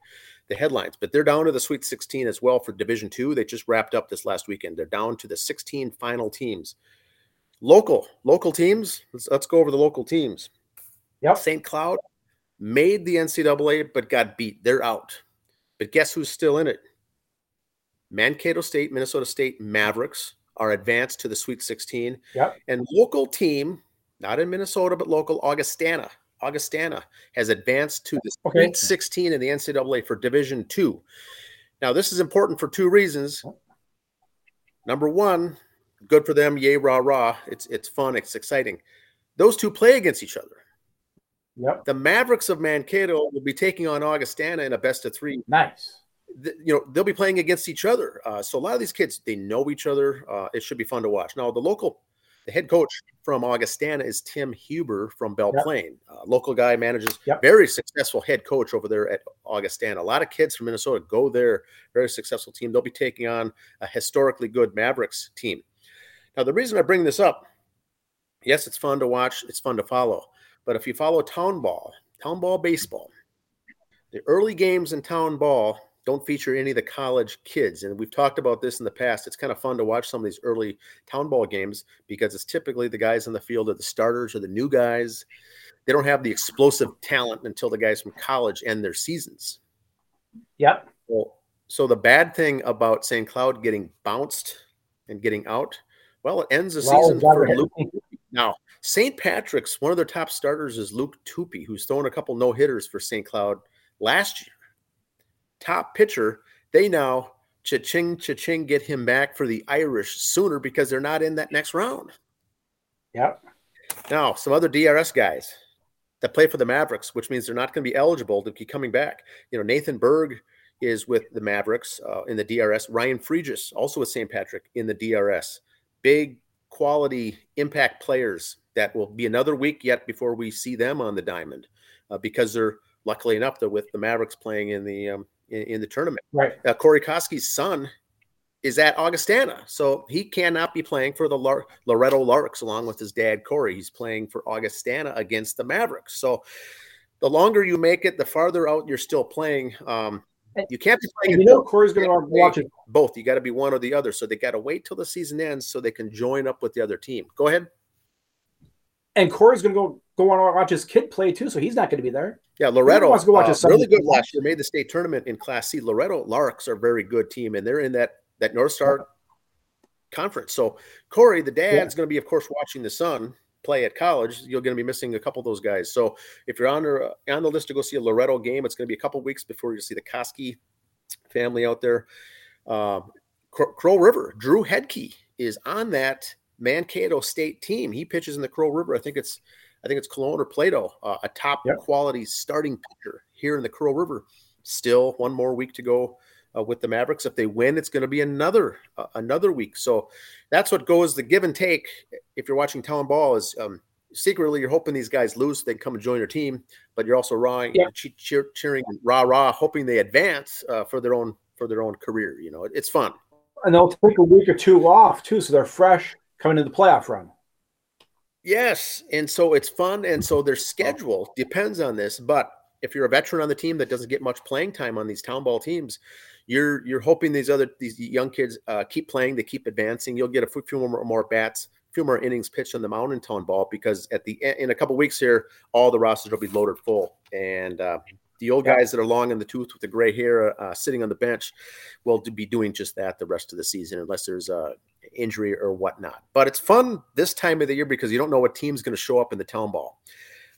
the 0.48 0.56
headlines, 0.56 0.96
but 1.00 1.12
they're 1.12 1.24
down 1.24 1.46
to 1.46 1.52
the 1.52 1.60
Sweet 1.60 1.84
16 1.84 2.28
as 2.28 2.42
well 2.42 2.60
for 2.60 2.72
Division 2.72 3.10
two. 3.10 3.34
They 3.34 3.44
just 3.44 3.68
wrapped 3.68 3.96
up 3.96 4.10
this 4.10 4.26
last 4.26 4.48
weekend. 4.48 4.78
They're 4.78 4.86
down 4.86 5.18
to 5.18 5.28
the 5.28 5.38
16 5.38 5.92
final 5.92 6.30
teams. 6.30 6.76
Local 7.62 8.08
local 8.24 8.52
teams. 8.52 9.02
Let's 9.14 9.28
let's 9.32 9.48
go 9.48 9.60
over 9.60 9.72
the 9.72 9.78
local 9.78 10.04
teams. 10.04 10.50
Yep. 11.22 11.38
St. 11.38 11.64
Cloud 11.64 11.98
made 12.60 13.06
the 13.06 13.16
NCAA 13.16 13.90
but 13.94 14.10
got 14.10 14.38
beat. 14.38 14.64
They're 14.64 14.84
out. 14.84 15.22
But 15.80 15.92
guess 15.92 16.14
who's 16.14 16.30
still 16.30 16.60
in 16.60 16.68
it? 16.68 16.80
Mankato 18.12 18.62
State, 18.62 18.92
Minnesota 18.92 19.26
State 19.26 19.60
Mavericks 19.60 20.36
are 20.58 20.72
advanced 20.72 21.20
to 21.22 21.28
the 21.28 21.36
Sweet 21.36 21.62
16. 21.62 22.18
Yep. 22.34 22.58
And 22.68 22.88
local 22.92 23.26
team, 23.26 23.82
not 24.20 24.40
in 24.40 24.50
Minnesota, 24.50 24.96
but 24.96 25.08
local, 25.08 25.40
Augustana. 25.42 26.10
Augustana 26.42 27.04
has 27.36 27.50
advanced 27.50 28.06
to 28.08 28.20
the 28.24 28.32
Okay. 28.46 28.60
Sweet 28.66 28.78
16 28.78 29.34
in 29.34 29.40
the 29.42 29.48
NCAA 29.48 30.06
for 30.06 30.16
Division 30.16 30.66
Two. 30.68 31.02
Now, 31.82 31.94
this 31.94 32.12
is 32.12 32.20
important 32.20 32.60
for 32.60 32.68
two 32.68 32.90
reasons. 32.90 33.44
Number 34.86 35.10
one, 35.10 35.58
good 36.08 36.26
for 36.26 36.34
them, 36.34 36.58
yay, 36.58 36.78
rah, 36.78 36.98
rah. 36.98 37.36
It's 37.48 37.66
it's 37.68 37.88
fun, 37.90 38.16
it's 38.16 38.36
exciting. 38.36 38.82
Those 39.38 39.58
two 39.58 39.72
play 39.72 39.98
against 39.98 40.24
each 40.24 40.38
other. 40.38 40.64
Yep. 41.58 41.86
The 41.86 41.94
Mavericks 41.94 42.50
of 42.50 42.60
Mankato 42.60 43.30
will 43.32 43.42
be 43.42 43.54
taking 43.54 43.88
on 43.88 44.04
Augustana 44.04 44.64
in 44.64 44.74
a 44.74 44.78
best 44.78 45.06
of 45.06 45.16
three. 45.16 45.42
Nice. 45.48 46.00
Th- 46.44 46.56
You 46.64 46.74
know, 46.74 46.86
they'll 46.92 47.04
be 47.06 47.14
playing 47.14 47.40
against 47.40 47.70
each 47.70 47.86
other. 47.86 48.22
Uh, 48.26 48.42
so 48.42 48.58
a 48.58 48.60
lot 48.60 48.74
of 48.74 48.80
these 48.82 48.92
kids, 48.92 49.22
they 49.26 49.36
know 49.38 49.70
each 49.70 49.88
other. 49.88 50.26
Uh, 50.30 50.50
it 50.54 50.64
should 50.64 50.78
be 50.78 50.84
fun 50.84 51.02
to 51.04 51.10
watch. 51.10 51.36
Now, 51.38 51.52
the 51.52 51.60
local, 51.60 52.02
the 52.46 52.52
head 52.52 52.70
coach 52.70 52.94
from 53.24 53.44
Augustana 53.44 54.04
is 54.04 54.22
Tim 54.22 54.54
Huber 54.54 55.10
from 55.18 55.34
Belle 55.34 55.52
Yep. 55.56 55.64
Plaine. 55.64 55.98
Uh, 56.08 56.22
local 56.26 56.54
guy 56.54 56.76
manages, 56.76 57.18
Yep. 57.26 57.42
very 57.42 57.68
successful 57.68 58.22
head 58.22 58.46
coach 58.46 58.74
over 58.74 58.88
there 58.88 59.10
at 59.10 59.22
Augustana. 59.46 60.00
A 60.00 60.04
lot 60.04 60.22
of 60.22 60.30
kids 60.30 60.56
from 60.56 60.66
Minnesota 60.66 61.04
go 61.10 61.30
there. 61.30 61.64
Very 61.94 62.08
successful 62.10 62.54
team. 62.54 62.72
They'll 62.72 62.82
be 62.84 62.92
taking 62.92 63.28
on 63.28 63.52
a 63.82 63.88
historically 63.88 64.48
good 64.48 64.76
Mavericks 64.76 65.32
team. 65.36 65.64
Now, 66.38 66.44
the 66.44 66.54
reason 66.54 66.78
I 66.78 66.84
bring 66.84 67.04
this 67.04 67.20
up, 67.20 67.48
yes, 68.44 68.68
it's 68.68 68.78
fun 68.78 69.00
to 69.00 69.08
watch. 69.08 69.44
It's 69.48 69.60
fun 69.60 69.78
to 69.78 69.84
follow. 69.84 70.26
But 70.66 70.76
if 70.76 70.86
you 70.86 70.94
follow 70.94 71.22
town 71.22 71.62
ball, 71.62 71.94
town 72.22 72.40
ball 72.40 72.58
baseball, 72.60 73.10
the 74.12 74.22
early 74.28 74.54
games 74.54 74.94
in 74.94 75.02
town 75.02 75.38
ball 75.38 75.80
don't 76.06 76.26
feature 76.26 76.56
any 76.56 76.72
of 76.72 76.76
the 76.76 76.82
college 76.82 77.44
kids. 77.44 77.84
And 77.84 78.00
we've 78.00 78.12
talked 78.12 78.38
about 78.38 78.62
this 78.62 78.80
in 78.80 78.86
the 78.86 78.92
past. 78.92 79.26
It's 79.26 79.36
kind 79.36 79.52
of 79.52 79.60
fun 79.60 79.78
to 79.78 79.84
watch 79.86 80.08
some 80.08 80.22
of 80.22 80.26
these 80.26 80.40
early 80.44 80.78
town 81.08 81.30
ball 81.30 81.46
games 81.46 81.86
because 82.08 82.36
it's 82.36 82.46
typically 82.46 82.88
the 82.88 82.98
guys 82.98 83.28
in 83.28 83.34
the 83.34 83.40
field 83.40 83.70
are 83.70 83.74
the 83.74 83.84
starters 83.84 84.36
or 84.36 84.40
the 84.40 84.48
new 84.48 84.70
guys. 84.70 85.26
They 85.86 85.94
don't 85.94 86.06
have 86.06 86.24
the 86.24 86.32
explosive 86.32 86.90
talent 87.02 87.42
until 87.44 87.70
the 87.70 87.78
guys 87.78 88.02
from 88.02 88.14
college 88.14 88.64
end 88.66 88.84
their 88.84 88.94
seasons. 88.94 89.60
Yep. 90.58 90.90
Well, 91.08 91.40
so 91.68 91.88
the 91.88 91.96
bad 91.96 92.36
thing 92.36 92.62
about 92.66 93.06
St. 93.06 93.28
Cloud 93.28 93.64
getting 93.64 93.90
bounced 94.04 94.58
and 95.10 95.22
getting 95.22 95.46
out, 95.48 95.78
well, 96.24 96.42
it 96.42 96.48
ends 96.52 96.76
the 96.76 96.82
season 96.82 97.20
for 97.20 97.48
Luke. 97.48 97.72
Now, 98.32 98.56
St. 98.82 99.18
Patrick's, 99.18 99.82
one 99.82 99.92
of 99.92 99.98
their 99.98 100.06
top 100.06 100.30
starters 100.30 100.78
is 100.78 100.94
Luke 100.94 101.18
Tupy, 101.26 101.64
who's 101.64 101.86
thrown 101.86 102.06
a 102.06 102.12
couple 102.12 102.36
no 102.36 102.52
hitters 102.52 102.86
for 102.86 103.00
St. 103.00 103.26
Cloud 103.26 103.60
last 104.00 104.46
year. 104.46 104.55
Top 105.60 105.96
pitcher, 105.96 106.42
they 106.72 106.90
now 106.90 107.32
cha-ching, 107.64 108.18
cha-ching, 108.18 108.66
get 108.66 108.82
him 108.82 109.06
back 109.06 109.36
for 109.36 109.48
the 109.48 109.64
Irish 109.68 110.18
sooner 110.18 110.60
because 110.60 110.90
they're 110.90 111.00
not 111.00 111.22
in 111.22 111.36
that 111.36 111.52
next 111.52 111.74
round. 111.74 112.12
Yep. 113.14 113.44
Now, 114.12 114.34
some 114.34 114.54
other 114.54 114.68
DRS 114.68 115.12
guys 115.12 115.54
that 116.22 116.34
play 116.34 116.48
for 116.48 116.58
the 116.58 116.66
Mavericks, 116.66 117.16
which 117.16 117.30
means 117.30 117.46
they're 117.46 117.56
not 117.56 117.74
going 117.74 117.84
to 117.84 117.90
be 117.90 117.96
eligible 117.96 118.42
to 118.44 118.52
keep 118.52 118.70
coming 118.70 118.92
back. 118.92 119.24
You 119.52 119.60
know, 119.60 119.64
Nathan 119.64 119.98
Berg 119.98 120.40
is 120.82 121.08
with 121.08 121.24
the 121.34 121.42
Mavericks 121.42 122.00
uh, 122.08 122.24
in 122.26 122.38
the 122.38 122.44
DRS. 122.44 122.90
Ryan 122.90 123.20
Fregis, 123.20 123.74
also 123.76 124.00
with 124.00 124.10
St. 124.10 124.30
Patrick 124.30 124.70
in 124.76 124.88
the 124.88 124.94
DRS. 124.94 125.62
Big 126.02 126.38
quality 126.70 127.38
impact 127.58 128.04
players 128.04 128.58
that 128.76 128.96
will 128.96 129.08
be 129.08 129.26
another 129.26 129.56
week 129.56 129.84
yet 129.84 130.06
before 130.06 130.36
we 130.36 130.52
see 130.52 130.76
them 130.76 131.02
on 131.02 131.16
the 131.16 131.22
diamond 131.22 131.68
uh, 132.12 132.18
because 132.18 132.54
they're 132.54 132.78
luckily 133.06 133.38
enough 133.38 133.60
they're 133.60 133.70
with 133.70 133.90
the 133.92 133.98
Mavericks 133.98 134.36
playing 134.36 134.70
in 134.70 134.84
the 134.84 135.10
um, 135.10 135.26
in, 135.50 135.64
in 135.64 135.82
the 135.82 135.88
tournament. 135.88 136.26
Right. 136.34 136.54
Uh, 136.66 136.74
Corey 136.74 137.02
Koski's 137.02 137.50
son 137.50 137.90
is 138.64 138.80
at 138.80 138.98
Augustana, 138.98 139.62
so 139.68 140.06
he 140.10 140.24
cannot 140.24 140.74
be 140.74 140.82
playing 140.82 141.14
for 141.14 141.28
the 141.28 141.38
Lar- 141.38 141.66
Loretto 141.86 142.20
Larks 142.20 142.62
along 142.62 142.88
with 142.88 142.98
his 142.98 143.12
dad 143.12 143.44
Corey. 143.44 143.76
He's 143.76 143.90
playing 143.92 144.28
for 144.28 144.48
Augustana 144.48 145.14
against 145.16 145.58
the 145.58 145.64
Mavericks. 145.64 146.20
So 146.20 146.44
the 147.20 147.30
longer 147.30 147.64
you 147.64 147.78
make 147.78 148.06
it, 148.06 148.18
the 148.18 148.26
farther 148.26 148.68
out 148.68 148.88
you're 148.88 148.98
still 148.98 149.24
playing. 149.24 149.74
Um, 149.86 150.24
you 150.70 150.78
can't 150.78 151.00
be 151.02 151.08
playing 151.22 151.42
you 151.42 151.46
know 151.46 151.62
both. 151.62 151.68
Corey's 151.68 151.94
going 151.94 152.08
to 152.08 152.26
watch 152.28 152.58
it. 152.58 152.68
both. 152.88 153.18
You 153.18 153.24
got 153.24 153.36
to 153.36 153.42
be 153.42 153.52
one 153.52 153.74
or 153.74 153.80
the 153.80 153.94
other. 153.94 154.12
So 154.12 154.26
they 154.26 154.38
got 154.38 154.52
to 154.52 154.60
wait 154.60 154.86
till 154.86 154.98
the 154.98 155.06
season 155.06 155.42
ends 155.42 155.68
so 155.68 155.80
they 155.80 155.92
can 155.92 156.12
join 156.12 156.48
up 156.48 156.62
with 156.62 156.74
the 156.74 156.82
other 156.82 156.98
team. 156.98 157.26
Go 157.36 157.50
ahead. 157.50 157.68
And 159.16 159.32
Corey's 159.32 159.62
going 159.62 159.74
to 159.74 159.80
go 159.80 160.02
go 160.18 160.32
on 160.32 160.40
and 160.40 160.56
watch 160.56 160.70
his 160.70 160.86
kid 160.86 161.12
play 161.12 161.32
too, 161.32 161.50
so 161.50 161.60
he's 161.60 161.76
not 161.76 161.90
going 161.90 161.98
to 161.98 162.04
be 162.04 162.10
there. 162.10 162.40
Yeah, 162.60 162.70
Loretto 162.70 163.10
wants 163.10 163.24
to 163.24 163.28
go 163.28 163.34
watch 163.34 163.46
uh, 163.46 163.50
his 163.50 163.60
son 163.60 163.72
really 163.72 163.88
good 163.88 164.04
last 164.06 164.34
year. 164.34 164.42
Made 164.42 164.58
the 164.58 164.64
state 164.64 164.90
tournament 164.90 165.28
in 165.28 165.36
Class 165.36 165.70
C. 165.70 165.82
Loretto 165.82 166.24
Larks 166.26 166.68
are 166.68 166.74
a 166.74 166.80
very 166.80 167.04
good 167.04 167.30
team, 167.30 167.56
and 167.56 167.66
they're 167.66 167.82
in 167.82 167.92
that 167.94 168.18
that 168.40 168.54
North 168.54 168.74
Star 168.74 169.08
conference. 170.12 170.54
So 170.54 170.78
Corey, 171.10 171.42
the 171.42 171.52
dad's 171.52 171.94
Yeah. 171.94 171.98
going 171.98 172.08
to 172.08 172.14
be, 172.14 172.18
of 172.18 172.26
course, 172.26 172.48
watching 172.50 172.82
the 172.84 172.90
son 172.90 173.34
play 173.64 173.84
at 173.86 173.96
college. 173.96 174.42
You're 174.44 174.62
going 174.62 174.76
to 174.76 174.82
be 174.82 174.86
missing 174.86 175.16
a 175.16 175.20
couple 175.20 175.40
of 175.40 175.46
those 175.46 175.60
guys. 175.60 175.92
So 175.92 176.18
if 176.48 176.60
you're 176.60 176.68
on 176.68 176.84
the 176.84 177.16
on 177.30 177.44
the 177.44 177.52
list 177.52 177.68
to 177.70 177.74
go 177.74 177.82
see 177.82 177.98
a 177.98 178.02
Loretto 178.02 178.38
game, 178.40 178.66
it's 178.66 178.76
going 178.76 178.86
to 178.86 178.92
be 178.92 178.98
a 178.98 179.02
couple 179.02 179.22
weeks 179.22 179.44
before 179.44 179.74
you 179.74 179.82
see 179.82 179.96
the 179.96 180.02
Koski 180.02 180.58
family 181.30 181.66
out 181.66 181.82
there. 181.82 182.08
Um, 182.68 183.12
Crow 183.52 183.98
River, 183.98 184.34
Drew 184.38 184.64
Headkey 184.64 185.16
is 185.38 185.58
on 185.66 185.90
that 185.92 186.36
Mankato 186.60 187.20
State 187.20 187.62
team. 187.62 187.92
He 187.92 188.06
pitches 188.06 188.36
in 188.36 188.42
the 188.42 188.48
Crow 188.48 188.70
River. 188.70 188.96
I 188.96 189.00
think 189.00 189.18
it's 189.18 189.42
I 189.84 189.88
think 189.88 190.00
it's 190.00 190.08
Cologne 190.08 190.40
or 190.40 190.46
Plato, 190.46 190.94
uh, 191.04 191.18
a 191.24 191.30
top 191.30 191.62
Yep. 191.66 191.78
quality 191.78 192.26
starting 192.26 192.78
pitcher 192.78 193.24
here 193.34 193.56
in 193.56 193.62
the 193.64 193.70
Crow 193.70 193.94
River. 193.94 194.26
Still 194.64 195.14
one 195.18 195.32
more 195.32 195.54
week 195.54 195.74
to 195.74 195.84
go 195.84 196.18
uh, 196.58 196.64
with 196.64 196.82
the 196.82 196.88
Mavericks. 196.88 197.28
If 197.28 197.36
they 197.36 197.46
win, 197.46 197.78
it's 197.78 197.90
going 197.90 198.02
to 198.02 198.08
be 198.08 198.22
another 198.22 198.78
uh, 198.98 199.06
another 199.16 199.52
week. 199.52 199.78
So 199.78 200.10
that's 200.50 200.72
what 200.72 200.88
goes 200.88 201.14
the 201.16 201.22
give 201.22 201.44
and 201.44 201.56
take. 201.56 201.88
If 202.36 202.48
you're 202.48 202.58
watching 202.58 202.82
town 202.82 203.06
ball, 203.08 203.36
is 203.36 203.54
um, 203.60 203.80
secretly 204.14 204.60
you're 204.60 204.70
hoping 204.70 204.94
these 204.96 205.10
guys 205.10 205.38
lose, 205.38 205.64
they 205.64 205.76
come 205.76 205.94
and 205.94 206.02
join 206.02 206.18
your 206.18 206.26
team, 206.26 206.64
but 206.96 207.06
you're 207.06 207.16
also 207.16 207.36
raw, 207.36 207.62
Yeah. 207.62 207.86
cheer, 207.94 208.12
cheer, 208.18 208.48
cheering 208.56 208.84
rah 209.04 209.22
rah, 209.22 209.52
hoping 209.52 209.86
they 209.86 210.00
advance 210.00 210.64
uh, 210.68 210.84
for 210.86 211.00
their 211.00 211.14
own 211.14 211.36
for 211.58 211.68
their 211.68 211.84
own 211.84 211.94
career. 211.96 212.40
You 212.40 212.50
know, 212.50 212.64
it, 212.64 212.72
it's 212.74 212.90
fun. 212.90 213.14
And 213.66 213.74
they'll 213.76 213.90
take 213.90 214.18
a 214.18 214.24
week 214.24 214.50
or 214.50 214.56
two 214.56 214.88
off 214.88 215.22
too, 215.22 215.42
so 215.42 215.54
they're 215.54 215.66
fresh 215.66 216.16
coming 216.46 216.60
into 216.60 216.70
the 216.70 216.76
playoff 216.76 217.10
run. 217.10 217.32
Yes, 218.44 219.04
and 219.12 219.28
so 219.28 219.56
it's 219.56 219.68
fun, 219.68 220.06
and 220.06 220.24
so 220.24 220.44
their 220.44 220.56
schedule 220.56 221.34
depends 221.36 221.80
on 221.80 221.96
this. 221.96 222.20
But 222.20 222.52
if 222.84 222.94
you're 222.94 223.06
a 223.06 223.10
veteran 223.10 223.42
on 223.42 223.50
the 223.50 223.56
team 223.56 223.80
that 223.80 223.90
doesn't 223.90 224.12
get 224.12 224.22
much 224.22 224.44
playing 224.46 224.74
time 224.74 225.00
on 225.00 225.08
these 225.08 225.24
town 225.24 225.44
ball 225.44 225.58
teams, 225.58 225.98
you're 226.46 226.86
you're 226.86 227.00
hoping 227.00 227.32
these 227.32 227.50
other 227.50 227.72
these 227.80 228.00
young 228.00 228.30
kids 228.30 228.60
uh, 228.68 228.84
keep 228.84 229.10
playing, 229.10 229.36
they 229.36 229.42
keep 229.42 229.66
advancing. 229.66 230.16
You'll 230.16 230.28
get 230.28 230.44
a 230.44 230.62
few 230.62 230.88
more, 230.88 231.04
more 231.04 231.24
bats, 231.24 231.70
a 231.90 231.94
few 231.94 232.04
more 232.04 232.20
innings 232.22 232.48
pitched 232.48 232.76
on 232.76 232.84
the 232.84 232.90
mountain 232.90 233.20
town 233.20 233.44
ball 233.44 233.68
because 233.72 234.08
at 234.12 234.24
the 234.24 234.38
in 234.60 234.70
a 234.70 234.76
couple 234.76 234.96
weeks 234.96 235.20
here, 235.20 235.48
all 235.72 235.90
the 235.90 235.98
rosters 235.98 236.32
will 236.32 236.38
be 236.38 236.48
loaded 236.50 236.78
full, 236.78 237.16
and 237.34 237.82
uh, 237.82 237.98
the 238.40 238.52
old 238.52 238.66
guys 238.66 238.92
that 238.92 239.00
are 239.00 239.06
long 239.06 239.32
in 239.32 239.40
the 239.40 239.46
tooth 239.46 239.70
with 239.74 239.82
the 239.82 239.88
gray 239.88 240.16
hair 240.16 240.62
uh, 240.62 240.76
sitting 240.76 241.02
on 241.02 241.10
the 241.10 241.16
bench 241.16 241.54
will 242.04 242.20
be 242.20 242.46
doing 242.46 242.74
just 242.74 242.96
that 242.96 243.18
the 243.18 243.26
rest 243.26 243.52
of 243.52 243.58
the 243.58 243.64
season, 243.64 244.00
unless 244.00 244.28
there's 244.28 244.50
a 244.50 244.74
injury 245.14 245.58
or 245.58 245.74
whatnot. 245.74 246.24
But 246.34 246.48
it's 246.48 246.60
fun 246.60 247.02
this 247.16 247.34
time 247.34 247.62
of 247.62 247.68
the 247.68 247.76
year 247.76 247.86
because 247.86 248.12
you 248.12 248.18
don't 248.18 248.30
know 248.30 248.40
what 248.40 248.56
team's 248.56 248.82
going 248.82 248.94
to 248.94 249.02
show 249.02 249.20
up 249.20 249.32
in 249.32 249.38
the 249.38 249.44
town 249.44 249.72
ball. 249.72 250.00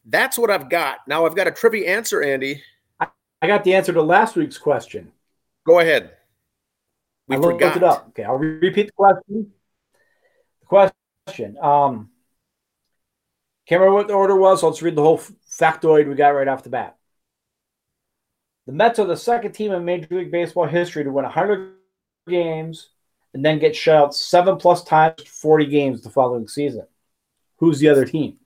That's 0.06 0.38
what 0.38 0.50
I've 0.50 0.70
got. 0.70 1.00
Now 1.08 1.26
I've 1.26 1.36
got 1.36 1.48
a 1.48 1.52
trivia 1.52 1.90
answer, 1.90 2.22
Andy. 2.22 2.62
I 3.00 3.48
got 3.48 3.64
the 3.64 3.76
answer 3.76 3.94
to 3.94 4.02
last 4.02 4.36
week's 4.36 4.58
question. 4.58 5.12
Go 5.66 5.80
ahead. 5.80 6.12
We 7.28 7.36
I 7.36 7.40
looked 7.40 7.62
forgot. 7.62 7.78
it 7.78 7.84
up. 7.84 8.06
Okay, 8.10 8.24
I'll 8.24 8.38
repeat 8.38 8.88
the 8.88 8.92
question. 8.94 9.52
The 10.62 10.66
question. 10.66 11.58
Um, 11.62 12.10
can't 13.68 13.82
remember 13.82 13.98
what 13.98 14.08
the 14.08 14.14
order 14.14 14.36
was, 14.36 14.62
so 14.62 14.70
let's 14.70 14.82
read 14.82 14.96
the 14.96 15.04
whole 15.04 15.18
factoid 15.18 16.08
we 16.08 16.16
got 16.16 16.30
right 16.30 16.48
off 16.48 16.64
the 16.64 16.70
bat. 16.70 16.96
The 18.66 18.72
Mets 18.72 19.00
are 19.00 19.06
the 19.06 19.18
second 19.18 19.52
team 19.52 19.72
in 19.74 19.84
Major 19.84 20.08
League 20.12 20.32
Baseball 20.32 20.68
history 20.68 21.04
to 21.04 21.12
win 21.12 21.24
100 21.24 21.74
games 22.28 22.90
and 23.38 23.46
then 23.46 23.60
get 23.60 23.76
shut 23.76 23.96
out 23.96 24.16
seven 24.16 24.58
plus 24.58 24.84
times 24.84 25.22
40 25.28 25.68
games 25.68 26.02
the 26.02 26.10
following 26.10 26.48
season. 26.48 26.88
Who's 27.58 27.78
the 27.78 27.88
other 27.88 28.04
team? 28.04 28.38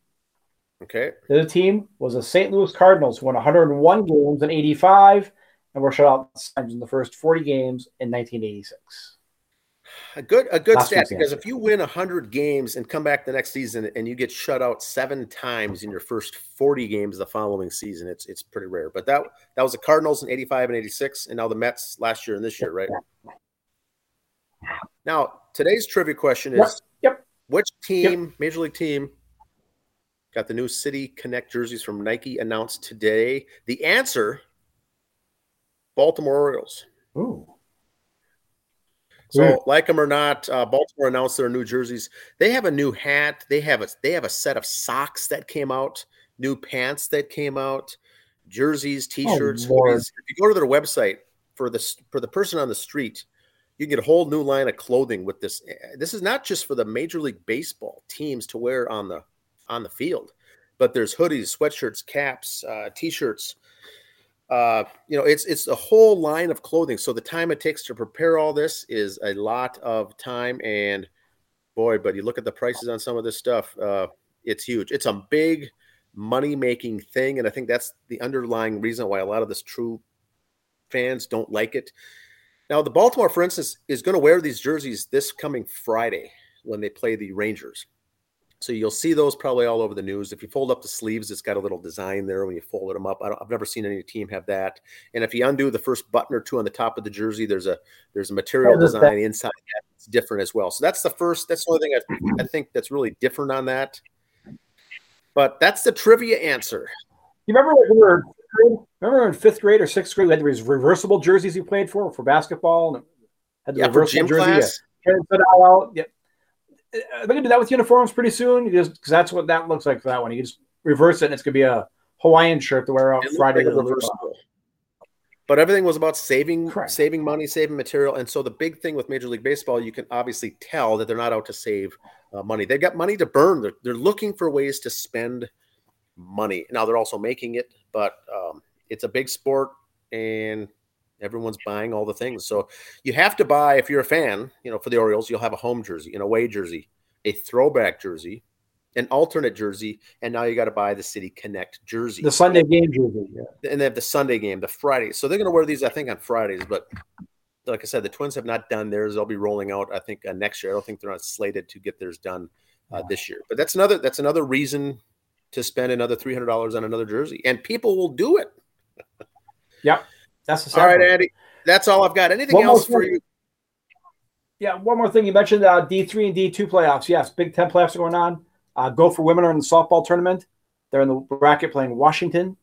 Okay. 0.84 1.12
The 1.30 1.40
other 1.40 1.50
team 1.50 1.88
was 1.98 2.16
the 2.16 2.22
St. 2.22 2.52
Louis 2.52 2.74
Cardinals, 2.74 3.20
who 3.20 3.28
won 3.28 3.36
101 3.36 4.06
games 4.06 4.44
in 4.44 4.52
85 4.52 5.32
and 5.74 5.82
were 5.82 5.94
shut 5.94 6.08
out 6.08 6.30
in 6.58 6.82
the 6.82 6.88
first 6.88 7.16
40 7.16 7.42
games 7.46 7.88
in 8.02 8.12
1986. 8.12 9.18
A 10.18 10.22
good 10.22 10.48
a 10.52 10.60
good 10.60 10.76
Last 10.76 10.88
stat 10.88 11.08
because 11.10 11.32
if 11.32 11.46
you 11.46 11.56
win 11.56 11.80
100 11.80 12.30
games 12.30 12.76
and 12.76 12.88
come 12.88 13.04
back 13.04 13.26
the 13.26 13.32
next 13.32 13.52
season 13.52 13.90
and 13.96 14.06
you 14.06 14.16
get 14.16 14.30
shut 14.30 14.62
out 14.62 14.84
7 14.84 15.26
times 15.28 15.84
in 15.84 15.92
your 15.92 16.00
first 16.02 16.36
40 16.36 16.88
games 16.90 17.18
the 17.18 17.26
following 17.26 17.70
season 17.70 18.10
it's 18.10 18.26
it's 18.26 18.44
pretty 18.44 18.68
rare. 18.68 18.90
But 18.90 19.06
that 19.06 19.22
that 19.56 19.64
was 19.64 19.72
the 19.72 19.78
Cardinals 19.78 20.24
in 20.24 20.30
85 20.30 20.70
and 20.70 20.78
86 20.78 21.28
and 21.28 21.38
now 21.38 21.48
the 21.48 21.56
Mets 21.56 21.96
last 22.00 22.28
year 22.28 22.36
and 22.36 22.44
this 22.44 22.60
year, 22.60 22.72
right? 22.72 22.90
Now, 25.06 25.34
today's 25.54 25.88
trivia 25.88 26.16
question 26.16 26.54
is 26.54 26.82
Yep, 27.02 27.14
yep. 27.14 27.26
which 27.48 27.68
team, 27.84 28.34
major 28.40 28.60
league 28.60 28.74
team 28.74 29.10
got 30.34 30.48
the 30.48 30.54
new 30.54 30.68
City 30.68 31.08
Connect 31.10 31.52
jerseys 31.52 31.84
from 31.84 32.04
Nike 32.04 32.38
announced 32.38 32.84
today? 32.84 33.46
The 33.66 33.84
answer 33.84 34.42
Baltimore 35.96 36.38
Orioles. 36.38 36.86
Ooh. 37.18 37.48
So, 39.32 39.64
like 39.66 39.88
them 39.88 40.00
or 40.00 40.08
not, 40.08 40.50
uh, 40.50 40.66
Baltimore 40.66 41.08
announced 41.08 41.38
their 41.38 41.48
new 41.48 41.64
jerseys. 41.64 42.10
They 42.38 42.52
have 42.52 42.66
a 42.66 42.72
new 42.72 42.92
hat. 42.92 43.46
They 43.50 43.62
have 43.62 43.82
a 43.82 43.88
they 44.04 44.12
have 44.12 44.26
a 44.26 44.30
set 44.30 44.58
of 44.58 44.66
socks 44.66 45.28
that 45.28 45.48
came 45.48 45.72
out, 45.72 46.06
new 46.38 46.54
pants 46.54 47.08
that 47.10 47.30
came 47.30 47.58
out, 47.58 47.96
jerseys, 48.50 49.08
t-shirts. 49.08 49.68
Oh. 49.72 49.88
If 49.88 50.04
you 50.28 50.36
go 50.38 50.50
to 50.50 50.54
their 50.54 50.68
website 50.68 51.20
for 51.56 51.70
the 51.70 51.80
for 52.12 52.20
the 52.20 52.28
person 52.28 52.60
on 52.60 52.68
the 52.68 52.76
street, 52.76 53.24
you 53.82 53.88
can 53.88 53.96
get 53.96 54.00
a 54.00 54.06
whole 54.06 54.30
new 54.30 54.44
line 54.44 54.70
of 54.70 54.78
clothing 54.78 55.26
with 55.26 55.42
this. 55.42 55.64
Eh, 55.68 55.96
This 55.98 56.14
is 56.14 56.22
not 56.22 56.44
just 56.44 56.68
for 56.68 56.76
the 56.76 56.86
Major 56.86 57.20
League 57.20 57.44
Baseball 57.48 58.04
teams 58.08 58.46
to 58.48 58.60
wear 58.60 58.88
on 58.90 59.08
the 59.08 59.24
on 59.68 59.82
the 59.82 59.90
field, 59.90 60.34
but 60.78 60.94
there's 60.94 61.16
hoodies, 61.16 61.58
sweatshirts, 61.58 62.06
caps, 62.06 62.64
uh, 62.64 62.90
t-shirts 62.96 63.56
uh, 64.52 64.84
you 65.08 65.18
know, 65.18 65.24
it's 65.24 65.46
it's 65.46 65.70
a 65.70 65.76
whole 65.76 66.20
line 66.20 66.52
of 66.52 66.62
clothing. 66.62 66.98
So 66.98 67.14
the 67.14 67.22
time 67.22 67.52
it 67.52 67.62
takes 67.62 67.84
to 67.86 67.96
prepare 67.96 68.38
all 68.38 68.52
this 68.52 68.86
is 68.90 69.18
a 69.24 69.34
lot 69.34 69.78
of 69.80 70.16
time. 70.18 70.60
And 70.64 71.08
boy, 71.74 71.98
but 71.98 72.16
you 72.16 72.22
look 72.22 72.38
at 72.38 72.44
the 72.44 72.52
prices 72.52 72.90
on 72.90 73.00
some 73.00 73.16
of 73.16 73.24
this 73.24 73.38
stuff, 73.38 73.76
uh, 73.80 74.08
it's 74.44 74.66
huge. 74.66 74.92
It's 74.92 75.06
a 75.06 75.26
big 75.30 75.70
money 76.14 76.58
making 76.58 77.00
thing, 77.00 77.40
and 77.40 77.48
I 77.48 77.52
think 77.52 77.70
that's 77.70 77.94
the 78.10 78.20
underlying 78.20 78.82
reason 78.82 79.08
why 79.08 79.20
a 79.20 79.26
lot 79.26 79.42
of 79.42 79.48
this 79.48 79.62
true 79.62 80.02
fans 80.90 81.28
don't 81.28 81.50
like 81.50 81.74
it. 81.74 81.94
Now, 82.72 82.82
the 82.82 82.90
Baltimore, 82.90 83.28
for 83.28 83.44
instance, 83.44 83.80
is 83.90 84.02
going 84.02 84.14
to 84.14 84.20
wear 84.20 84.40
these 84.40 84.62
jerseys 84.62 85.06
this 85.12 85.34
coming 85.34 85.66
Friday 85.66 86.32
when 86.64 86.80
they 86.80 86.90
play 86.90 87.18
the 87.18 87.34
Rangers. 87.34 87.86
So 88.62 88.72
you'll 88.72 88.92
see 88.92 89.12
those 89.12 89.36
probably 89.36 89.66
all 89.66 89.82
over 89.82 89.94
the 89.94 90.02
news. 90.02 90.32
If 90.32 90.42
you 90.42 90.48
fold 90.48 90.72
up 90.72 90.82
the 90.82 90.88
sleeves, 90.88 91.32
it's 91.32 91.42
got 91.42 91.58
a 91.58 91.60
little 91.60 91.82
design 91.82 92.26
there 92.26 92.46
when 92.46 92.56
you 92.56 92.62
fold 92.62 92.96
them 92.96 93.06
up. 93.06 93.20
I 93.22 93.28
have 93.28 93.50
never 93.50 93.66
seen 93.66 93.86
any 93.86 94.02
team 94.02 94.30
have 94.30 94.46
that. 94.46 94.80
And 95.14 95.22
if 95.22 95.34
you 95.34 95.46
undo 95.46 95.70
the 95.70 95.80
first 95.80 96.10
button 96.14 96.34
or 96.34 96.40
two 96.40 96.60
on 96.60 96.64
the 96.64 96.70
top 96.70 96.98
of 96.98 97.04
the 97.04 97.10
jersey, 97.10 97.46
there's 97.46 97.68
a 97.68 97.78
there's 98.14 98.32
a 98.32 98.36
material 98.36 98.80
design 98.80 99.18
inside 99.18 99.50
that 99.50 99.84
that's 99.92 100.06
different 100.06 100.42
as 100.42 100.54
well. 100.54 100.72
So 100.72 100.86
that's 100.86 101.02
the 101.02 101.10
first. 101.10 101.50
That's 101.50 101.66
the 101.66 101.72
only 101.72 101.90
thing 101.90 102.00
I, 102.40 102.44
I 102.44 102.48
think 102.48 102.70
that's 102.72 102.90
really 102.90 103.18
different 103.20 103.52
on 103.52 103.66
that. 103.66 104.00
But 105.34 105.60
that's 105.60 105.84
the 105.84 105.92
trivia 105.92 106.38
answer. 106.38 106.88
You 107.48 107.54
remember 107.54 107.76
when 107.76 107.90
we 107.92 107.98
were 107.98 108.24
grade? 108.54 108.78
remember 109.00 109.28
in 109.28 109.34
fifth 109.34 109.62
grade 109.62 109.82
or 109.82 109.88
sixth 109.88 110.14
grade 110.16 110.28
we 110.28 110.34
had 110.36 110.44
these 110.46 110.62
reversible 110.62 111.20
jerseys 111.20 111.56
you 111.56 111.64
played 111.64 111.90
for 111.90 112.12
for 112.12 112.24
basketball 112.24 112.96
and 112.96 113.06
had 113.66 113.76
the 113.76 113.80
Yeah, 113.80 113.88
reversible 113.88 114.20
gym 114.20 114.28
jersey. 114.28 114.44
class. 114.44 114.80
Yeah. 115.06 115.12
Carried 115.12 115.24
it 115.32 115.42
all 115.54 115.66
out. 115.66 115.92
Yeah. 115.96 116.04
Are 117.22 117.28
gonna 117.28 117.42
do 117.42 117.50
that 117.50 117.60
with 117.60 117.72
uniforms 117.72 118.12
pretty 118.12 118.30
soon? 118.32 118.66
You 118.66 118.72
just 118.72 118.94
because 118.94 119.10
that's 119.12 119.32
what 119.34 119.48
that 119.48 119.68
looks 119.68 119.86
like 119.86 120.02
for 120.02 120.10
that 120.10 120.22
one. 120.22 120.32
You 120.32 120.42
just 120.44 120.60
reverse 120.84 121.22
it 121.22 121.26
and 121.26 121.34
it's 121.34 121.42
gonna 121.44 121.54
be 121.54 121.62
a 121.62 121.88
Hawaiian 122.22 122.60
shirt 122.60 122.86
to 122.88 122.94
wear 122.94 123.14
out 123.14 123.26
It 123.26 123.32
Friday. 123.38 123.64
like 123.64 123.74
the 123.74 123.82
reversible. 123.84 124.36
But 125.48 125.60
everything 125.60 125.84
was 125.84 125.96
about 125.98 126.16
saving 126.16 126.70
Correct. 126.70 126.92
saving 126.92 127.24
money, 127.24 127.46
saving 127.48 127.76
material. 127.76 128.16
And 128.16 128.30
so 128.30 128.42
the 128.42 128.52
big 128.52 128.80
thing 128.80 128.96
with 128.96 129.10
Major 129.10 129.28
League 129.28 129.44
Baseball, 129.44 129.82
you 129.82 129.92
can 129.92 130.06
obviously 130.12 130.52
tell 130.62 130.96
that 130.98 131.08
they're 131.08 131.18
not 131.18 131.34
out 131.34 131.46
to 131.48 131.54
save 131.54 131.92
uh, 132.34 132.42
money. 132.44 132.64
They've 132.64 132.80
got 132.80 132.96
money 132.96 133.18
to 133.18 133.26
burn. 133.26 133.62
They're, 133.62 133.74
they're 133.84 133.94
looking 133.96 134.34
for 134.34 134.50
ways 134.50 134.80
to 134.82 134.90
spend 134.90 135.50
money. 136.18 136.66
Now 136.72 136.86
they're 136.86 136.98
also 136.98 137.18
making 137.18 137.56
it, 137.56 137.72
but 137.92 138.14
um, 138.34 138.62
it's 138.90 139.04
a 139.04 139.10
big 139.10 139.30
sport 139.30 139.70
and 140.12 140.68
everyone's 141.22 141.58
buying 141.66 141.94
all 141.94 142.06
the 142.06 142.14
things. 142.14 142.46
So 142.46 142.68
you 143.04 143.14
have 143.14 143.36
to 143.38 143.46
buy, 143.46 143.76
if 143.78 143.90
you're 143.90 144.02
a 144.02 144.06
fan, 144.06 144.52
you 144.64 144.72
know, 144.72 144.80
for 144.80 144.90
the 144.90 144.98
Orioles, 144.98 145.30
you'll 145.30 145.40
have 145.40 145.54
a 145.54 145.58
home 145.58 145.84
jersey, 145.84 146.14
an 146.14 146.22
away 146.22 146.48
jersey, 146.48 146.90
a 147.26 147.32
throwback 147.32 148.02
jersey, 148.02 148.44
an 148.96 149.08
alternate 149.10 149.56
jersey, 149.56 150.00
and 150.22 150.34
now 150.34 150.44
you 150.44 150.56
got 150.56 150.66
to 150.66 150.72
buy 150.72 150.94
the 150.94 151.04
City 151.04 151.30
Connect 151.30 151.84
jersey 151.86 152.22
The 152.22 152.32
Sunday 152.32 152.64
game 152.64 152.92
jersey. 152.92 153.26
Yeah. 153.34 153.72
and 153.72 153.80
they 153.80 153.86
have 153.86 153.96
the 153.96 154.02
Sunday 154.02 154.38
game, 154.38 154.60
the 154.60 154.68
Friday. 154.68 155.14
So 155.14 155.28
they're 155.28 155.38
going 155.38 155.46
to 155.46 155.52
wear 155.52 155.66
these, 155.66 155.84
I 155.84 155.90
think, 155.90 156.10
on 156.10 156.18
Fridays. 156.18 156.64
But 156.68 156.88
like 157.66 157.82
I 157.84 157.86
said, 157.86 158.04
the 158.04 158.10
Twins 158.10 158.36
have 158.36 158.46
not 158.46 158.70
done 158.70 158.90
theirs. 158.90 159.16
They'll 159.16 159.26
be 159.26 159.38
rolling 159.38 159.72
out, 159.72 159.88
I 159.94 160.00
think, 160.00 160.26
uh, 160.28 160.34
next 160.34 160.62
year. 160.64 160.74
I 160.74 160.76
don't 160.76 160.86
think 160.86 161.00
they're 161.00 161.12
not 161.12 161.24
slated 161.24 161.70
to 161.70 161.80
get 161.80 162.00
theirs 162.00 162.18
done 162.18 162.50
uh, 162.92 163.04
this 163.08 163.30
year. 163.30 163.40
But 163.48 163.58
that's 163.58 163.76
another 163.76 163.98
that's 163.98 164.20
another 164.20 164.44
reason 164.44 165.00
to 165.52 165.64
spend 165.64 165.92
another 165.92 166.16
three 166.16 166.34
hundred 166.34 166.48
dollars 166.48 166.76
on 166.76 166.84
another 166.84 167.06
jersey, 167.06 167.42
and 167.46 167.64
people 167.64 167.98
will 167.98 168.10
do 168.10 168.38
it. 168.38 168.52
Yep. 169.84 170.06
That's 170.46 170.66
the 170.66 170.80
All 170.80 170.86
right. 170.86 171.02
Andy, 171.02 171.32
that's 171.66 171.88
all 171.88 172.04
I've 172.04 172.14
got. 172.14 172.32
Anything 172.32 172.56
One 172.56 172.66
else 172.66 172.86
for 172.86 173.02
thing. 173.02 173.14
you? 173.14 173.20
Yeah, 174.60 174.76
one 174.76 174.98
more 174.98 175.10
thing. 175.10 175.26
You 175.26 175.34
mentioned 175.34 175.64
uh, 175.64 175.88
D3 175.88 176.28
and 176.28 176.36
D2 176.36 176.70
playoffs. 176.70 177.10
Yes, 177.10 177.32
Big 177.32 177.56
Ten 177.56 177.68
playoffs 177.68 177.96
are 177.96 177.98
going 177.98 178.14
on. 178.14 178.46
Uh, 178.76 178.92
Gopher 178.92 179.24
Women 179.24 179.44
are 179.44 179.50
in 179.50 179.58
the 179.58 179.64
softball 179.66 180.06
tournament. 180.06 180.46
They're 180.92 181.02
in 181.02 181.08
the 181.08 181.16
bracket 181.16 181.72
playing 181.72 181.96
Washington. 181.96 182.58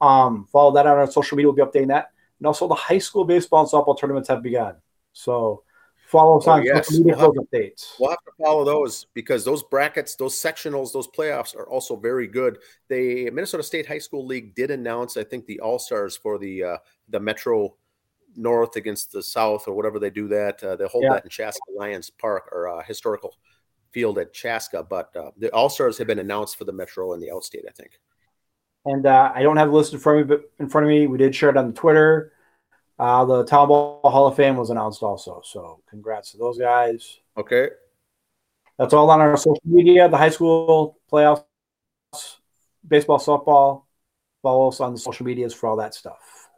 Um, 0.00 0.46
follow 0.50 0.72
that 0.72 0.86
on 0.86 1.10
social 1.10 1.36
media. 1.36 1.50
We'll 1.50 1.66
be 1.66 1.70
updating 1.70 1.88
that. 1.88 2.12
And 2.38 2.46
also, 2.46 2.66
the 2.66 2.74
high 2.74 2.96
school 2.98 3.24
baseball 3.26 3.60
and 3.60 3.68
softball 3.70 3.98
tournaments 3.98 4.28
have 4.30 4.42
begun. 4.42 4.76
So 5.12 5.64
follow 6.08 6.38
us 6.38 6.44
Oh, 6.46 6.52
on 6.52 6.64
yes. 6.64 6.88
social 6.88 7.04
media 7.04 7.16
We'll 7.18 7.32
for 7.34 7.44
updates. 7.44 7.92
We'll 7.98 8.10
have 8.10 8.24
to 8.24 8.32
follow 8.42 8.64
those 8.64 9.06
because 9.14 9.44
those 9.44 9.62
brackets, 9.62 10.16
those 10.16 10.34
sectionals, 10.34 10.92
those 10.92 11.08
playoffs 11.08 11.54
are 11.54 11.68
also 11.68 11.96
very 11.96 12.26
good. 12.26 12.58
The 12.88 13.30
Minnesota 13.30 13.62
State 13.62 13.86
High 13.86 13.98
School 13.98 14.26
League 14.26 14.54
did 14.54 14.70
announce, 14.70 15.16
I 15.16 15.24
think, 15.24 15.46
the 15.46 15.60
All 15.60 15.78
Stars 15.78 16.16
for 16.16 16.38
the 16.38 16.64
uh, 16.64 16.76
the 17.08 17.20
Metro 17.20 17.76
North 18.36 18.76
against 18.76 19.12
the 19.12 19.22
South 19.22 19.66
or 19.68 19.74
whatever 19.74 19.98
they 19.98 20.10
do 20.10 20.28
that. 20.28 20.62
Uh, 20.62 20.76
they 20.76 20.86
hold 20.86 21.04
Yeah. 21.04 21.14
that 21.14 21.24
in 21.24 21.30
Chaska 21.30 21.60
Lions 21.76 22.10
Park 22.10 22.48
or 22.52 22.68
uh, 22.68 22.82
historical 22.82 23.34
field 23.90 24.18
at 24.18 24.32
Chaska. 24.32 24.82
But 24.82 25.14
uh, 25.16 25.30
the 25.36 25.52
All 25.52 25.68
Stars 25.68 25.98
have 25.98 26.06
been 26.06 26.18
announced 26.18 26.56
for 26.56 26.64
the 26.64 26.72
Metro 26.72 27.14
and 27.14 27.22
the 27.22 27.28
Outstate, 27.28 27.66
I 27.68 27.72
think. 27.72 27.98
And 28.84 29.06
uh, 29.06 29.32
I 29.34 29.42
don't 29.42 29.56
have 29.56 29.68
the 29.70 29.74
list 29.74 29.92
in 29.92 29.98
front 29.98 30.20
of 30.20 30.28
me, 30.28 30.36
but 30.36 30.50
in 30.62 30.68
front 30.68 30.84
of 30.86 30.88
me, 30.88 31.06
we 31.06 31.18
did 31.18 31.34
share 31.34 31.50
it 31.50 31.56
on 31.56 31.72
Twitter. 31.74 32.32
Uh, 32.98 33.24
the 33.24 33.44
Town 33.44 33.68
Ball 33.68 34.00
Hall 34.02 34.26
of 34.26 34.36
Fame 34.36 34.56
was 34.56 34.70
announced 34.70 35.02
also. 35.02 35.40
So 35.44 35.82
congrats 35.88 36.32
to 36.32 36.38
those 36.38 36.58
guys. 36.58 37.20
Okay. 37.36 37.68
That's 38.78 38.92
all 38.92 39.10
on 39.10 39.20
our 39.20 39.36
social 39.36 39.60
media, 39.64 40.08
the 40.08 40.16
high 40.16 40.30
school 40.30 40.98
playoffs, 41.12 41.44
baseball, 42.86 43.18
softball. 43.18 43.84
Follow 44.42 44.68
us 44.68 44.80
on 44.80 44.92
the 44.92 44.98
social 44.98 45.26
medias 45.26 45.52
for 45.52 45.68
all 45.68 45.76
that 45.76 45.94
stuff. 45.94 46.48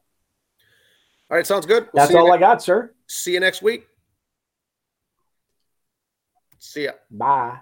All 1.31 1.37
right. 1.37 1.47
Sounds 1.47 1.67
good. 1.67 1.89
We'll 1.93 2.05
That's 2.05 2.15
all 2.15 2.29
ne- 2.29 2.35
I 2.35 2.39
got, 2.39 2.63
sir. 2.63 2.95
See 3.07 3.33
you 3.33 3.41
next 3.41 3.63
week. 3.63 3.87
See 6.59 6.85
ya. 6.85 6.93
Bye. 7.11 7.61